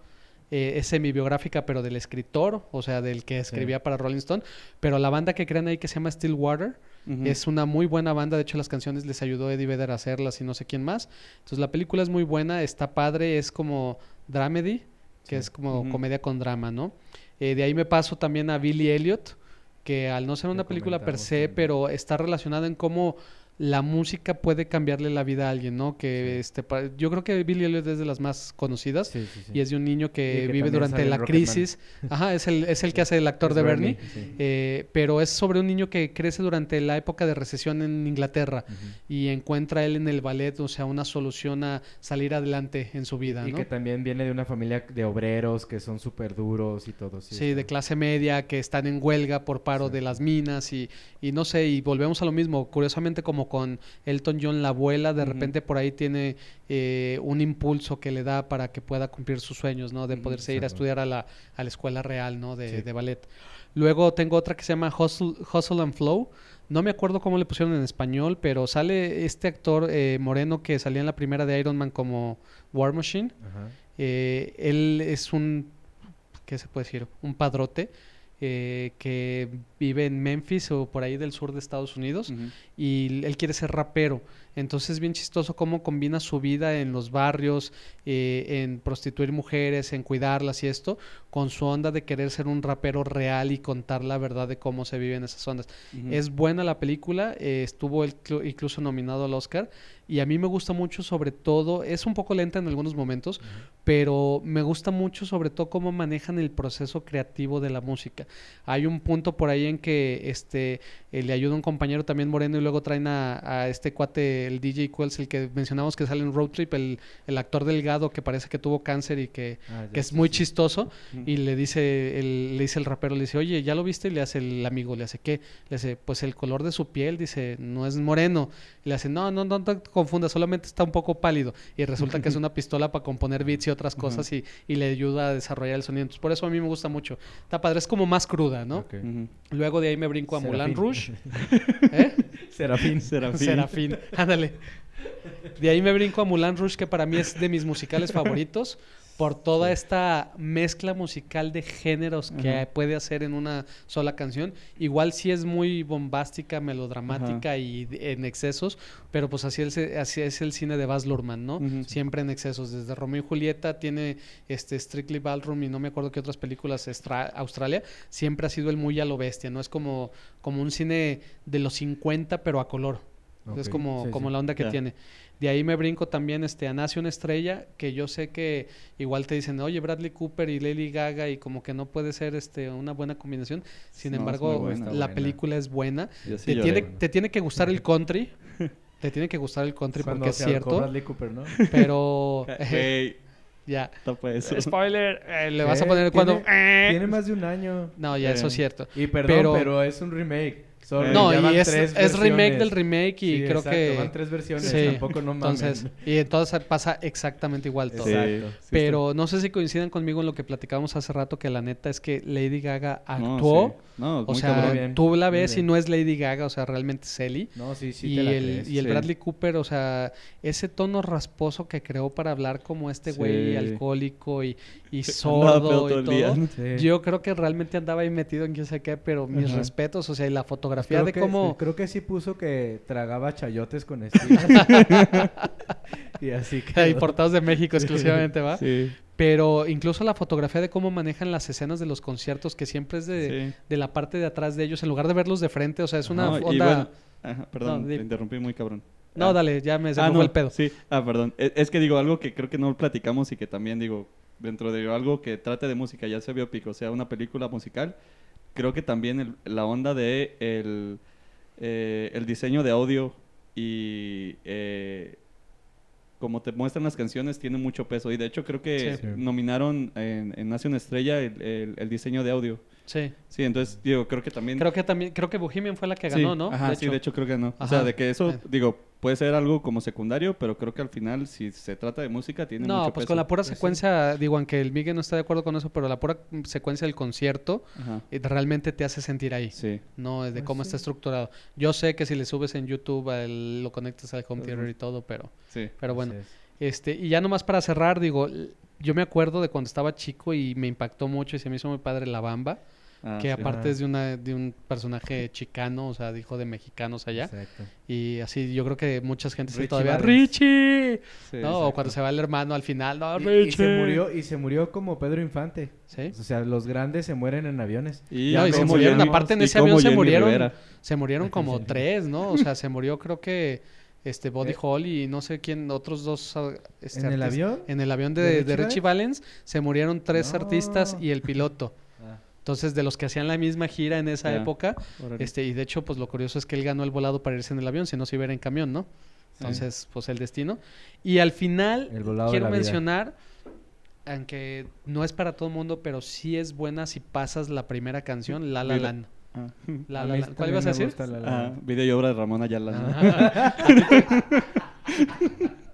[0.52, 4.44] Eh, es semi-biográfica, pero del escritor, o sea, del que escribía para Rolling Stone.
[4.80, 6.78] Pero la banda que crean ahí que se llama Stillwater
[7.24, 8.36] es una muy buena banda.
[8.38, 11.10] De hecho, las canciones les ayudó Eddie Vedder a hacerlas y no sé quién más.
[11.38, 14.80] Entonces, la película es muy buena, está padre, es como dramedy,
[15.28, 15.36] que Sí.
[15.36, 16.94] es como comedia con drama, ¿no?
[17.40, 19.38] Eh, de ahí me paso también a Billy Elliot,
[19.84, 21.56] que al no ser una película per se, también.
[21.56, 23.18] pero está relacionada en cómo
[23.58, 25.98] la música puede cambiarle la vida a alguien, ¿no?
[25.98, 26.64] Que este
[26.98, 29.52] yo creo que Billy Elliot es de las más conocidas Sí, sí, sí.
[29.54, 31.80] y es de un niño que, vive durante la crisis.
[32.10, 33.98] Ajá, es el, es el que hace el actor Es de Bernie.
[34.40, 38.66] Eh, pero es sobre un niño que crece durante la época de recesión en Inglaterra
[39.08, 43.18] y encuentra él en el ballet, o sea, una solución a salir adelante en su
[43.18, 43.58] vida, Y ¿no?
[43.58, 47.22] que también viene de una familia de obreros que son súper duros y todo.
[47.22, 50.90] Sí, de clase media, que están en huelga por paro de las minas y,
[51.22, 55.14] y no sé, y volvemos a lo mismo, curiosamente como con Elton John, la abuela,
[55.14, 56.36] de repente por ahí tiene
[56.70, 60.08] eh, un impulso que le da para que pueda cumplir sus sueños, ¿no?
[60.08, 61.26] De poderse ir a estudiar a la,
[61.56, 62.56] a la escuela real, ¿no?
[62.56, 62.82] De, Sí.
[62.82, 63.28] de ballet.
[63.74, 66.30] Luego tengo otra que se llama Hustle, Hustle and Flow.
[66.70, 70.80] No me acuerdo cómo le pusieron en español, pero sale este actor eh, moreno que
[70.80, 72.38] salía en la primera de Iron Man como
[72.74, 73.32] War Machine.
[73.48, 73.70] Ajá.
[73.98, 75.70] Eh, él es un,
[76.46, 77.08] ¿qué se puede decir?
[77.22, 77.92] Un padrote
[78.42, 79.48] eh, que
[79.86, 82.44] vive en Memphis o por ahí del sur de Estados Unidos Ujú.
[82.78, 84.22] y él quiere ser rapero.
[84.58, 87.74] Entonces es bien chistoso cómo combina su vida en los barrios,
[88.06, 90.98] eh, en prostituir mujeres, en cuidarlas y esto,
[91.30, 94.86] con su onda de querer ser un rapero real y contar la verdad de cómo
[94.86, 95.68] se vive en esas ondas.
[95.98, 96.08] Ujú.
[96.10, 99.70] Es buena la película, eh, estuvo el clu- incluso nominado al Oscar
[100.08, 103.42] y a mí me gusta mucho sobre todo, es un poco lenta en algunos momentos,
[103.84, 108.26] pero me gusta mucho sobre todo cómo manejan el proceso creativo de la música.
[108.66, 110.80] Hay un punto por ahí en que este
[111.12, 114.60] eh, le ayuda un compañero también moreno y luego traen a, a este cuate, el
[114.60, 118.22] DJ Quells, el que mencionamos que sale en Road Trip, el, el actor delgado que
[118.22, 120.36] parece que tuvo cáncer y que, Ah, que es muy sí.
[120.36, 120.90] chistoso
[121.26, 124.08] y le dice el, le dice el rapero, le dice, oye, ¿ya lo viste?
[124.10, 125.40] Y le hace el amigo, le hace, ¿qué?
[125.70, 128.50] Le hace, pues el color de su piel, dice, no es moreno.
[128.84, 131.54] Y le hace, no, no, no te confundas, solamente está un poco pálido.
[131.78, 134.90] Y resulta que es una pistola para componer beats y otras cosas y, y le
[134.90, 136.04] ayuda a desarrollar el sonido.
[136.04, 137.18] Entonces, por eso a mí me gusta mucho.
[137.44, 138.80] Está padre, es como más cruda, ¿no?
[138.80, 138.94] Ok.
[138.94, 139.28] Ujú.
[139.56, 140.76] Luego de ahí me brinco a Serafín.
[140.76, 141.12] Rouge.
[141.92, 142.16] ¿Eh?
[142.52, 143.02] Serafín.
[143.02, 143.40] Serafín.
[143.40, 144.54] Serafín, ándale.
[145.60, 148.78] De ahí me brinco a Moulin Rouge, que para mí es de mis musicales favoritos,
[149.18, 152.66] por toda esta mezcla musical de géneros que Ajá.
[152.66, 154.54] puede hacer en una sola canción.
[154.78, 158.78] Igual sí es muy bombástica, melodramática y en excesos,
[159.12, 161.62] pero pues así es, así es el cine de Baz Luhrmann, ¿no?
[161.88, 162.72] Siempre en excesos.
[162.72, 164.18] Desde Romeo y Julieta tiene
[164.50, 166.90] este Strictly Ballroom y no me acuerdo qué otras películas
[167.36, 167.84] Australia.
[168.10, 169.62] Siempre ha sido el muy a lo bestia, ¿no?
[169.62, 170.12] Es como,
[170.42, 173.00] como un cine de los 50 pero a color.
[173.58, 174.34] Es como, Sí, como sí.
[174.34, 174.96] la onda que tiene.
[175.40, 178.68] De ahí me brinco también este, a Nace una estrella, que yo sé que
[178.98, 182.36] igual te dicen, oye, Bradley Cooper y Lady Gaga, y como que no puede ser
[182.36, 183.64] este, una buena combinación.
[183.92, 184.86] Sin No, embargo, buena.
[184.86, 185.08] la buena.
[185.14, 186.10] película es buena.
[186.24, 186.62] Te lloré.
[186.72, 188.30] tiene, te tiene que gustar el country.
[189.02, 190.78] te tiene que gustar el country Cuando porque es cierto.
[190.78, 191.44] Bradley Cooper, ¿no?
[191.72, 192.46] Pero.
[192.70, 193.18] Güey,
[193.68, 193.90] ya.
[194.04, 194.60] tapa eso.
[194.62, 195.90] Spoiler, eh, le vas a ¿Qué?
[195.90, 196.38] poner cuando.
[196.40, 197.90] Tiene, tiene más de un año.
[197.98, 198.56] No, ya, eso es Eh.
[198.58, 198.88] cierto.
[198.96, 200.65] Y perdón, Pero- pero, es un remake.
[200.86, 203.96] Sorry, No, y es, es remake del remake y Sí, creo exacto, que.
[203.98, 205.62] Van tres versiones, Sí, tampoco no mames.
[205.62, 208.08] Entonces, y entonces pasa exactamente igual todo.
[208.08, 208.56] Exacto.
[208.70, 211.90] Pero no sé si coincidan conmigo en lo que platicábamos hace rato, que la neta
[211.90, 213.68] es que Lady Gaga no, actuó.
[213.70, 213.82] sí.
[213.98, 216.66] No, O muy sea, bien, tú la ves y no es Lady Gaga, o sea,
[216.66, 217.48] realmente es Ellie.
[217.56, 218.70] No, sí, sí y, te la el, crees.
[218.70, 218.92] y el sí.
[218.92, 220.12] Bradley Cooper, o sea,
[220.44, 223.56] ese tono rasposo que creó para hablar como este güey Sí.
[223.56, 224.58] alcohólico y,
[224.92, 226.36] y sordo y todo.
[226.78, 229.60] Yo creo que realmente andaba ahí metido en quién sé qué, pero mis Ajá.
[229.60, 231.58] respetos, o sea, y la fotografía Creo de que, cómo...
[231.58, 234.46] creo que sí puso que tragaba chayotes con estilas.
[236.22, 236.90] y así que.
[236.90, 238.58] Importados de México exclusivamente, ¿va?
[238.58, 243.00] Sí, Pero incluso la fotografía de cómo manejan las escenas de los conciertos, que siempre
[243.00, 243.58] es de, sí.
[243.70, 246.00] de la parte de atrás de ellos, en lugar de verlos de frente, o sea,
[246.00, 246.66] es una No, onda...
[246.66, 246.90] bueno,
[247.24, 248.82] ajá, perdón, No, te interrumpí muy cabrón.
[249.16, 249.34] No, Ah.
[249.34, 250.50] dale, ya me se Ah, me no, el pedo.
[250.50, 251.34] Sí, ah, perdón.
[251.38, 254.74] Es, es que digo algo que creo que no platicamos y que también digo, dentro
[254.74, 257.96] de algo que trate de música, ya sea biopic o sea una película musical,
[258.56, 260.98] creo que también el- la onda de el,
[261.60, 263.14] eh, el diseño de audio
[263.56, 265.16] y eh,
[266.20, 268.12] como te muestran las canciones tiene mucho peso.
[268.12, 269.08] Y de hecho creo que Sí.
[269.18, 272.60] Nominaron en, en Nace una estrella el, el- el diseño de audio.
[272.86, 273.12] Sí.
[273.30, 274.58] Sí, entonces digo, creo que también...
[274.60, 276.52] Creo que también, creo que Bohemian fue la que ganó, Sí, ¿no?
[276.52, 277.54] Ajá, sí, de hecho creo que no.
[277.60, 277.86] O sea, Ajá.
[277.88, 281.52] de que eso, digo, puede ser algo como secundario, pero creo que al final, si
[281.52, 283.08] se trata de música, tiene No, mucho pues peso.
[283.10, 283.54] con la pura Pues sí.
[283.54, 286.88] secuencia, digo, aunque el Miguel no está de acuerdo con eso, pero la pura secuencia
[286.88, 288.02] del concierto Ajá.
[288.10, 289.52] eh, realmente te hace sentir ahí.
[289.52, 289.80] Sí.
[289.96, 290.70] No, es de Pues cómo sí.
[290.70, 291.30] está estructurado.
[291.56, 294.74] Yo sé que si le subes en YouTube, al- lo conectas al home theater y
[294.74, 295.70] todo, pero, Sí.
[295.80, 296.16] pero bueno.
[296.16, 296.26] Es.
[296.60, 298.28] Este, y ya nomás para cerrar, digo,
[298.80, 301.70] yo me acuerdo de cuando estaba chico y me impactó mucho y se me hizo
[301.70, 302.58] muy padre La Bamba,
[303.08, 303.32] Ah, que sí.
[303.40, 303.72] aparte Ah.
[303.72, 307.26] es de, una, de un personaje chicano, o sea, hijo de mexicanos allá.
[307.26, 307.64] Exacto.
[307.88, 310.08] Y así, yo creo que mucha gente se Richie todavía, Valens.
[310.08, 311.02] ¡Richie!
[311.30, 313.48] Sí, no, o cuando se va el hermano al final, ¡no, Y, Richie!
[313.48, 315.70] y se murió y se murió como Pedro Infante.
[315.86, 316.12] ¿Sí?
[316.20, 318.04] O sea, los grandes se mueren en aviones.
[318.10, 320.28] Y, No, y se murieron, Jenny- aparte en ese avión se Jenny murieron.
[320.30, 320.54] Rivera.
[320.82, 321.64] Se murieron como Sí.
[321.68, 322.32] tres, ¿no?
[322.32, 323.62] O sea, se murió creo que
[324.04, 324.56] este Body Eh.
[324.62, 327.60] Hall y no sé quién, otros dos ah, este, ¿En el avión?
[327.68, 330.40] En el avión de, ¿De de Richie Richie Valens se murieron tres No.
[330.40, 331.74] artistas y el piloto.
[332.46, 334.76] Ah, Entonces, de los que hacían la misma gira en esa época,
[335.18, 337.56] este, y de hecho, pues lo curioso es que él ganó el volado para irse
[337.56, 338.86] en el avión, si no se iba a ir en camión, ¿no?
[339.40, 340.60] Entonces, pues el destino.
[341.04, 342.48] Y al final, quiero la vida.
[342.50, 343.16] mencionar,
[344.06, 348.04] aunque no es para todo el mundo, pero sí es buena si pasas la primera
[348.04, 348.78] canción, La La.
[348.78, 349.08] Land.
[349.34, 349.48] Ah.
[349.88, 350.36] La a La Land.
[350.36, 350.94] ¿Cuál ibas a me decir?
[351.00, 352.72] La La Ah, video y obra de Ramón Ayala.
[352.72, 352.88] ¿no?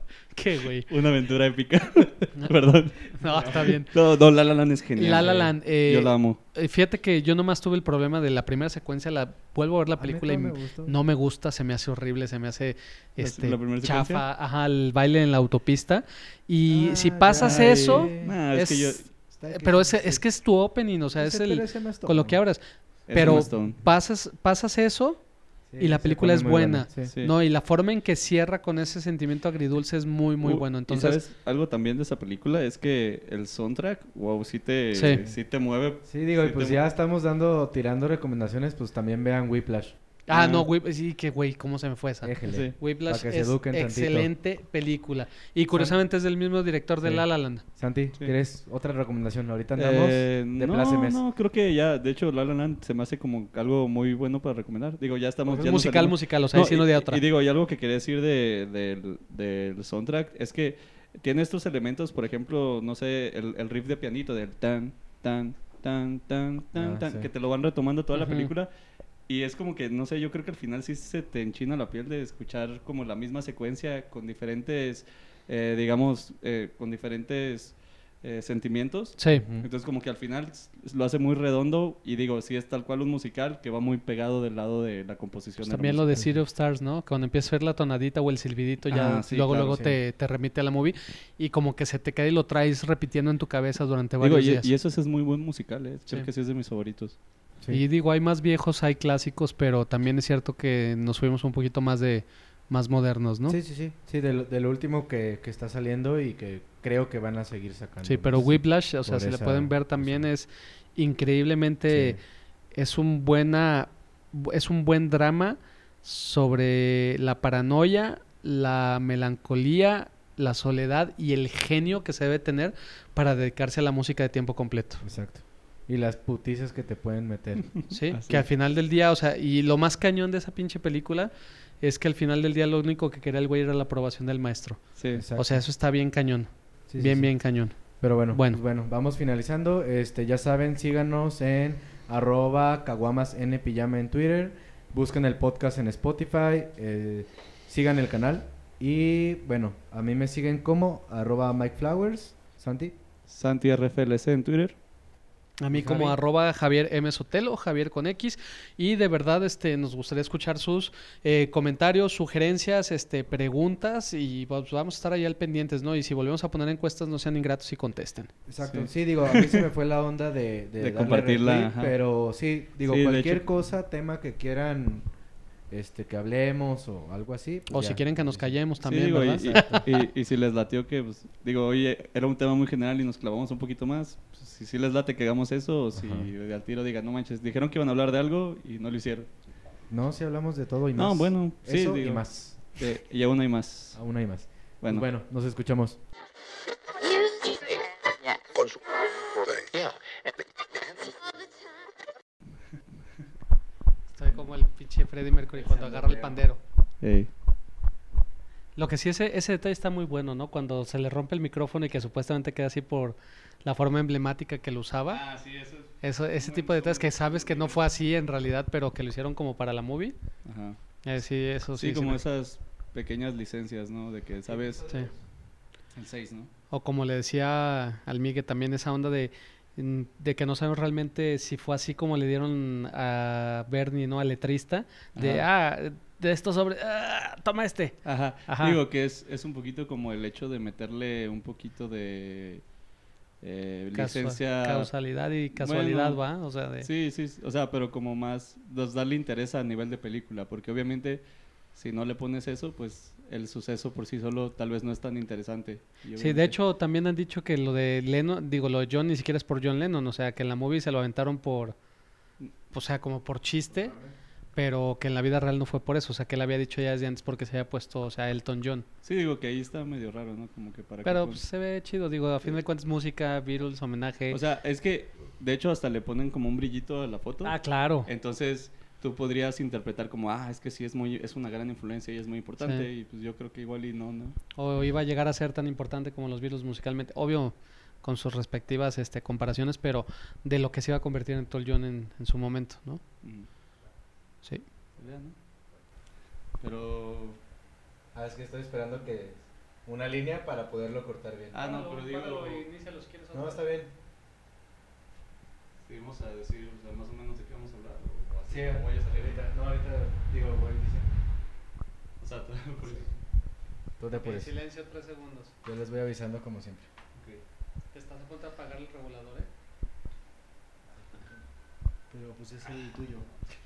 [0.42, 0.44] Ajá.
[0.44, 0.86] ¿Qué, güey?
[0.92, 1.92] Una aventura épica.
[2.50, 2.92] Perdón.
[3.22, 3.88] No, está bien.
[3.94, 5.12] No, no, La La Land es genial.
[5.12, 5.34] La La.
[5.34, 5.64] Land.
[5.66, 6.40] eh, Yo la amo.
[6.56, 9.80] eh, Fíjate que yo nomás tuve el problema de la primera secuencia, la vuelvo a
[9.80, 10.52] ver la película y me
[10.88, 12.76] no me gusta, se me hace horrible, se me hace
[13.16, 14.32] ¿La- este la chafa, secuencia?
[14.44, 16.06] ajá, el baile en la autopista
[16.48, 18.90] y Ah, si pasas eso, Nah, es, que yo...
[18.90, 21.62] está eh, pero es, es que es tu opening, o sea, es el
[22.02, 22.60] con lo que abras,
[23.08, 23.40] pero
[23.84, 25.18] pasas pasas eso
[25.72, 26.88] Sí, y la película es buena.
[26.90, 27.22] Sí.
[27.26, 30.58] No, y la forma en que cierra con ese sentimiento agridulce es muy muy Uh,
[30.58, 32.62] bueno, ¿y entonces sabes algo también de esa película?
[32.64, 35.22] Es que el soundtrack, wow, sí te, Sí.
[35.26, 35.98] sí te mueve.
[36.04, 39.94] Sí, digo, y pues ya estamos dando, tirando recomendaciones, pues también vean Whiplash.
[40.28, 42.28] Ah, no, sí que güey, cómo se me fue esa.
[42.28, 42.74] Sí.
[42.80, 43.78] Whiplash Para que se es tantito.
[43.78, 45.28] excelente película.
[45.54, 47.16] Y curiosamente es del mismo director de Sí.
[47.16, 47.62] La La Land.
[47.76, 48.26] Santi, Sí.
[48.26, 49.50] ¿quieres otra recomendación?
[49.50, 51.14] Ahorita andamos Eh, de no, plácemes.
[51.14, 54.14] no, creo que ya, de hecho, La La Land se me hace como algo muy
[54.14, 54.98] bueno para recomendar.
[55.00, 55.62] Digo, ya estamos...
[55.64, 57.18] Ya musical, musical, o sea, No, y, de otra.
[57.18, 60.78] y digo, y algo que quería decir de, del- del soundtrack es que
[61.22, 65.56] tiene estos elementos, por ejemplo, no sé, el, el riff de pianito del tan, tan,
[65.82, 67.18] tan, tan, tan, Ah, tan, sí.
[67.22, 68.70] que te lo van retomando toda la película.
[69.32, 71.78] Y es como que, no sé, yo creo que al final sí se te enchina
[71.78, 75.06] la piel de escuchar como la misma secuencia con diferentes,
[75.48, 77.74] eh, digamos, eh, con diferentes
[78.24, 79.14] eh, sentimientos.
[79.16, 79.42] Sí.
[79.50, 80.52] Entonces como que al final
[80.94, 83.98] lo hace muy redondo y digo, sí es tal cual un musical que va muy
[83.98, 85.64] pegado del lado de la composición.
[85.64, 86.18] Pues también lo de.
[86.18, 87.04] City of Stars, ¿no?
[87.08, 89.78] Cuando empiezas a ver la tonadita o el silbidito, ya Ah, sí, luego, claro, luego
[89.78, 89.84] sí.
[89.84, 90.94] te, te remite a la movie.
[91.38, 94.24] Y como que se te cae y lo traes repitiendo en tu cabeza durante Digo,
[94.24, 94.66] varios y, días.
[94.66, 95.98] y eso es muy buen musical, ¿eh?
[96.08, 97.18] creo que sí es de mis favoritos.
[97.62, 97.72] Sí.
[97.74, 101.52] Y digo, hay más viejos, hay clásicos, pero también es cierto que nos fuimos un
[101.52, 102.26] poquito más de
[102.70, 103.50] más modernos, ¿no?
[103.50, 103.92] Sí, sí, sí.
[104.06, 107.38] Sí, de lo, de lo último que, que está saliendo y que creo que van
[107.38, 108.08] a seguir sacando.
[108.08, 108.40] Sí, pero.
[108.40, 110.48] Whiplash, o sea, si la esa pueden ver también es
[110.96, 112.82] increíblemente Sí.
[112.82, 113.90] es un buena
[114.54, 115.58] es un buen drama
[116.02, 122.74] sobre la paranoia, la melancolía, la soledad y el genio que se debe tener
[123.14, 124.98] para dedicarse a la música de tiempo completo.
[125.04, 125.42] Exacto.
[125.88, 127.64] Y las putizas que te pueden meter.
[127.90, 128.10] ¿Sí?
[128.10, 130.80] Así Que al final del día, o sea, y lo más cañón de esa pinche
[130.80, 131.32] película
[131.82, 134.28] es que al final del día lo único que quería el güey era la aprobación
[134.28, 134.78] del maestro.
[134.94, 135.10] Sí.
[135.10, 135.42] Exacto.
[135.42, 136.48] O sea, eso está bien cañón.
[136.88, 137.22] Sí, sí, bien, sí.
[137.22, 137.74] bien cañón.
[138.02, 138.58] Pero bueno, Bueno.
[138.58, 139.84] pues bueno, vamos finalizando.
[139.84, 141.76] Este, ya saben, síganos en
[142.10, 144.52] arroba caguamas en pijama en Twitter.
[144.94, 146.66] Busquen el podcast en Spotify.
[146.78, 147.26] eh,
[147.68, 148.44] sigan el canal.
[148.80, 152.36] Y bueno, a mí me siguen como arroba Mike Flowers.
[152.58, 152.94] Santi.
[153.26, 154.76] Santi RFLC en Twitter.
[155.62, 156.14] A mí ¿Y como Javi?
[156.14, 157.12] arroba Javier M.
[157.12, 158.38] Sotelo, Javier con X.
[158.78, 160.92] Y de verdad este, nos gustaría escuchar sus
[161.24, 164.14] eh, comentarios, sugerencias, este, preguntas.
[164.14, 165.96] Y pues, vamos a estar ahí al pendientes, ¿no?
[165.96, 168.28] Y si volvemos a poner encuestas, no sean ingratos y contesten.
[168.48, 168.82] Exacto.
[168.88, 169.02] Sí.
[169.02, 171.84] Sí, digo, a mí se me fue la onda de, de, De darle compartirla, retweet.
[171.84, 175.02] Pero sí, digo, Sí, cualquier cosa, tema que quieran
[175.72, 177.62] este que hablemos o algo así.
[177.62, 177.88] pues O ya.
[177.88, 178.42] si quieren que nos Sí, sí.
[178.42, 179.84] callemos Sí, también, digo, y- ¿verdad?
[179.86, 183.00] y, y- y si les latió que, pues, digo, oye, era un tema muy general
[183.00, 185.92] y nos clavamos un poquito más, pues, si sí les late que hagamos eso, o
[185.92, 186.56] si Ajá.
[186.56, 188.98] al tiro digan, no manches, dijeron que iban a hablar de algo y no lo
[188.98, 189.26] hicieron.
[189.90, 191.08] No, si hablamos de todo y más.
[191.08, 192.58] No, bueno, sí, Eso y digo, más.
[192.82, 193.96] Eh, y aún hay más.
[194.00, 194.48] Aún hay más.
[194.80, 195.98] Pues Bueno, bueno, nos escuchamos.
[204.12, 206.58] Estoy como el pinche Freddie Mercury cuando agarra el pandero.
[207.02, 207.28] ey,
[208.78, 210.48] Lo que sí, ese, ese detalle está muy bueno, ¿no?
[210.48, 213.16] Cuando se le rompe el micrófono y que supuestamente queda así por
[213.64, 215.34] la forma emblemática que lo usaba.
[215.34, 218.16] Ah, sí, eso es- Eso, ese tipo de detalles que sabes que no fue así
[218.16, 220.16] en realidad, pero que lo hicieron como para la movie.
[220.50, 220.74] Ajá.
[221.06, 221.88] Eh, sí, eso sí.
[221.90, 222.58] Sí, sí como me- esas
[222.94, 224.12] pequeñas licencias, ¿no?
[224.12, 224.98] De que sabes sí.
[225.98, 226.48] el 6, ¿no?
[226.72, 229.30] O como le decía al Migue también esa onda de,
[229.82, 234.20] de que no sabemos realmente si fue así como le dieron a Bernie, ¿no?
[234.20, 234.86] Al letrista.
[235.16, 236.78] De, ah, de estos sobre...
[236.84, 237.96] ah, toma este.
[238.04, 238.36] Ajá.
[238.48, 238.68] Ajá.
[238.68, 242.62] Digo que es, es un poquito como el hecho de meterle un poquito de
[243.42, 244.64] eh, Casua- licencia.
[244.66, 246.46] Causalidad y casualidad, Bueno, ¿va?
[246.46, 246.84] O sea, de...
[246.84, 250.72] Sí, sí, o sea, pero como más, pues, darle interés a nivel de película, porque
[250.72, 251.24] obviamente
[251.74, 255.00] si no le pones eso, pues el suceso por sí solo tal vez no es
[255.00, 255.80] tan interesante.
[256.16, 259.16] Sí, de hecho también han dicho que lo de Lennon, digo, lo de John ni
[259.16, 261.76] siquiera es por John Lennon, o sea, que en la movie se lo aventaron por,
[262.74, 263.90] o sea, como por chiste,
[264.54, 266.58] pero que en la vida real no fue por eso, o sea, que él había
[266.58, 268.84] dicho ya desde antes porque se había puesto, o sea, Elton John.
[269.00, 270.50] Sí, digo que ahí está medio raro, ¿no?
[270.50, 272.86] Como que para que Pero pon- pues, se ve chido, digo, a fin de cuentas
[272.86, 274.34] música, Beatles, homenaje.
[274.34, 275.08] O sea, es que
[275.40, 277.46] de hecho hasta le ponen como un brillito a la foto.
[277.48, 278.04] ah, claro.
[278.10, 278.72] Entonces
[279.02, 282.18] tú podrías interpretar como, ah, es que sí es muy es una gran influencia y
[282.18, 283.00] es muy importante Sí.
[283.00, 284.26] y pues yo creo que igual y no, ¿no?
[284.56, 287.54] O iba a llegar a ser tan importante como los Beatles musicalmente, obvio
[288.02, 290.06] con sus respectivas este, comparaciones, pero
[290.44, 292.96] de lo que se iba a convertir en Elton John en, en su momento, ¿no?
[293.24, 293.44] Mm.
[294.42, 294.64] Sí.
[296.62, 297.18] Pero
[298.16, 299.32] Ah, es que estoy esperando que
[299.88, 301.50] una línea para poderlo cortar bien.
[301.54, 302.20] Ah, no, pero digo
[303.34, 303.82] No, está bien.
[305.88, 307.94] seguimos a decir o sea, más o menos de qué vamos a hablar
[308.52, 309.54] Sí, voy a salir ahorita.
[309.56, 309.90] No, ahorita
[310.34, 311.12] digo, voy diciendo.
[312.22, 312.46] O sea,
[312.82, 312.98] por eso.
[314.00, 314.44] Tú te apures.
[314.44, 315.48] silencio tres segundos.
[315.66, 316.84] Yo les voy avisando como siempre.
[317.22, 317.96] Ok.
[317.96, 319.46] ¿Estás a punto de apagar el regulador, eh?
[322.12, 323.18] Pero pues es el tuyo.